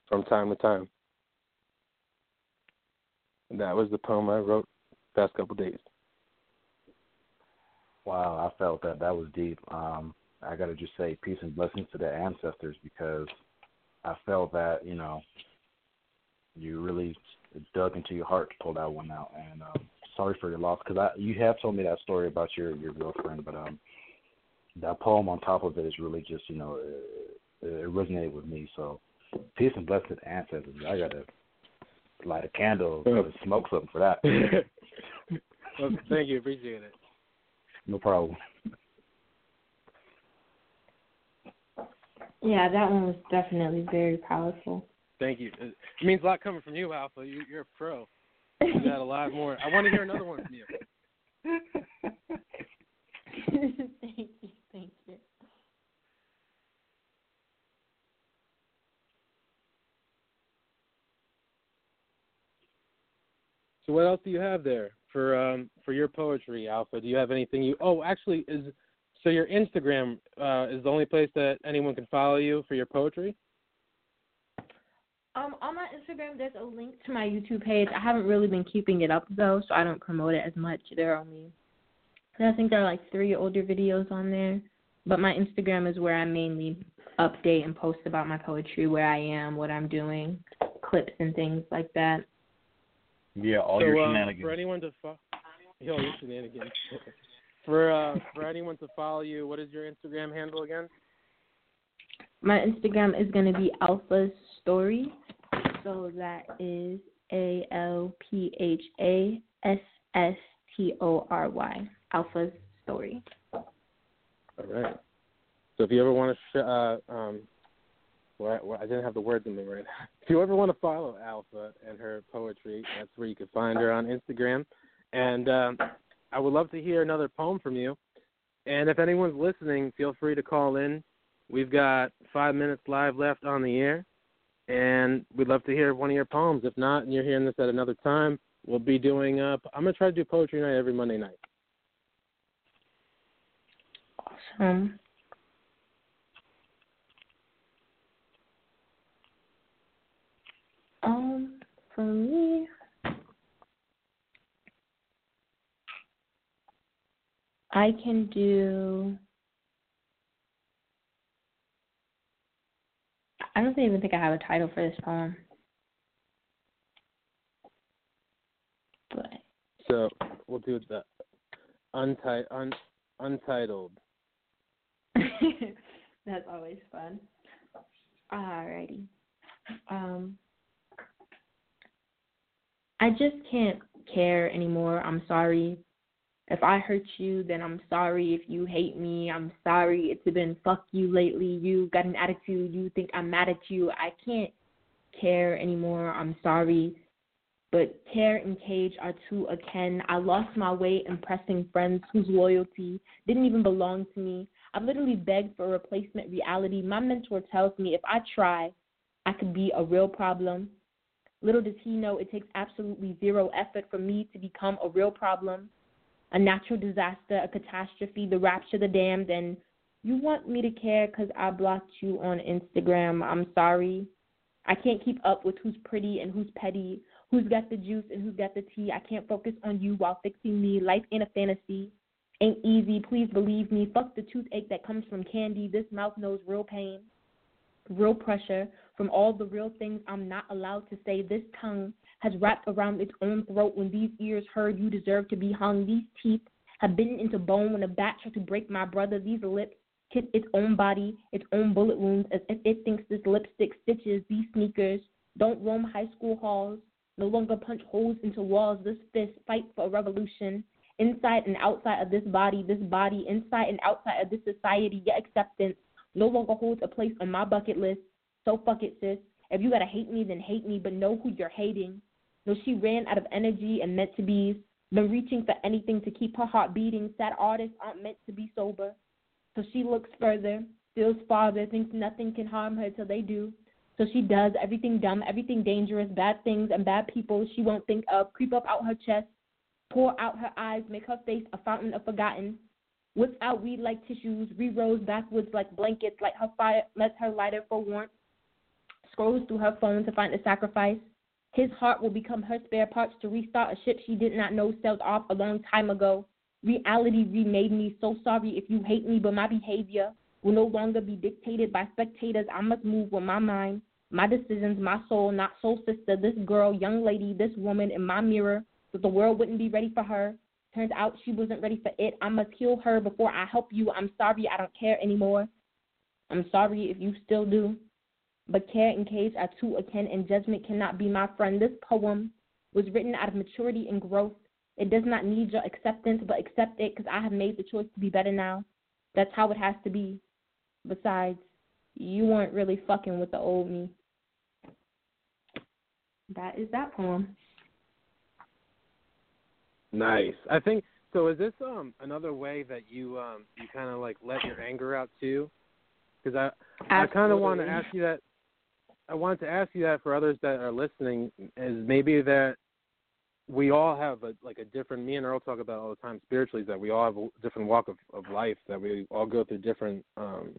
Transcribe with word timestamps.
from 0.08 0.22
time 0.24 0.48
to 0.48 0.56
time. 0.56 0.88
And 3.50 3.60
that 3.60 3.76
was 3.76 3.90
the 3.90 3.98
poem 3.98 4.30
I 4.30 4.38
wrote 4.38 4.66
past 5.14 5.34
couple 5.34 5.54
days. 5.56 5.78
Wow, 8.04 8.50
I 8.50 8.56
felt 8.58 8.82
that. 8.82 8.98
That 8.98 9.14
was 9.14 9.28
deep. 9.34 9.58
Um, 9.70 10.14
I 10.42 10.56
got 10.56 10.66
to 10.66 10.74
just 10.74 10.96
say 10.96 11.16
peace 11.22 11.38
and 11.42 11.54
blessings 11.54 11.86
to 11.92 11.98
the 11.98 12.10
ancestors 12.10 12.76
because 12.82 13.28
I 14.04 14.14
felt 14.26 14.52
that, 14.52 14.84
you 14.84 14.94
know, 14.94 15.20
you 16.56 16.80
really 16.80 17.14
dug 17.74 17.96
into 17.96 18.14
your 18.14 18.26
heart 18.26 18.50
to 18.50 18.64
pull 18.64 18.74
that 18.74 18.90
one 18.90 19.10
out. 19.10 19.32
And 19.50 19.62
um, 19.62 19.88
sorry 20.16 20.36
for 20.40 20.50
your 20.50 20.58
loss 20.58 20.80
because 20.84 20.98
I 20.98 21.18
you 21.18 21.34
have 21.40 21.60
told 21.60 21.76
me 21.76 21.82
that 21.84 22.00
story 22.00 22.28
about 22.28 22.50
your 22.56 22.76
your 22.76 22.92
girlfriend, 22.92 23.44
but 23.44 23.54
um, 23.54 23.78
that 24.80 25.00
poem 25.00 25.28
on 25.28 25.40
top 25.40 25.64
of 25.64 25.76
it 25.78 25.86
is 25.86 25.98
really 25.98 26.24
just 26.26 26.48
you 26.48 26.56
know 26.56 26.78
it, 27.62 27.66
it 27.66 27.88
resonated 27.88 28.32
with 28.32 28.46
me. 28.46 28.68
So 28.76 29.00
peace 29.56 29.72
and 29.76 29.86
blessed 29.86 30.12
ancestors. 30.26 30.74
I 30.86 30.98
gotta 30.98 31.24
light 32.24 32.44
a 32.44 32.48
candle 32.48 33.02
and 33.06 33.32
smoke 33.44 33.66
something 33.70 33.88
for 33.92 33.98
that. 33.98 34.20
well, 35.78 35.90
thank 36.08 36.28
you, 36.28 36.38
appreciate 36.38 36.82
it. 36.82 36.94
no 37.86 37.98
problem. 37.98 38.36
Yeah, 42.42 42.68
that 42.68 42.90
one 42.90 43.06
was 43.06 43.16
definitely 43.30 43.86
very 43.90 44.16
powerful. 44.16 44.86
Thank 45.20 45.38
you. 45.38 45.52
It 45.60 45.74
it 46.00 46.04
means 46.04 46.22
a 46.22 46.26
lot 46.26 46.40
coming 46.40 46.60
from 46.60 46.74
you, 46.74 46.92
Alpha. 46.92 47.24
You, 47.24 47.42
you're 47.48 47.62
a 47.62 47.76
pro. 47.76 48.08
You 48.66 48.80
got 48.84 48.98
a 48.98 49.04
lot 49.04 49.32
more. 49.32 49.56
I 49.64 49.72
want 49.72 49.86
to 49.86 49.90
hear 49.90 50.02
another 50.02 50.24
one 50.24 50.44
from 50.44 50.54
you. 50.54 50.64
thank 54.00 54.30
you, 54.40 54.48
thank 54.72 54.92
you. 55.06 55.14
So 63.86 63.92
what 63.92 64.06
else 64.06 64.20
do 64.24 64.30
you 64.30 64.38
have 64.38 64.62
there 64.62 64.90
for 65.12 65.36
um 65.36 65.68
for 65.84 65.92
your 65.92 66.08
poetry, 66.08 66.68
Alpha? 66.68 67.00
Do 67.00 67.08
you 67.08 67.16
have 67.16 67.30
anything 67.30 67.62
you? 67.62 67.76
Oh, 67.80 68.02
actually, 68.02 68.44
is 68.48 68.64
so 69.22 69.30
your 69.30 69.46
Instagram 69.46 70.18
uh, 70.40 70.66
is 70.70 70.82
the 70.82 70.88
only 70.88 71.04
place 71.04 71.30
that 71.34 71.58
anyone 71.64 71.94
can 71.94 72.06
follow 72.10 72.36
you 72.36 72.64
for 72.66 72.74
your 72.74 72.86
poetry. 72.86 73.36
Um, 75.34 75.54
on 75.62 75.74
my 75.74 75.86
Instagram, 75.96 76.36
there's 76.36 76.52
a 76.60 76.64
link 76.64 76.94
to 77.06 77.12
my 77.12 77.24
YouTube 77.26 77.62
page. 77.62 77.88
I 77.94 78.00
haven't 78.00 78.26
really 78.26 78.46
been 78.46 78.64
keeping 78.64 79.00
it 79.00 79.10
up 79.10 79.24
though, 79.30 79.62
so 79.66 79.74
I 79.74 79.82
don't 79.82 80.00
promote 80.00 80.34
it 80.34 80.42
as 80.46 80.54
much. 80.56 80.80
There 80.94 81.14
are 81.14 81.20
only, 81.20 81.50
I 82.38 82.52
think 82.52 82.70
there 82.70 82.80
are 82.80 82.84
like 82.84 83.10
three 83.10 83.34
older 83.34 83.62
videos 83.62 84.10
on 84.12 84.30
there. 84.30 84.60
But 85.06 85.20
my 85.20 85.32
Instagram 85.32 85.90
is 85.90 85.98
where 85.98 86.16
I 86.16 86.24
mainly 86.24 86.76
update 87.18 87.64
and 87.64 87.74
post 87.74 87.98
about 88.06 88.28
my 88.28 88.38
poetry, 88.38 88.86
where 88.86 89.06
I 89.06 89.18
am, 89.18 89.56
what 89.56 89.70
I'm 89.70 89.88
doing, 89.88 90.38
clips 90.84 91.12
and 91.18 91.34
things 91.34 91.62
like 91.70 91.92
that. 91.94 92.24
Yeah, 93.34 93.58
all 93.58 93.80
so, 93.80 93.86
your 93.86 94.00
um, 94.02 94.10
shenanigans. 94.10 94.42
For 94.42 94.50
anyone 94.50 94.80
to 94.82 94.92
follow, 95.00 95.18
yo, 95.80 95.98
your 95.98 96.12
shenanigans. 96.20 96.70
for 97.64 97.90
uh, 97.90 98.16
for 98.34 98.44
anyone 98.44 98.76
to 98.78 98.88
follow 98.94 99.22
you, 99.22 99.48
what 99.48 99.58
is 99.58 99.70
your 99.72 99.90
Instagram 99.90 100.32
handle 100.32 100.62
again? 100.62 100.88
My 102.42 102.58
Instagram 102.58 103.20
is 103.20 103.30
going 103.30 103.52
to 103.52 103.58
be 103.58 103.70
Alpha 103.80 104.28
Story. 104.60 105.12
So 105.84 106.10
that 106.16 106.42
is 106.58 106.98
A 107.32 107.66
L 107.70 108.14
P 108.18 108.52
H 108.58 108.82
A 109.00 109.40
S 109.64 109.78
S 110.14 110.34
T 110.76 110.94
O 111.00 111.26
R 111.30 111.48
Y. 111.48 111.88
Alpha 112.12 112.50
Story. 112.82 113.22
All 113.52 113.64
right. 114.68 114.96
So 115.76 115.84
if 115.84 115.90
you 115.90 116.00
ever 116.00 116.12
want 116.12 116.36
to, 116.36 116.58
sh- 116.58 116.64
uh, 116.64 117.12
um, 117.12 117.40
well, 118.38 118.52
I, 118.52 118.58
well, 118.64 118.78
I 118.80 118.86
didn't 118.86 119.04
have 119.04 119.14
the 119.14 119.20
words 119.20 119.46
in 119.46 119.56
me 119.56 119.62
right. 119.62 119.84
If 120.22 120.30
you 120.30 120.40
ever 120.40 120.54
want 120.54 120.70
to 120.70 120.78
follow 120.80 121.16
Alpha 121.24 121.72
and 121.88 121.98
her 121.98 122.22
poetry, 122.30 122.84
that's 122.96 123.10
where 123.16 123.26
you 123.26 123.34
can 123.34 123.48
find 123.52 123.78
her 123.78 123.90
on 123.90 124.06
Instagram. 124.06 124.64
And 125.12 125.48
um, 125.48 125.78
I 126.32 126.38
would 126.38 126.52
love 126.52 126.70
to 126.70 126.80
hear 126.80 127.02
another 127.02 127.28
poem 127.28 127.58
from 127.58 127.74
you. 127.74 127.96
And 128.66 128.88
if 128.88 129.00
anyone's 129.00 129.34
listening, 129.34 129.92
feel 129.96 130.14
free 130.20 130.36
to 130.36 130.42
call 130.42 130.76
in. 130.76 131.02
We've 131.52 131.70
got 131.70 132.12
five 132.32 132.54
minutes 132.54 132.80
live 132.88 133.16
left 133.16 133.44
on 133.44 133.62
the 133.62 133.76
air, 133.76 134.06
and 134.68 135.26
we'd 135.36 135.48
love 135.48 135.62
to 135.64 135.72
hear 135.72 135.94
one 135.94 136.08
of 136.08 136.16
your 136.16 136.24
poems. 136.24 136.62
If 136.64 136.74
not, 136.78 137.02
and 137.02 137.12
you're 137.12 137.22
hearing 137.22 137.44
this 137.44 137.54
at 137.58 137.68
another 137.68 137.94
time, 138.02 138.38
we'll 138.66 138.78
be 138.78 138.98
doing. 138.98 139.38
Uh, 139.38 139.58
I'm 139.74 139.84
gonna 139.84 139.92
try 139.92 140.08
to 140.08 140.12
do 140.12 140.24
poetry 140.24 140.62
night 140.62 140.78
every 140.78 140.94
Monday 140.94 141.18
night. 141.18 141.36
Awesome. 144.58 144.98
Um, 151.02 151.60
for 151.94 152.04
me, 152.04 152.66
I 157.72 157.94
can 158.02 158.24
do. 158.32 159.18
I 163.54 163.62
don't 163.62 163.78
even 163.78 164.00
think 164.00 164.14
I 164.14 164.18
have 164.18 164.32
a 164.32 164.38
title 164.38 164.70
for 164.74 164.88
this 164.88 164.98
poem. 165.04 165.36
But 169.14 169.26
So 169.90 170.08
we'll 170.46 170.60
do 170.60 170.80
the 170.88 171.02
unti- 171.94 172.44
un- 172.50 172.72
untitled. 173.20 173.92
That's 175.14 176.44
always 176.50 176.78
fun. 176.90 177.20
Alrighty. 178.32 179.04
Um, 179.90 180.38
I 183.00 183.10
just 183.10 183.36
can't 183.50 183.80
care 184.12 184.50
anymore. 184.50 185.00
I'm 185.00 185.22
sorry. 185.28 185.78
If 186.48 186.62
I 186.62 186.78
hurt 186.78 187.02
you, 187.18 187.42
then 187.44 187.62
I'm 187.62 187.80
sorry. 187.88 188.34
If 188.34 188.42
you 188.48 188.64
hate 188.64 188.96
me, 188.96 189.30
I'm 189.30 189.52
sorry. 189.64 190.06
It's 190.06 190.34
been 190.34 190.56
fuck 190.64 190.84
you 190.92 191.12
lately. 191.12 191.46
You 191.46 191.88
got 191.92 192.04
an 192.04 192.16
attitude. 192.16 192.74
You 192.74 192.90
think 192.94 193.10
I'm 193.14 193.30
mad 193.30 193.48
at 193.48 193.60
you. 193.68 193.90
I 193.92 194.12
can't 194.24 194.50
care 195.18 195.58
anymore. 195.58 196.10
I'm 196.12 196.36
sorry. 196.42 196.96
But 197.70 197.98
care 198.12 198.36
and 198.36 198.58
cage 198.60 198.92
are 199.00 199.14
two 199.30 199.46
akin. 199.46 200.02
I 200.08 200.18
lost 200.18 200.54
my 200.56 200.70
way 200.72 201.04
impressing 201.08 201.66
friends 201.72 202.02
whose 202.12 202.26
loyalty 202.28 203.00
didn't 203.26 203.46
even 203.46 203.62
belong 203.62 204.04
to 204.14 204.20
me. 204.20 204.46
I've 204.74 204.84
literally 204.84 205.16
begged 205.16 205.56
for 205.56 205.66
a 205.66 205.68
replacement 205.68 206.30
reality. 206.30 206.82
My 206.82 207.00
mentor 207.00 207.42
tells 207.50 207.78
me 207.78 207.94
if 207.94 208.00
I 208.04 208.18
try, 208.34 208.72
I 209.24 209.32
could 209.32 209.54
be 209.54 209.72
a 209.74 209.82
real 209.82 210.08
problem. 210.08 210.68
Little 211.40 211.62
does 211.62 211.74
he 211.82 211.90
know 211.90 212.18
it 212.18 212.30
takes 212.30 212.46
absolutely 212.54 213.16
zero 213.20 213.48
effort 213.48 213.86
for 213.90 213.98
me 213.98 214.28
to 214.32 214.38
become 214.38 214.78
a 214.84 214.88
real 214.88 215.10
problem, 215.10 215.70
a 216.32 216.38
natural 216.38 216.78
disaster, 216.78 217.40
a 217.42 217.48
catastrophe, 217.48 218.26
the 218.26 218.38
rapture, 218.38 218.78
the 218.78 218.88
damned. 218.88 219.30
And 219.30 219.56
you 220.02 220.16
want 220.16 220.48
me 220.48 220.62
to 220.62 220.70
care 220.70 221.06
because 221.06 221.28
I 221.36 221.50
blocked 221.50 221.90
you 222.00 222.20
on 222.20 222.38
Instagram. 222.38 223.22
I'm 223.22 223.46
sorry. 223.54 224.06
I 224.66 224.74
can't 224.74 225.04
keep 225.04 225.20
up 225.24 225.44
with 225.44 225.56
who's 225.62 225.76
pretty 225.84 226.20
and 226.20 226.32
who's 226.32 226.48
petty, 226.56 227.02
who's 227.30 227.48
got 227.48 227.68
the 227.68 227.76
juice 227.76 228.04
and 228.12 228.22
who's 228.22 228.36
got 228.36 228.54
the 228.54 228.64
tea. 228.74 228.92
I 228.92 229.00
can't 229.08 229.26
focus 229.26 229.54
on 229.64 229.80
you 229.80 229.94
while 229.96 230.20
fixing 230.22 230.60
me. 230.60 230.80
Life 230.80 231.02
ain't 231.12 231.22
a 231.22 231.26
fantasy 231.34 231.90
ain't 232.42 232.58
easy. 232.64 233.00
Please 233.00 233.28
believe 233.32 233.70
me. 233.70 233.90
Fuck 233.94 234.14
the 234.14 234.22
toothache 234.22 234.68
that 234.68 234.84
comes 234.84 235.04
from 235.08 235.24
candy. 235.24 235.68
This 235.68 235.86
mouth 235.90 236.18
knows 236.18 236.40
real 236.46 236.64
pain, 236.64 237.00
real 237.88 238.14
pressure 238.14 238.68
from 238.96 239.08
all 239.10 239.32
the 239.32 239.46
real 239.46 239.72
things 239.78 240.00
I'm 240.08 240.28
not 240.28 240.44
allowed 240.50 240.90
to 240.90 240.98
say. 241.06 241.22
This 241.22 241.42
tongue 241.60 241.92
has 242.22 242.32
wrapped 242.40 242.68
around 242.68 243.00
its 243.00 243.10
own 243.20 243.44
throat 243.46 243.76
when 243.76 243.90
these 243.90 244.10
ears 244.20 244.44
heard 244.54 244.78
you 244.78 244.88
deserve 244.88 245.28
to 245.28 245.36
be 245.36 245.50
hung. 245.50 245.84
These 245.84 246.04
teeth 246.22 246.40
have 246.78 246.96
bitten 246.96 247.18
into 247.18 247.36
bone 247.36 247.72
when 247.72 247.82
a 247.82 247.88
bat 247.88 248.16
tried 248.22 248.34
to 248.34 248.40
break 248.40 248.70
my 248.70 248.84
brother. 248.84 249.18
These 249.18 249.42
lips 249.42 249.74
kiss 250.12 250.24
its 250.32 250.46
own 250.54 250.76
body, 250.76 251.18
its 251.32 251.44
own 251.52 251.74
bullet 251.74 251.98
wounds, 251.98 252.28
as 252.32 252.40
if 252.48 252.58
it 252.64 252.84
thinks 252.84 253.02
this 253.10 253.20
lipstick 253.26 253.72
stitches 253.82 254.22
these 254.30 254.44
sneakers. 254.52 255.00
Don't 255.36 255.62
roam 255.64 255.82
high 255.82 256.08
school 256.16 256.36
halls. 256.36 256.78
No 257.18 257.26
longer 257.26 257.56
punch 257.56 257.82
holes 257.90 258.16
into 258.22 258.40
walls. 258.40 258.78
This 258.84 258.96
fist 259.12 259.32
fight 259.46 259.64
for 259.74 259.86
a 259.86 259.90
revolution 259.90 260.62
inside 261.00 261.46
and 261.46 261.56
outside 261.56 262.00
of 262.00 262.10
this 262.10 262.22
body, 262.26 262.64
this 262.66 262.78
body, 262.78 263.26
inside 263.28 263.68
and 263.68 263.80
outside 263.82 264.20
of 264.22 264.30
this 264.30 264.40
society, 264.44 265.02
your 265.04 265.16
acceptance 265.16 265.74
no 266.14 266.28
longer 266.28 266.54
holds 266.54 266.82
a 266.84 266.88
place 266.88 267.12
on 267.20 267.30
my 267.30 267.44
bucket 267.44 267.78
list. 267.78 268.00
So 268.44 268.60
fuck 268.64 268.84
it, 268.84 268.96
sis. 269.00 269.18
If 269.50 269.60
you 269.60 269.70
gotta 269.70 269.86
hate 269.86 270.10
me, 270.10 270.24
then 270.24 270.40
hate 270.40 270.66
me, 270.66 270.78
but 270.78 270.92
know 270.92 271.18
who 271.22 271.32
you're 271.36 271.48
hating. 271.48 272.00
No, 272.46 272.54
she 272.64 272.74
ran 272.74 273.06
out 273.06 273.18
of 273.18 273.26
energy 273.32 273.80
and 273.82 273.94
meant 273.94 274.14
to 274.16 274.22
be. 274.22 274.58
Been 274.92 275.10
reaching 275.10 275.44
for 275.44 275.54
anything 275.64 276.00
to 276.02 276.10
keep 276.10 276.36
her 276.36 276.44
heart 276.44 276.74
beating. 276.74 277.14
Sad 277.16 277.32
artists 277.38 277.76
aren't 277.80 278.02
meant 278.02 278.18
to 278.26 278.32
be 278.32 278.52
sober. 278.54 278.92
So 279.56 279.62
she 279.72 279.84
looks 279.84 280.10
further, 280.20 280.62
feels 280.94 281.16
farther, 281.28 281.66
thinks 281.66 281.94
nothing 281.94 282.34
can 282.34 282.46
harm 282.46 282.76
her 282.76 282.90
till 282.90 283.06
they 283.06 283.20
do. 283.20 283.52
So 283.98 284.06
she 284.12 284.22
does 284.22 284.52
everything 284.60 284.98
dumb, 284.98 285.22
everything 285.26 285.62
dangerous, 285.62 286.08
bad 286.10 286.42
things 286.44 286.70
and 286.72 286.84
bad 286.84 287.06
people 287.08 287.46
she 287.54 287.62
won't 287.62 287.86
think 287.86 288.04
of, 288.12 288.32
creep 288.32 288.52
up 288.52 288.64
out 288.66 288.84
her 288.86 288.94
chest, 289.06 289.26
pour 289.90 290.18
out 290.20 290.38
her 290.38 290.50
eyes, 290.56 290.82
make 290.88 291.06
her 291.06 291.20
face 291.26 291.44
a 291.52 291.58
fountain 291.58 291.94
of 291.94 292.04
forgotten. 292.04 292.58
Whips 293.14 293.36
out 293.42 293.62
weed 293.62 293.80
like 293.80 294.06
tissues, 294.08 294.50
re-rolls 294.56 295.00
backwards 295.00 295.48
like 295.52 295.74
blankets, 295.76 296.16
light 296.22 296.32
her 296.40 296.50
fire, 296.56 296.82
lets 296.96 297.14
her 297.18 297.28
lighter 297.28 297.64
for 297.68 297.82
warmth. 297.82 298.10
Scrolls 299.12 299.46
through 299.46 299.58
her 299.58 299.76
phone 299.80 300.04
to 300.04 300.12
find 300.12 300.32
a 300.34 300.42
sacrifice. 300.42 300.96
His 301.52 301.70
heart 301.72 302.02
will 302.02 302.10
become 302.10 302.42
her 302.42 302.58
spare 302.64 302.86
parts 302.86 303.14
to 303.20 303.28
restart 303.28 303.76
a 303.76 303.82
ship 303.84 304.00
she 304.06 304.14
did 304.14 304.34
not 304.34 304.54
know 304.54 304.74
sailed 304.82 305.02
off 305.02 305.24
a 305.28 305.34
long 305.34 305.62
time 305.70 305.90
ago. 305.90 306.24
Reality 306.64 307.24
remade 307.24 307.72
me. 307.72 307.96
So 308.00 308.16
sorry 308.24 308.56
if 308.56 308.64
you 308.68 308.82
hate 308.82 309.06
me, 309.06 309.18
but 309.18 309.34
my 309.34 309.46
behavior 309.46 310.12
will 310.42 310.52
no 310.52 310.64
longer 310.64 311.00
be 311.00 311.14
dictated 311.16 311.70
by 311.72 311.86
spectators. 311.92 312.46
I 312.52 312.62
must 312.62 312.84
move 312.84 313.12
with 313.12 313.22
my 313.22 313.38
mind, 313.38 313.82
my 314.10 314.26
decisions, 314.26 314.80
my 314.80 315.00
soul, 315.08 315.30
not 315.30 315.52
soul 315.60 315.78
sister. 315.84 316.16
This 316.16 316.34
girl, 316.46 316.72
young 316.72 317.04
lady, 317.04 317.34
this 317.34 317.52
woman 317.56 317.90
in 317.90 318.04
my 318.04 318.22
mirror, 318.22 318.64
that 318.92 319.02
the 319.02 319.08
world 319.08 319.38
wouldn't 319.38 319.58
be 319.58 319.68
ready 319.68 319.90
for 319.92 320.02
her. 320.02 320.34
Turns 320.74 320.90
out 320.96 321.18
she 321.22 321.32
wasn't 321.32 321.62
ready 321.62 321.80
for 321.82 321.92
it. 321.98 322.16
I 322.22 322.30
must 322.30 322.50
heal 322.58 322.80
her 322.82 322.98
before 322.98 323.30
I 323.30 323.44
help 323.44 323.68
you. 323.72 323.90
I'm 323.90 324.10
sorry 324.16 324.48
I 324.48 324.56
don't 324.56 324.78
care 324.78 324.98
anymore. 325.02 325.46
I'm 326.30 326.46
sorry 326.50 326.90
if 326.90 326.98
you 326.98 327.14
still 327.26 327.44
do. 327.44 327.76
But 328.52 328.70
care 328.70 328.90
and 328.90 329.08
cage 329.08 329.32
are 329.38 329.48
too 329.58 329.76
akin, 329.76 330.06
and 330.06 330.28
judgment 330.28 330.66
cannot 330.66 330.98
be 330.98 331.08
my 331.08 331.26
friend. 331.38 331.60
This 331.60 331.72
poem 331.82 332.30
was 332.74 332.84
written 332.92 333.14
out 333.14 333.28
of 333.28 333.34
maturity 333.34 333.86
and 333.88 333.98
growth. 333.98 334.32
It 334.76 334.90
does 334.90 335.04
not 335.06 335.24
need 335.24 335.50
your 335.52 335.64
acceptance, 335.64 336.22
but 336.26 336.38
accept 336.38 336.78
it 336.78 336.94
because 336.94 337.10
I 337.10 337.20
have 337.22 337.32
made 337.32 337.56
the 337.56 337.62
choice 337.62 337.86
to 337.94 338.00
be 338.00 338.10
better 338.10 338.30
now. 338.30 338.62
That's 339.14 339.30
how 339.34 339.50
it 339.50 339.56
has 339.56 339.74
to 339.84 339.90
be. 339.90 340.18
Besides, 340.86 341.38
you 341.94 342.24
weren't 342.26 342.52
really 342.52 342.80
fucking 342.86 343.18
with 343.18 343.30
the 343.30 343.38
old 343.38 343.70
me. 343.70 343.88
That 346.34 346.58
is 346.58 346.68
that 346.72 346.92
poem. 346.92 347.34
Nice. 349.92 350.34
I 350.50 350.60
think 350.60 350.84
so. 351.12 351.28
Is 351.28 351.38
this 351.38 351.52
um 351.64 351.94
another 352.00 352.34
way 352.34 352.64
that 352.64 352.82
you 352.88 353.18
um 353.18 353.44
you 353.56 353.64
kind 353.72 353.88
of 353.88 353.98
like 353.98 354.16
let 354.22 354.44
your 354.44 354.60
anger 354.60 354.94
out 354.94 355.10
too? 355.20 355.50
Because 356.22 356.52
I 356.90 357.02
I 357.02 357.06
kind 357.06 357.32
of 357.32 357.38
want 357.38 357.60
to 357.60 357.66
ask 357.66 357.86
you 357.92 358.02
that. 358.02 358.20
I 359.08 359.14
wanted 359.14 359.40
to 359.40 359.48
ask 359.48 359.70
you 359.74 359.82
that 359.82 360.02
for 360.02 360.14
others 360.14 360.38
that 360.42 360.60
are 360.60 360.72
listening 360.72 361.30
is 361.56 361.86
maybe 361.86 362.22
that 362.22 362.56
we 363.48 363.70
all 363.70 363.96
have 363.96 364.22
a 364.22 364.34
like 364.42 364.58
a 364.58 364.64
different. 364.64 365.04
Me 365.04 365.16
and 365.16 365.26
Earl 365.26 365.40
talk 365.40 365.60
about 365.60 365.80
all 365.80 365.90
the 365.90 365.96
time 365.96 366.20
spiritually 366.24 366.62
is 366.62 366.68
that 366.68 366.78
we 366.78 366.90
all 366.90 367.04
have 367.04 367.16
a 367.16 367.28
different 367.42 367.68
walk 367.68 367.88
of 367.88 367.96
of 368.14 368.30
life 368.32 368.56
that 368.68 368.80
we 368.80 369.06
all 369.10 369.26
go 369.26 369.44
through 369.44 369.58
different 369.58 370.04
um 370.16 370.50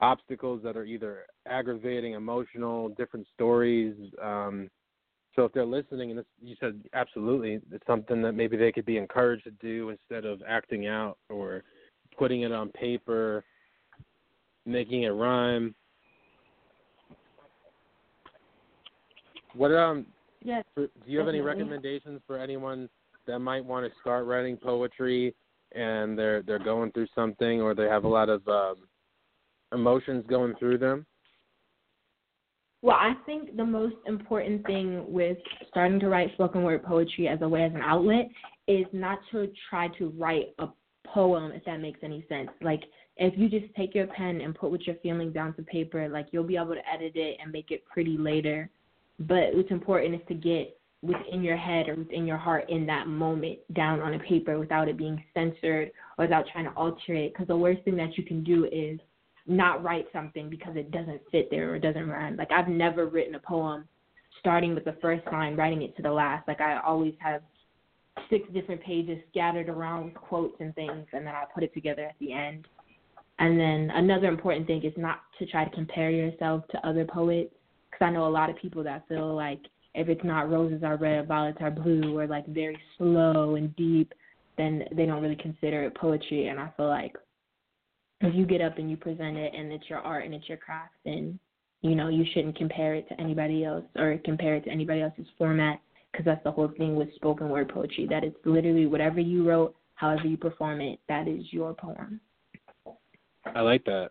obstacles 0.00 0.60
that 0.62 0.76
are 0.76 0.84
either 0.84 1.26
aggravating, 1.46 2.12
emotional, 2.12 2.90
different 2.90 3.26
stories. 3.34 3.94
Um, 4.22 4.68
so 5.34 5.44
if 5.44 5.52
they're 5.52 5.66
listening, 5.66 6.10
and 6.10 6.18
this, 6.18 6.26
you 6.42 6.56
said 6.60 6.82
absolutely, 6.94 7.60
it's 7.70 7.86
something 7.86 8.22
that 8.22 8.32
maybe 8.32 8.56
they 8.56 8.72
could 8.72 8.86
be 8.86 8.98
encouraged 8.98 9.44
to 9.44 9.50
do 9.52 9.90
instead 9.90 10.24
of 10.24 10.42
acting 10.46 10.86
out 10.86 11.18
or 11.28 11.62
putting 12.18 12.42
it 12.42 12.52
on 12.52 12.70
paper, 12.70 13.44
making 14.64 15.04
it 15.04 15.10
rhyme. 15.10 15.74
What 19.56 19.72
um? 19.72 20.06
Yes. 20.42 20.64
For, 20.74 20.86
do 20.86 20.90
you 21.06 21.18
have 21.18 21.28
any 21.28 21.40
recommendations 21.40 22.20
for 22.26 22.38
anyone 22.38 22.88
that 23.26 23.38
might 23.38 23.64
want 23.64 23.86
to 23.86 24.00
start 24.00 24.26
writing 24.26 24.56
poetry 24.56 25.34
and 25.74 26.18
they're 26.18 26.42
they're 26.42 26.58
going 26.58 26.92
through 26.92 27.08
something 27.14 27.60
or 27.60 27.74
they 27.74 27.84
have 27.84 28.04
a 28.04 28.08
lot 28.08 28.28
of 28.28 28.46
um, 28.46 28.76
emotions 29.72 30.24
going 30.28 30.54
through 30.58 30.78
them? 30.78 31.06
Well, 32.82 32.96
I 32.96 33.14
think 33.24 33.56
the 33.56 33.64
most 33.64 33.96
important 34.06 34.64
thing 34.66 35.04
with 35.08 35.38
starting 35.68 35.98
to 36.00 36.08
write 36.08 36.32
spoken 36.34 36.62
word 36.62 36.84
poetry 36.84 37.26
as 37.26 37.40
a 37.42 37.48
way 37.48 37.64
as 37.64 37.72
an 37.74 37.80
outlet 37.80 38.28
is 38.68 38.86
not 38.92 39.18
to 39.32 39.50
try 39.68 39.88
to 39.98 40.10
write 40.10 40.54
a 40.58 40.68
poem 41.06 41.52
if 41.52 41.64
that 41.64 41.80
makes 41.80 42.00
any 42.02 42.24
sense. 42.28 42.50
Like 42.62 42.82
if 43.16 43.32
you 43.36 43.48
just 43.48 43.74
take 43.74 43.94
your 43.94 44.06
pen 44.08 44.40
and 44.40 44.54
put 44.54 44.70
what 44.70 44.86
you're 44.86 44.96
feeling 45.02 45.32
down 45.32 45.54
to 45.54 45.62
paper, 45.62 46.08
like 46.08 46.26
you'll 46.30 46.44
be 46.44 46.56
able 46.56 46.74
to 46.74 46.88
edit 46.92 47.12
it 47.16 47.38
and 47.42 47.50
make 47.50 47.70
it 47.70 47.84
pretty 47.86 48.18
later. 48.18 48.70
But 49.18 49.54
what's 49.54 49.70
important 49.70 50.14
is 50.14 50.20
to 50.28 50.34
get 50.34 50.78
within 51.02 51.42
your 51.42 51.56
head 51.56 51.88
or 51.88 51.94
within 51.94 52.26
your 52.26 52.36
heart 52.36 52.68
in 52.68 52.86
that 52.86 53.06
moment 53.06 53.58
down 53.74 54.00
on 54.00 54.14
a 54.14 54.18
paper 54.20 54.58
without 54.58 54.88
it 54.88 54.96
being 54.96 55.22
censored 55.34 55.90
or 56.18 56.24
without 56.24 56.46
trying 56.52 56.64
to 56.64 56.72
alter 56.72 57.14
it. 57.14 57.32
Because 57.32 57.46
the 57.46 57.56
worst 57.56 57.82
thing 57.82 57.96
that 57.96 58.16
you 58.16 58.24
can 58.24 58.42
do 58.42 58.66
is 58.66 58.98
not 59.46 59.82
write 59.82 60.06
something 60.12 60.50
because 60.50 60.76
it 60.76 60.90
doesn't 60.90 61.20
fit 61.30 61.48
there 61.50 61.70
or 61.70 61.76
it 61.76 61.82
doesn't 61.82 62.08
rhyme. 62.08 62.36
Like 62.36 62.50
I've 62.50 62.68
never 62.68 63.06
written 63.06 63.36
a 63.36 63.40
poem 63.40 63.86
starting 64.40 64.74
with 64.74 64.84
the 64.84 64.96
first 65.00 65.24
line, 65.32 65.56
writing 65.56 65.82
it 65.82 65.96
to 65.96 66.02
the 66.02 66.10
last. 66.10 66.46
Like 66.48 66.60
I 66.60 66.80
always 66.80 67.14
have 67.18 67.42
six 68.30 68.48
different 68.52 68.82
pages 68.82 69.18
scattered 69.30 69.68
around 69.68 70.06
with 70.06 70.14
quotes 70.14 70.56
and 70.60 70.74
things, 70.74 71.06
and 71.12 71.26
then 71.26 71.34
I 71.34 71.44
put 71.54 71.62
it 71.62 71.72
together 71.74 72.04
at 72.04 72.16
the 72.18 72.32
end. 72.32 72.66
And 73.38 73.58
then 73.60 73.90
another 73.94 74.28
important 74.28 74.66
thing 74.66 74.82
is 74.82 74.94
not 74.96 75.20
to 75.38 75.46
try 75.46 75.64
to 75.64 75.70
compare 75.70 76.10
yourself 76.10 76.66
to 76.70 76.86
other 76.86 77.04
poets, 77.04 77.54
because 77.96 78.08
I 78.08 78.12
know 78.12 78.26
a 78.26 78.28
lot 78.28 78.50
of 78.50 78.56
people 78.56 78.82
that 78.84 79.08
feel 79.08 79.34
like 79.34 79.60
if 79.94 80.08
it's 80.08 80.24
not 80.24 80.50
roses 80.50 80.82
are 80.82 80.96
red, 80.96 81.26
violets 81.26 81.58
are 81.60 81.70
blue, 81.70 82.18
or 82.18 82.26
like 82.26 82.46
very 82.46 82.78
slow 82.98 83.54
and 83.54 83.74
deep, 83.76 84.12
then 84.58 84.84
they 84.92 85.06
don't 85.06 85.22
really 85.22 85.36
consider 85.36 85.84
it 85.84 85.94
poetry. 85.94 86.48
And 86.48 86.60
I 86.60 86.70
feel 86.76 86.88
like 86.88 87.14
if 88.20 88.34
you 88.34 88.44
get 88.44 88.60
up 88.60 88.78
and 88.78 88.90
you 88.90 88.96
present 88.96 89.36
it 89.36 89.54
and 89.54 89.72
it's 89.72 89.88
your 89.88 90.00
art 90.00 90.24
and 90.24 90.34
it's 90.34 90.48
your 90.48 90.58
craft, 90.58 90.92
then 91.04 91.38
you 91.80 91.94
know 91.94 92.08
you 92.08 92.24
shouldn't 92.34 92.56
compare 92.56 92.94
it 92.94 93.08
to 93.08 93.20
anybody 93.20 93.64
else 93.64 93.84
or 93.96 94.18
compare 94.24 94.56
it 94.56 94.64
to 94.64 94.70
anybody 94.70 95.00
else's 95.00 95.26
format 95.38 95.80
because 96.12 96.24
that's 96.24 96.44
the 96.44 96.50
whole 96.50 96.70
thing 96.76 96.96
with 96.96 97.14
spoken 97.14 97.48
word 97.48 97.68
poetry 97.68 98.06
that 98.08 98.24
it's 98.24 98.36
literally 98.44 98.86
whatever 98.86 99.20
you 99.20 99.46
wrote, 99.46 99.74
however 99.94 100.26
you 100.26 100.36
perform 100.36 100.80
it, 100.80 100.98
that 101.08 101.28
is 101.28 101.44
your 101.50 101.74
poem. 101.74 102.20
I 103.54 103.60
like 103.60 103.84
that. 103.84 104.10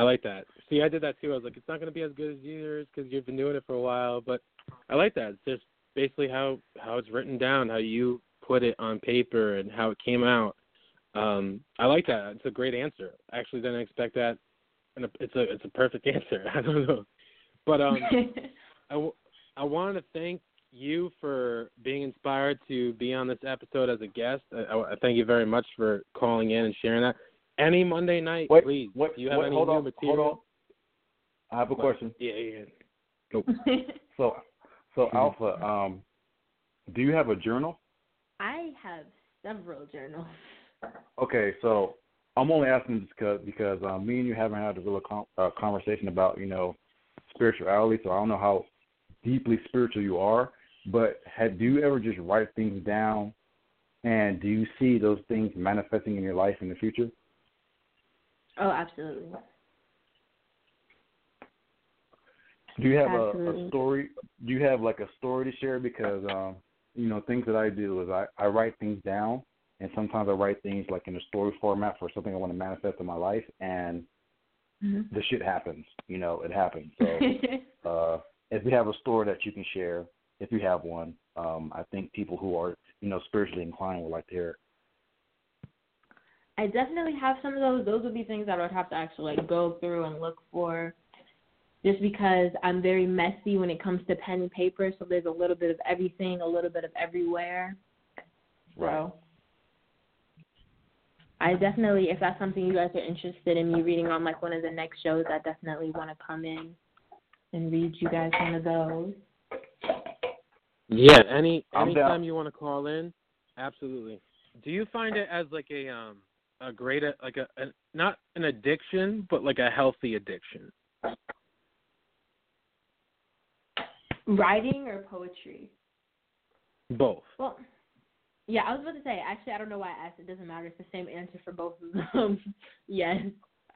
I 0.00 0.02
like 0.02 0.22
that. 0.22 0.46
See, 0.70 0.80
I 0.80 0.88
did 0.88 1.02
that 1.02 1.20
too. 1.20 1.32
I 1.32 1.34
was 1.34 1.44
like, 1.44 1.58
it's 1.58 1.68
not 1.68 1.78
going 1.78 1.92
to 1.92 1.94
be 1.94 2.00
as 2.00 2.12
good 2.12 2.32
as 2.32 2.40
yours 2.40 2.86
because 2.94 3.12
you've 3.12 3.26
been 3.26 3.36
doing 3.36 3.54
it 3.54 3.64
for 3.66 3.74
a 3.74 3.80
while, 3.80 4.22
but 4.22 4.40
I 4.88 4.94
like 4.94 5.14
that. 5.14 5.32
It's 5.32 5.44
just 5.46 5.62
basically 5.94 6.26
how 6.26 6.58
how 6.78 6.96
it's 6.96 7.10
written 7.10 7.36
down, 7.36 7.68
how 7.68 7.76
you 7.76 8.22
put 8.40 8.62
it 8.62 8.74
on 8.78 8.98
paper, 9.00 9.58
and 9.58 9.70
how 9.70 9.90
it 9.90 9.98
came 10.02 10.24
out. 10.24 10.56
Um, 11.14 11.60
I 11.78 11.84
like 11.84 12.06
that. 12.06 12.32
It's 12.36 12.46
a 12.46 12.50
great 12.50 12.74
answer. 12.74 13.10
I 13.30 13.40
actually 13.40 13.60
didn't 13.60 13.80
expect 13.80 14.14
that, 14.14 14.38
and 14.96 15.06
it's 15.20 15.36
a 15.36 15.42
it's 15.42 15.64
a 15.66 15.68
perfect 15.68 16.06
answer. 16.14 16.46
I 16.54 16.62
don't 16.62 16.86
know, 16.86 17.04
but 17.66 17.82
um, 17.82 17.98
I, 18.90 18.94
w- 18.94 19.12
I 19.58 19.64
want 19.64 19.98
to 19.98 20.04
thank 20.14 20.40
you 20.72 21.10
for 21.20 21.72
being 21.84 22.04
inspired 22.04 22.58
to 22.68 22.94
be 22.94 23.12
on 23.12 23.28
this 23.28 23.40
episode 23.46 23.90
as 23.90 24.00
a 24.00 24.06
guest. 24.06 24.44
I, 24.50 24.72
I 24.72 24.94
thank 25.02 25.18
you 25.18 25.26
very 25.26 25.44
much 25.44 25.66
for 25.76 26.04
calling 26.16 26.52
in 26.52 26.64
and 26.64 26.74
sharing 26.80 27.02
that. 27.02 27.16
Any 27.60 27.84
Monday 27.84 28.20
night, 28.20 28.48
Wait, 28.48 28.64
please. 28.64 28.88
What, 28.94 29.14
do 29.14 29.22
you 29.22 29.28
have 29.28 29.38
what, 29.38 29.46
any 29.46 29.56
hold 29.56 29.68
new 29.68 29.74
on, 29.74 29.84
material? 29.84 30.16
Hold 30.16 30.38
on. 31.52 31.56
I 31.56 31.58
have 31.60 31.70
a 31.70 31.74
What? 31.74 31.80
question. 31.80 32.14
Yeah, 32.18 32.32
yeah. 32.34 32.64
Nope. 33.32 33.46
So, 34.16 34.36
so 34.94 35.06
Mhm. 35.06 35.14
Alpha, 35.14 35.64
um, 35.64 36.02
do 36.92 37.00
you 37.00 37.12
have 37.12 37.30
a 37.30 37.36
journal? 37.36 37.80
I 38.38 38.74
have 38.82 39.06
several 39.42 39.86
journals. 39.86 40.26
Okay, 41.18 41.54
so 41.62 41.94
I'm 42.36 42.50
only 42.50 42.68
asking 42.68 43.00
this 43.00 43.08
because 43.08 43.40
because 43.46 43.82
um, 43.82 44.04
me 44.04 44.18
and 44.18 44.28
you 44.28 44.34
haven't 44.34 44.58
had 44.58 44.76
a 44.76 44.80
real 44.80 45.00
con- 45.00 45.24
uh, 45.38 45.50
conversation 45.58 46.08
about 46.08 46.38
you 46.38 46.46
know 46.46 46.76
spirituality, 47.34 48.02
so 48.02 48.10
I 48.10 48.16
don't 48.16 48.28
know 48.28 48.36
how 48.36 48.66
deeply 49.24 49.58
spiritual 49.68 50.02
you 50.02 50.18
are. 50.18 50.52
But 50.86 51.20
have 51.24 51.58
do 51.58 51.64
you 51.64 51.82
ever 51.82 51.98
just 51.98 52.18
write 52.18 52.48
things 52.54 52.84
down, 52.84 53.32
and 54.04 54.40
do 54.40 54.48
you 54.48 54.66
see 54.78 54.98
those 54.98 55.20
things 55.28 55.50
manifesting 55.56 56.16
in 56.16 56.22
your 56.22 56.34
life 56.34 56.56
in 56.60 56.68
the 56.68 56.74
future? 56.74 57.10
Oh, 58.60 58.70
absolutely. 58.70 59.26
Do 62.80 62.88
you 62.88 62.96
have 62.96 63.12
a, 63.12 63.30
a 63.30 63.68
story? 63.68 64.10
Do 64.46 64.52
you 64.52 64.62
have 64.64 64.80
like 64.80 65.00
a 65.00 65.08
story 65.18 65.50
to 65.50 65.56
share? 65.58 65.78
Because 65.78 66.24
um, 66.30 66.56
you 66.94 67.08
know, 67.08 67.20
things 67.22 67.44
that 67.46 67.56
I 67.56 67.70
do 67.70 68.02
is 68.02 68.08
I 68.08 68.26
I 68.38 68.46
write 68.46 68.74
things 68.78 69.02
down, 69.04 69.42
and 69.80 69.90
sometimes 69.94 70.28
I 70.28 70.32
write 70.32 70.62
things 70.62 70.86
like 70.90 71.08
in 71.08 71.16
a 71.16 71.20
story 71.28 71.52
format 71.60 71.98
for 71.98 72.08
something 72.14 72.34
I 72.34 72.38
want 72.38 72.52
to 72.52 72.58
manifest 72.58 73.00
in 73.00 73.06
my 73.06 73.14
life, 73.14 73.44
and 73.60 74.04
Mhm. 74.82 75.10
the 75.12 75.22
shit 75.24 75.42
happens. 75.42 75.84
You 76.08 76.18
know, 76.18 76.40
it 76.40 76.52
happens. 76.52 76.92
So 76.98 77.06
uh, 77.84 78.18
if 78.50 78.64
you 78.64 78.70
have 78.70 78.88
a 78.88 78.94
story 79.00 79.26
that 79.26 79.44
you 79.44 79.52
can 79.52 79.64
share, 79.74 80.06
if 80.38 80.50
you 80.50 80.60
have 80.60 80.84
one, 80.84 81.14
um, 81.36 81.70
I 81.74 81.82
think 81.90 82.12
people 82.12 82.36
who 82.36 82.56
are 82.56 82.76
you 83.00 83.08
know 83.08 83.20
spiritually 83.26 83.62
inclined 83.62 84.02
would 84.02 84.10
like 84.10 84.26
to 84.28 84.34
hear. 84.34 84.58
It. 86.60 86.62
I 86.62 86.66
definitely 86.66 87.14
have 87.20 87.36
some 87.42 87.54
of 87.54 87.60
those. 87.60 87.84
Those 87.84 88.04
would 88.04 88.14
be 88.14 88.24
things 88.24 88.46
that 88.46 88.58
I 88.58 88.62
would 88.62 88.70
have 88.70 88.90
to 88.90 88.96
actually 88.96 89.36
like 89.36 89.48
go 89.48 89.76
through 89.80 90.04
and 90.04 90.20
look 90.20 90.38
for. 90.52 90.94
Just 91.84 92.00
because 92.02 92.50
I'm 92.62 92.82
very 92.82 93.06
messy 93.06 93.56
when 93.56 93.70
it 93.70 93.82
comes 93.82 94.06
to 94.06 94.14
pen 94.16 94.42
and 94.42 94.50
paper, 94.50 94.92
so 94.98 95.06
there's 95.08 95.24
a 95.24 95.30
little 95.30 95.56
bit 95.56 95.70
of 95.70 95.78
everything, 95.88 96.42
a 96.42 96.46
little 96.46 96.68
bit 96.68 96.84
of 96.84 96.90
everywhere. 96.94 97.74
So 98.78 99.14
I 101.40 101.54
definitely, 101.54 102.10
if 102.10 102.20
that's 102.20 102.38
something 102.38 102.66
you 102.66 102.74
guys 102.74 102.90
are 102.94 103.04
interested 103.04 103.56
in 103.56 103.72
me 103.72 103.80
reading 103.80 104.08
on 104.08 104.24
like 104.24 104.42
one 104.42 104.52
of 104.52 104.62
the 104.62 104.70
next 104.70 105.02
shows, 105.02 105.24
I 105.30 105.38
definitely 105.38 105.90
want 105.90 106.10
to 106.10 106.16
come 106.24 106.44
in 106.44 106.74
and 107.54 107.72
read 107.72 107.94
you 107.98 108.10
guys 108.10 108.30
one 108.38 108.54
of 108.54 108.64
those. 108.64 109.14
Yeah, 110.88 111.22
any 111.30 111.64
anytime 111.74 112.22
you 112.24 112.34
want 112.34 112.46
to 112.46 112.52
call 112.52 112.88
in, 112.88 113.12
absolutely. 113.56 114.20
Do 114.62 114.70
you 114.70 114.86
find 114.92 115.16
it 115.16 115.28
as 115.32 115.46
like 115.50 115.66
a 115.70 115.88
um 115.88 116.18
a 116.60 116.72
great 116.72 117.02
uh, 117.04 117.12
like 117.22 117.36
a, 117.36 117.46
a 117.60 117.66
not 117.94 118.18
an 118.36 118.44
addiction, 118.44 119.26
but 119.30 119.42
like 119.44 119.58
a 119.58 119.70
healthy 119.70 120.14
addiction? 120.14 120.70
Writing 124.26 124.86
or 124.86 125.02
poetry? 125.10 125.70
Both. 126.90 127.22
Well, 127.38 127.58
yeah, 128.46 128.62
I 128.66 128.72
was 128.72 128.80
about 128.82 128.96
to 128.96 129.02
say. 129.04 129.22
Actually, 129.24 129.52
I 129.52 129.58
don't 129.58 129.68
know 129.68 129.78
why 129.78 129.88
I 129.88 130.06
asked. 130.06 130.18
It 130.18 130.26
doesn't 130.26 130.46
matter. 130.46 130.66
It's 130.66 130.78
the 130.78 130.84
same 130.92 131.08
answer 131.08 131.40
for 131.44 131.52
both 131.52 131.74
of 131.82 131.92
them. 132.12 132.40
yes, 132.88 133.22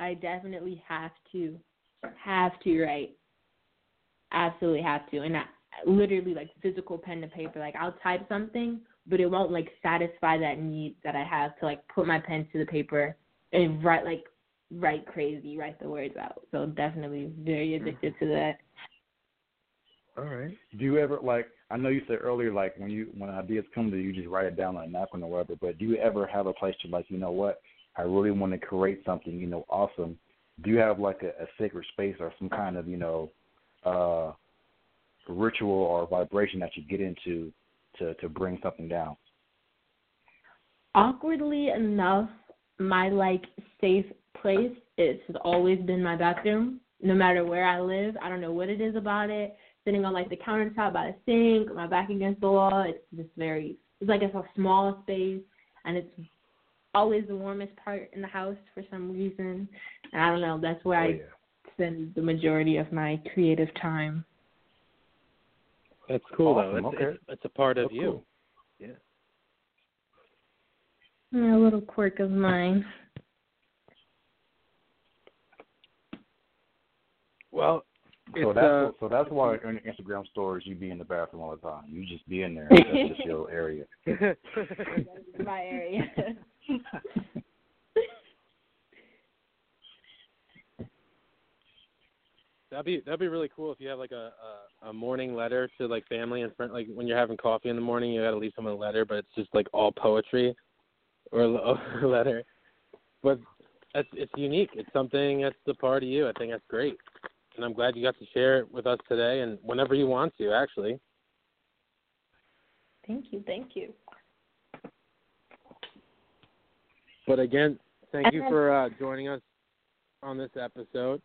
I 0.00 0.14
definitely 0.14 0.82
have 0.86 1.12
to, 1.32 1.56
have 2.22 2.58
to 2.60 2.82
write. 2.82 3.16
Absolutely 4.32 4.82
have 4.82 5.08
to, 5.12 5.20
and 5.20 5.36
I 5.36 5.44
literally 5.86 6.34
like 6.34 6.50
physical 6.60 6.98
pen 6.98 7.20
to 7.20 7.28
paper. 7.28 7.60
Like 7.60 7.76
I'll 7.76 7.94
type 8.02 8.26
something 8.28 8.80
but 9.06 9.20
it 9.20 9.30
won't 9.30 9.52
like 9.52 9.68
satisfy 9.82 10.38
that 10.38 10.58
need 10.58 10.96
that 11.04 11.14
I 11.14 11.24
have 11.24 11.58
to 11.58 11.66
like 11.66 11.86
put 11.88 12.06
my 12.06 12.18
pen 12.18 12.46
to 12.52 12.58
the 12.58 12.66
paper 12.66 13.16
and 13.52 13.82
write 13.84 14.04
like 14.04 14.24
write 14.70 15.06
crazy, 15.06 15.58
write 15.58 15.78
the 15.80 15.88
words 15.88 16.16
out. 16.20 16.42
So 16.50 16.66
definitely 16.66 17.32
very 17.38 17.74
addicted 17.76 18.14
to 18.20 18.26
that. 18.28 18.58
All 20.16 20.24
right. 20.24 20.56
Do 20.78 20.84
you 20.84 20.98
ever 20.98 21.18
like? 21.22 21.46
I 21.70 21.76
know 21.76 21.88
you 21.88 22.02
said 22.06 22.18
earlier, 22.20 22.52
like 22.52 22.74
when 22.78 22.90
you 22.90 23.08
when 23.16 23.30
ideas 23.30 23.64
come 23.74 23.90
to 23.90 23.96
you, 23.96 24.10
you 24.10 24.12
just 24.12 24.28
write 24.28 24.46
it 24.46 24.56
down 24.56 24.76
on 24.76 24.84
a 24.84 24.86
napkin 24.86 25.22
or 25.22 25.30
whatever. 25.30 25.56
But 25.60 25.78
do 25.78 25.86
you 25.86 25.96
ever 25.96 26.26
have 26.26 26.46
a 26.46 26.52
place 26.52 26.74
to 26.82 26.88
like, 26.88 27.06
you 27.08 27.18
know 27.18 27.32
what? 27.32 27.60
I 27.96 28.02
really 28.02 28.30
want 28.30 28.52
to 28.52 28.58
create 28.58 29.02
something, 29.04 29.38
you 29.38 29.46
know, 29.46 29.64
awesome. 29.68 30.18
Do 30.62 30.70
you 30.70 30.78
have 30.78 31.00
like 31.00 31.22
a, 31.22 31.42
a 31.42 31.46
sacred 31.58 31.84
space 31.92 32.16
or 32.20 32.32
some 32.38 32.48
kind 32.48 32.76
of, 32.76 32.86
you 32.86 32.96
know, 32.96 33.30
uh 33.84 34.32
ritual 35.28 35.70
or 35.70 36.06
vibration 36.06 36.60
that 36.60 36.70
you 36.76 36.84
get 36.84 37.00
into 37.00 37.52
to 37.98 38.14
to 38.14 38.28
bring 38.28 38.58
something 38.62 38.88
down? 38.88 39.16
Awkwardly 40.94 41.70
enough, 41.70 42.30
my 42.78 43.08
like 43.08 43.44
safe 43.80 44.06
place 44.40 44.76
it's 44.96 45.22
always 45.42 45.80
been 45.80 46.02
my 46.02 46.16
bathroom. 46.16 46.80
No 47.02 47.14
matter 47.14 47.44
where 47.44 47.66
I 47.66 47.80
live, 47.80 48.16
I 48.22 48.28
don't 48.28 48.40
know 48.40 48.52
what 48.52 48.68
it 48.68 48.80
is 48.80 48.96
about 48.96 49.30
it. 49.30 49.56
Sitting 49.84 50.04
on 50.04 50.12
like 50.12 50.30
the 50.30 50.36
countertop 50.36 50.94
by 50.94 51.12
the 51.12 51.14
sink, 51.26 51.74
my 51.74 51.86
back 51.86 52.10
against 52.10 52.40
the 52.40 52.50
wall. 52.50 52.84
It's 52.86 52.98
just 53.14 53.28
very. 53.36 53.76
It's 54.00 54.08
like 54.08 54.22
it's 54.22 54.34
a 54.34 54.44
small 54.54 55.00
space, 55.02 55.42
and 55.84 55.96
it's 55.96 56.08
always 56.94 57.24
the 57.28 57.36
warmest 57.36 57.72
part 57.84 58.08
in 58.12 58.22
the 58.22 58.28
house 58.28 58.56
for 58.72 58.82
some 58.90 59.12
reason. 59.12 59.68
And 60.12 60.22
I 60.22 60.30
don't 60.30 60.40
know. 60.40 60.58
That's 60.60 60.82
where 60.84 61.00
oh, 61.00 61.04
I 61.04 61.08
yeah. 61.08 61.72
spend 61.74 62.14
the 62.14 62.22
majority 62.22 62.76
of 62.76 62.90
my 62.92 63.20
creative 63.34 63.68
time. 63.80 64.24
That's 66.08 66.24
cool 66.36 66.58
Awesome, 66.58 66.82
though. 66.82 66.88
It's, 66.90 66.96
okay. 66.96 67.04
it's, 67.04 67.18
it's 67.28 67.44
a 67.44 67.48
part 67.48 67.78
of 67.78 67.84
That's 67.84 67.94
you. 67.94 68.02
cool. 68.02 68.24
Yeah. 68.78 68.88
A 71.34 71.58
little 71.58 71.80
quirk 71.80 72.20
of 72.20 72.30
mine. 72.30 72.84
Well, 77.50 77.84
So 78.40 78.52
that's 78.52 78.64
uh, 78.64 78.90
so 79.00 79.08
that's 79.08 79.30
why 79.30 79.54
in 79.54 79.80
your 79.84 79.94
Instagram 79.94 80.26
stories 80.28 80.66
you 80.66 80.74
be 80.74 80.90
in 80.90 80.98
the 80.98 81.04
bathroom 81.04 81.42
all 81.42 81.50
the 81.50 81.56
time. 81.56 81.84
You 81.88 82.06
just 82.06 82.28
be 82.28 82.42
in 82.42 82.54
there. 82.54 82.68
That's 82.70 83.08
just 83.08 83.20
your 83.24 83.50
area. 83.50 83.84
That's 84.06 84.38
my 85.44 85.62
area. 85.62 86.10
That'd 92.74 92.86
be 92.86 93.00
that'd 93.06 93.20
be 93.20 93.28
really 93.28 93.48
cool 93.54 93.70
if 93.70 93.78
you 93.78 93.86
have 93.86 94.00
like 94.00 94.10
a, 94.10 94.32
a 94.82 94.88
a 94.88 94.92
morning 94.92 95.36
letter 95.36 95.70
to 95.78 95.86
like 95.86 96.04
family 96.08 96.42
and 96.42 96.52
friends. 96.56 96.72
Like 96.72 96.88
when 96.92 97.06
you're 97.06 97.16
having 97.16 97.36
coffee 97.36 97.68
in 97.68 97.76
the 97.76 97.82
morning, 97.82 98.12
you 98.12 98.20
gotta 98.20 98.36
leave 98.36 98.50
someone 98.56 98.74
a 98.74 98.76
letter, 98.76 99.04
but 99.04 99.18
it's 99.18 99.34
just 99.36 99.48
like 99.54 99.68
all 99.72 99.92
poetry, 99.92 100.56
or 101.30 101.42
a 101.42 102.06
letter. 102.06 102.42
But 103.22 103.38
it's 103.94 104.08
it's 104.14 104.32
unique. 104.36 104.70
It's 104.74 104.92
something 104.92 105.42
that's 105.42 105.54
a 105.68 105.74
part 105.74 106.02
of 106.02 106.08
you. 106.08 106.28
I 106.28 106.32
think 106.36 106.50
that's 106.50 106.64
great, 106.68 106.96
and 107.54 107.64
I'm 107.64 107.74
glad 107.74 107.94
you 107.94 108.02
got 108.02 108.18
to 108.18 108.26
share 108.34 108.58
it 108.58 108.72
with 108.72 108.88
us 108.88 108.98
today, 109.08 109.42
and 109.42 109.56
whenever 109.62 109.94
you 109.94 110.08
want 110.08 110.36
to, 110.38 110.52
actually. 110.52 110.98
thank 113.06 113.26
you, 113.30 113.44
thank 113.46 113.76
you. 113.76 113.92
But 117.28 117.38
again, 117.38 117.78
thank 118.10 118.34
you 118.34 118.44
for 118.48 118.74
uh, 118.74 118.88
joining 118.98 119.28
us 119.28 119.40
on 120.24 120.36
this 120.36 120.50
episode, 120.60 121.22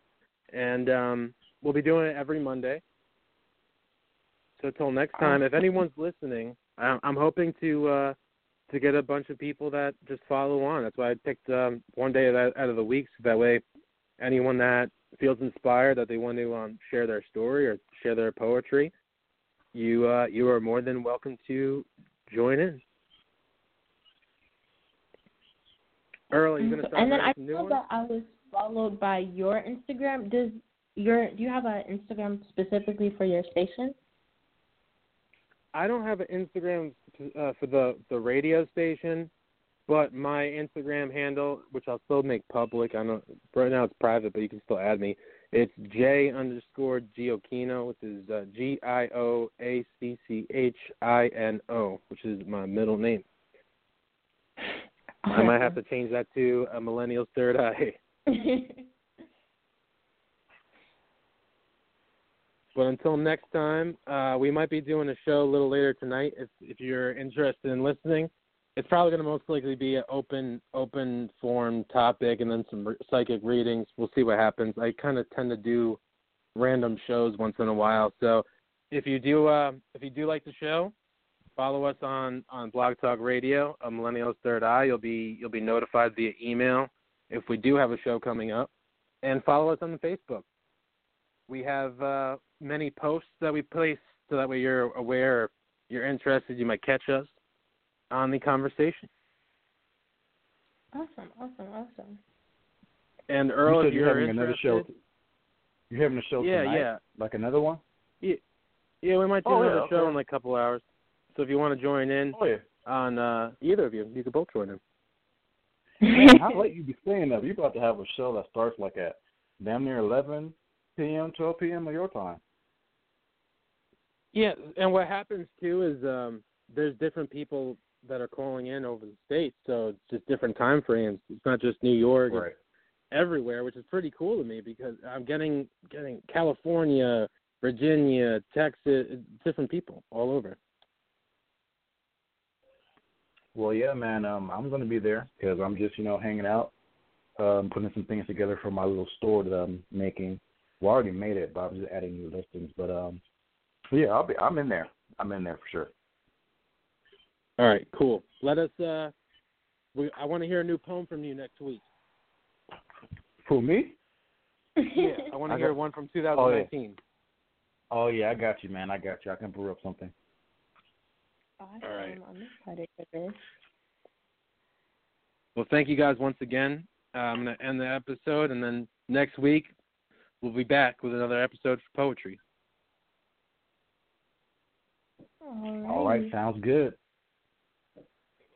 and 0.52 0.88
um, 0.88 1.34
we'll 1.62 1.72
be 1.72 1.82
doing 1.82 2.06
it 2.06 2.16
every 2.16 2.40
Monday. 2.40 2.82
So 4.60 4.68
until 4.68 4.90
next 4.92 5.18
time, 5.18 5.42
if 5.42 5.54
anyone's 5.54 5.96
listening, 5.96 6.56
I- 6.76 6.98
I'm 7.02 7.16
hoping 7.16 7.54
to 7.60 7.88
uh, 7.88 8.14
to 8.70 8.80
get 8.80 8.94
a 8.94 9.02
bunch 9.02 9.28
of 9.30 9.38
people 9.38 9.70
that 9.70 9.94
just 10.06 10.22
follow 10.28 10.62
on. 10.64 10.82
That's 10.82 10.96
why 10.96 11.10
I 11.10 11.14
picked 11.14 11.48
um, 11.50 11.82
one 11.94 12.12
day 12.12 12.28
out 12.28 12.68
of 12.68 12.76
the 12.76 12.84
week, 12.84 13.06
so 13.16 13.22
that 13.28 13.38
way 13.38 13.60
anyone 14.20 14.58
that 14.58 14.90
feels 15.18 15.38
inspired 15.40 15.96
that 15.98 16.08
they 16.08 16.18
want 16.18 16.38
to 16.38 16.54
um, 16.54 16.78
share 16.90 17.06
their 17.06 17.24
story 17.30 17.66
or 17.66 17.78
share 18.02 18.14
their 18.14 18.32
poetry, 18.32 18.92
you 19.72 20.06
uh, 20.08 20.26
you 20.26 20.48
are 20.48 20.60
more 20.60 20.82
than 20.82 21.02
welcome 21.02 21.36
to 21.46 21.84
join 22.32 22.60
in. 22.60 22.80
Earl, 26.32 26.54
are 26.54 26.60
you 26.60 26.70
going 26.70 26.82
to 26.82 26.88
start 26.88 27.02
and 27.02 27.10
then 27.10 27.20
I 27.20 27.26
writing 27.28 27.46
some 27.46 27.46
new 27.46 27.56
saw 27.56 27.68
that 27.70 27.86
I 27.90 28.04
was 28.04 28.22
followed 28.52 29.00
by 29.00 29.18
your 29.18 29.62
Instagram. 29.62 30.30
Does 30.30 30.50
your 30.96 31.30
do 31.30 31.42
you 31.42 31.48
have 31.48 31.64
an 31.64 31.82
Instagram 31.90 32.40
specifically 32.48 33.14
for 33.16 33.24
your 33.24 33.42
station? 33.50 33.94
I 35.72 35.86
don't 35.86 36.04
have 36.04 36.20
an 36.20 36.26
Instagram 36.32 36.92
uh, 37.38 37.52
for 37.58 37.66
the 37.66 37.96
the 38.08 38.18
radio 38.18 38.66
station, 38.66 39.30
but 39.86 40.12
my 40.12 40.42
Instagram 40.44 41.12
handle, 41.12 41.60
which 41.72 41.84
I'll 41.88 42.00
still 42.04 42.22
make 42.22 42.46
public, 42.48 42.94
I 42.94 43.02
know 43.02 43.22
right 43.54 43.70
now 43.70 43.84
it's 43.84 43.94
private, 44.00 44.32
but 44.32 44.42
you 44.42 44.48
can 44.48 44.62
still 44.64 44.78
add 44.78 45.00
me. 45.00 45.16
It's 45.52 45.72
J 45.92 46.30
underscore 46.30 47.00
Gioacchino, 47.18 47.88
which 47.88 48.02
is 48.02 48.28
uh, 48.30 48.44
G 48.54 48.78
I 48.82 49.08
O 49.14 49.50
A 49.60 49.84
C 49.98 50.18
C 50.26 50.46
H 50.52 50.76
I 51.02 51.28
N 51.36 51.60
O, 51.68 52.00
which 52.08 52.24
is 52.24 52.40
my 52.46 52.66
middle 52.66 52.96
name. 52.96 53.24
I 55.24 55.42
might 55.42 55.60
have 55.60 55.74
to 55.74 55.82
change 55.82 56.10
that 56.12 56.26
to 56.34 56.66
a 56.72 56.80
millennial's 56.80 57.28
third 57.34 57.56
eye. 57.56 57.94
But 62.80 62.86
until 62.86 63.18
next 63.18 63.44
time, 63.52 63.94
uh, 64.06 64.38
we 64.40 64.50
might 64.50 64.70
be 64.70 64.80
doing 64.80 65.10
a 65.10 65.14
show 65.26 65.42
a 65.42 65.44
little 65.44 65.68
later 65.68 65.92
tonight. 65.92 66.32
If 66.38 66.48
if 66.62 66.80
you're 66.80 67.12
interested 67.12 67.70
in 67.70 67.82
listening, 67.82 68.30
it's 68.74 68.88
probably 68.88 69.10
going 69.10 69.22
to 69.22 69.28
most 69.28 69.44
likely 69.48 69.74
be 69.74 69.96
an 69.96 70.04
open 70.08 70.62
open 70.72 71.28
forum 71.42 71.84
topic 71.92 72.40
and 72.40 72.50
then 72.50 72.64
some 72.70 72.88
re- 72.88 72.96
psychic 73.10 73.42
readings. 73.44 73.86
We'll 73.98 74.08
see 74.14 74.22
what 74.22 74.38
happens. 74.38 74.76
I 74.78 74.92
kind 74.92 75.18
of 75.18 75.28
tend 75.28 75.50
to 75.50 75.58
do 75.58 75.98
random 76.56 76.96
shows 77.06 77.36
once 77.36 77.54
in 77.58 77.68
a 77.68 77.74
while. 77.74 78.14
So 78.18 78.44
if 78.90 79.06
you 79.06 79.18
do 79.18 79.46
uh, 79.46 79.72
if 79.94 80.02
you 80.02 80.08
do 80.08 80.26
like 80.26 80.46
the 80.46 80.54
show, 80.58 80.90
follow 81.54 81.84
us 81.84 81.96
on 82.00 82.42
on 82.48 82.70
Blog 82.70 82.94
Talk 82.98 83.18
Radio, 83.20 83.76
a 83.82 83.90
Millennial's 83.90 84.36
Third 84.42 84.62
Eye. 84.62 84.84
You'll 84.84 84.96
be 84.96 85.36
you'll 85.38 85.50
be 85.50 85.60
notified 85.60 86.16
via 86.16 86.32
email 86.42 86.86
if 87.28 87.46
we 87.50 87.58
do 87.58 87.74
have 87.74 87.92
a 87.92 87.98
show 87.98 88.18
coming 88.18 88.52
up, 88.52 88.70
and 89.22 89.44
follow 89.44 89.68
us 89.68 89.80
on 89.82 89.98
Facebook. 89.98 90.44
We 91.50 91.64
have 91.64 92.00
uh, 92.00 92.36
many 92.60 92.90
posts 92.90 93.28
that 93.40 93.52
we 93.52 93.60
place 93.60 93.98
so 94.30 94.36
that 94.36 94.48
way 94.48 94.60
you're 94.60 94.92
aware, 94.92 95.44
if 95.44 95.50
you're 95.88 96.06
interested, 96.06 96.56
you 96.56 96.64
might 96.64 96.80
catch 96.82 97.02
us 97.08 97.26
on 98.12 98.30
the 98.30 98.38
conversation. 98.38 99.08
awesome, 100.94 101.28
awesome, 101.40 101.66
awesome. 101.74 102.18
And 103.28 103.50
Earl, 103.50 103.74
you 103.74 103.80
if 103.80 103.86
said 103.86 103.94
you're 103.94 104.06
you're 104.06 104.20
having 104.20 104.30
another 104.30 104.54
show. 104.62 104.84
You're 105.90 106.02
having 106.04 106.18
a 106.18 106.22
show 106.30 106.42
yeah, 106.42 106.62
tonight, 106.62 106.78
yeah, 106.78 106.96
like 107.18 107.34
another 107.34 107.60
one. 107.60 107.78
yeah, 108.20 108.36
yeah. 109.02 109.18
we 109.18 109.26
might 109.26 109.42
do 109.42 109.50
Oh, 109.50 109.62
yeah, 109.62 109.70
another 109.72 109.86
show 109.90 109.96
okay. 109.96 110.08
in 110.08 110.14
like 110.14 110.28
a 110.28 110.30
couple 110.30 110.54
hours. 110.54 110.82
So 111.36 111.42
if 111.42 111.48
you 111.48 111.58
want 111.58 111.76
to 111.76 111.82
join 111.82 112.10
in 112.10 112.32
Oh 112.40 112.44
yeah. 112.44 112.56
on 112.86 113.18
uh, 113.18 113.50
either 113.60 113.86
of 113.86 113.94
you, 113.94 114.08
you 114.14 114.22
could 114.22 114.32
both 114.32 114.48
join 114.52 114.70
in. 114.70 114.80
Man, 116.00 116.38
how 116.38 116.60
late 116.60 116.74
you 116.74 116.84
be 116.84 116.94
staying 117.02 117.32
up? 117.32 117.42
You 117.42 117.52
about 117.52 117.74
to 117.74 117.80
have 117.80 117.98
a 117.98 118.04
show 118.16 118.32
that 118.34 118.46
starts 118.50 118.78
like 118.78 118.96
at 118.96 119.16
damn 119.64 119.84
near 119.84 119.98
11 119.98 120.52
p.m., 121.00 121.32
12 121.36 121.58
p.m. 121.58 121.86
of 121.86 121.92
your 121.92 122.08
time. 122.08 122.36
Yeah, 124.32 124.52
and 124.76 124.92
what 124.92 125.08
happens 125.08 125.46
too 125.60 125.82
is 125.82 126.04
um, 126.04 126.42
there's 126.74 126.96
different 126.98 127.30
people 127.30 127.76
that 128.08 128.20
are 128.20 128.28
calling 128.28 128.68
in 128.68 128.84
over 128.84 129.04
the 129.06 129.16
states, 129.26 129.56
so 129.66 129.88
it's 129.88 129.98
just 130.10 130.26
different 130.26 130.56
time 130.56 130.82
frames. 130.82 131.18
It's 131.28 131.44
not 131.44 131.60
just 131.60 131.82
New 131.82 131.96
York, 131.96 132.32
it's 132.32 132.42
Right. 132.42 132.52
everywhere, 133.12 133.64
which 133.64 133.76
is 133.76 133.84
pretty 133.90 134.10
cool 134.16 134.38
to 134.38 134.44
me 134.44 134.60
because 134.60 134.94
I'm 135.06 135.24
getting 135.24 135.68
getting 135.90 136.22
California, 136.32 137.28
Virginia, 137.60 138.40
Texas, 138.54 139.06
different 139.44 139.70
people 139.70 140.04
all 140.10 140.30
over. 140.30 140.56
Well, 143.54 143.74
yeah, 143.74 143.92
man. 143.94 144.24
Um, 144.24 144.50
I'm 144.50 144.70
gonna 144.70 144.86
be 144.86 145.00
there 145.00 145.26
because 145.38 145.58
I'm 145.60 145.76
just 145.76 145.98
you 145.98 146.04
know 146.04 146.18
hanging 146.18 146.46
out, 146.46 146.72
um, 147.40 147.68
putting 147.68 147.90
some 147.94 148.04
things 148.04 148.26
together 148.26 148.58
for 148.62 148.70
my 148.70 148.84
little 148.84 149.08
store 149.16 149.42
that 149.42 149.54
I'm 149.54 149.82
making. 149.90 150.38
Well, 150.80 150.92
I 150.92 150.94
already 150.94 151.10
made 151.10 151.36
it, 151.36 151.52
but 151.52 151.60
I'm 151.60 151.76
just 151.80 151.92
adding 151.92 152.14
new 152.14 152.30
listings. 152.34 152.70
But 152.76 152.90
um, 152.90 153.20
yeah, 153.92 154.06
I'll 154.06 154.26
be. 154.26 154.36
I'm 154.38 154.58
in 154.58 154.68
there. 154.68 154.88
I'm 155.18 155.32
in 155.32 155.44
there 155.44 155.56
for 155.56 155.68
sure. 155.70 155.88
All 157.58 157.66
right, 157.66 157.86
cool. 157.96 158.22
Let 158.42 158.58
us. 158.58 158.70
uh 158.80 159.10
we, 159.94 160.08
I 160.18 160.24
want 160.24 160.42
to 160.42 160.46
hear 160.46 160.60
a 160.60 160.64
new 160.64 160.78
poem 160.78 161.06
from 161.06 161.24
you 161.24 161.34
next 161.34 161.60
week. 161.60 161.80
Who 163.48 163.60
me? 163.60 163.94
Yeah, 164.76 165.16
I 165.32 165.36
want 165.36 165.52
to 165.52 165.58
hear 165.58 165.68
got- 165.68 165.76
one 165.76 165.92
from 165.92 166.08
2019. 166.12 166.96
Oh 167.90 168.06
yeah, 168.06 168.30
I 168.30 168.34
got 168.34 168.62
you, 168.62 168.70
man. 168.70 168.90
I 168.90 168.98
got 168.98 169.18
you. 169.24 169.32
I 169.32 169.36
can 169.36 169.50
brew 169.50 169.72
up 169.72 169.78
something. 169.82 170.10
awesome. 171.58 171.80
All 171.82 171.96
right. 171.96 172.16
I'm 172.28 172.46
excited 172.60 172.88
for 172.96 173.04
this. 173.12 173.32
Well, 175.56 175.66
thank 175.70 175.88
you 175.88 175.96
guys 175.96 176.16
once 176.20 176.36
again. 176.40 176.86
Uh, 177.14 177.18
I'm 177.18 177.44
going 177.44 177.56
to 177.56 177.64
end 177.64 177.80
the 177.80 177.88
episode, 177.88 178.52
and 178.52 178.62
then 178.62 178.86
next 179.08 179.38
week 179.38 179.64
we'll 180.42 180.52
be 180.52 180.64
back 180.64 181.02
with 181.02 181.14
another 181.14 181.42
episode 181.42 181.80
for 181.80 181.96
poetry. 181.96 182.38
All 185.40 185.54
right. 185.62 185.90
All 185.90 186.08
right, 186.08 186.30
sounds 186.30 186.60
good. 186.62 186.94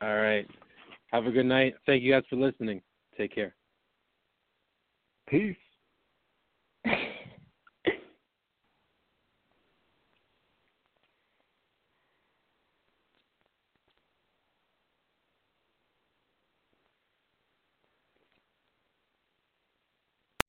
All 0.02 0.16
right. 0.16 0.46
Have 1.12 1.26
a 1.26 1.30
good 1.30 1.46
night. 1.46 1.74
Thank 1.86 2.02
you 2.02 2.12
guys 2.12 2.24
for 2.28 2.36
listening. 2.36 2.82
Take 3.16 3.34
care. 3.34 3.54
Peace. 5.28 5.56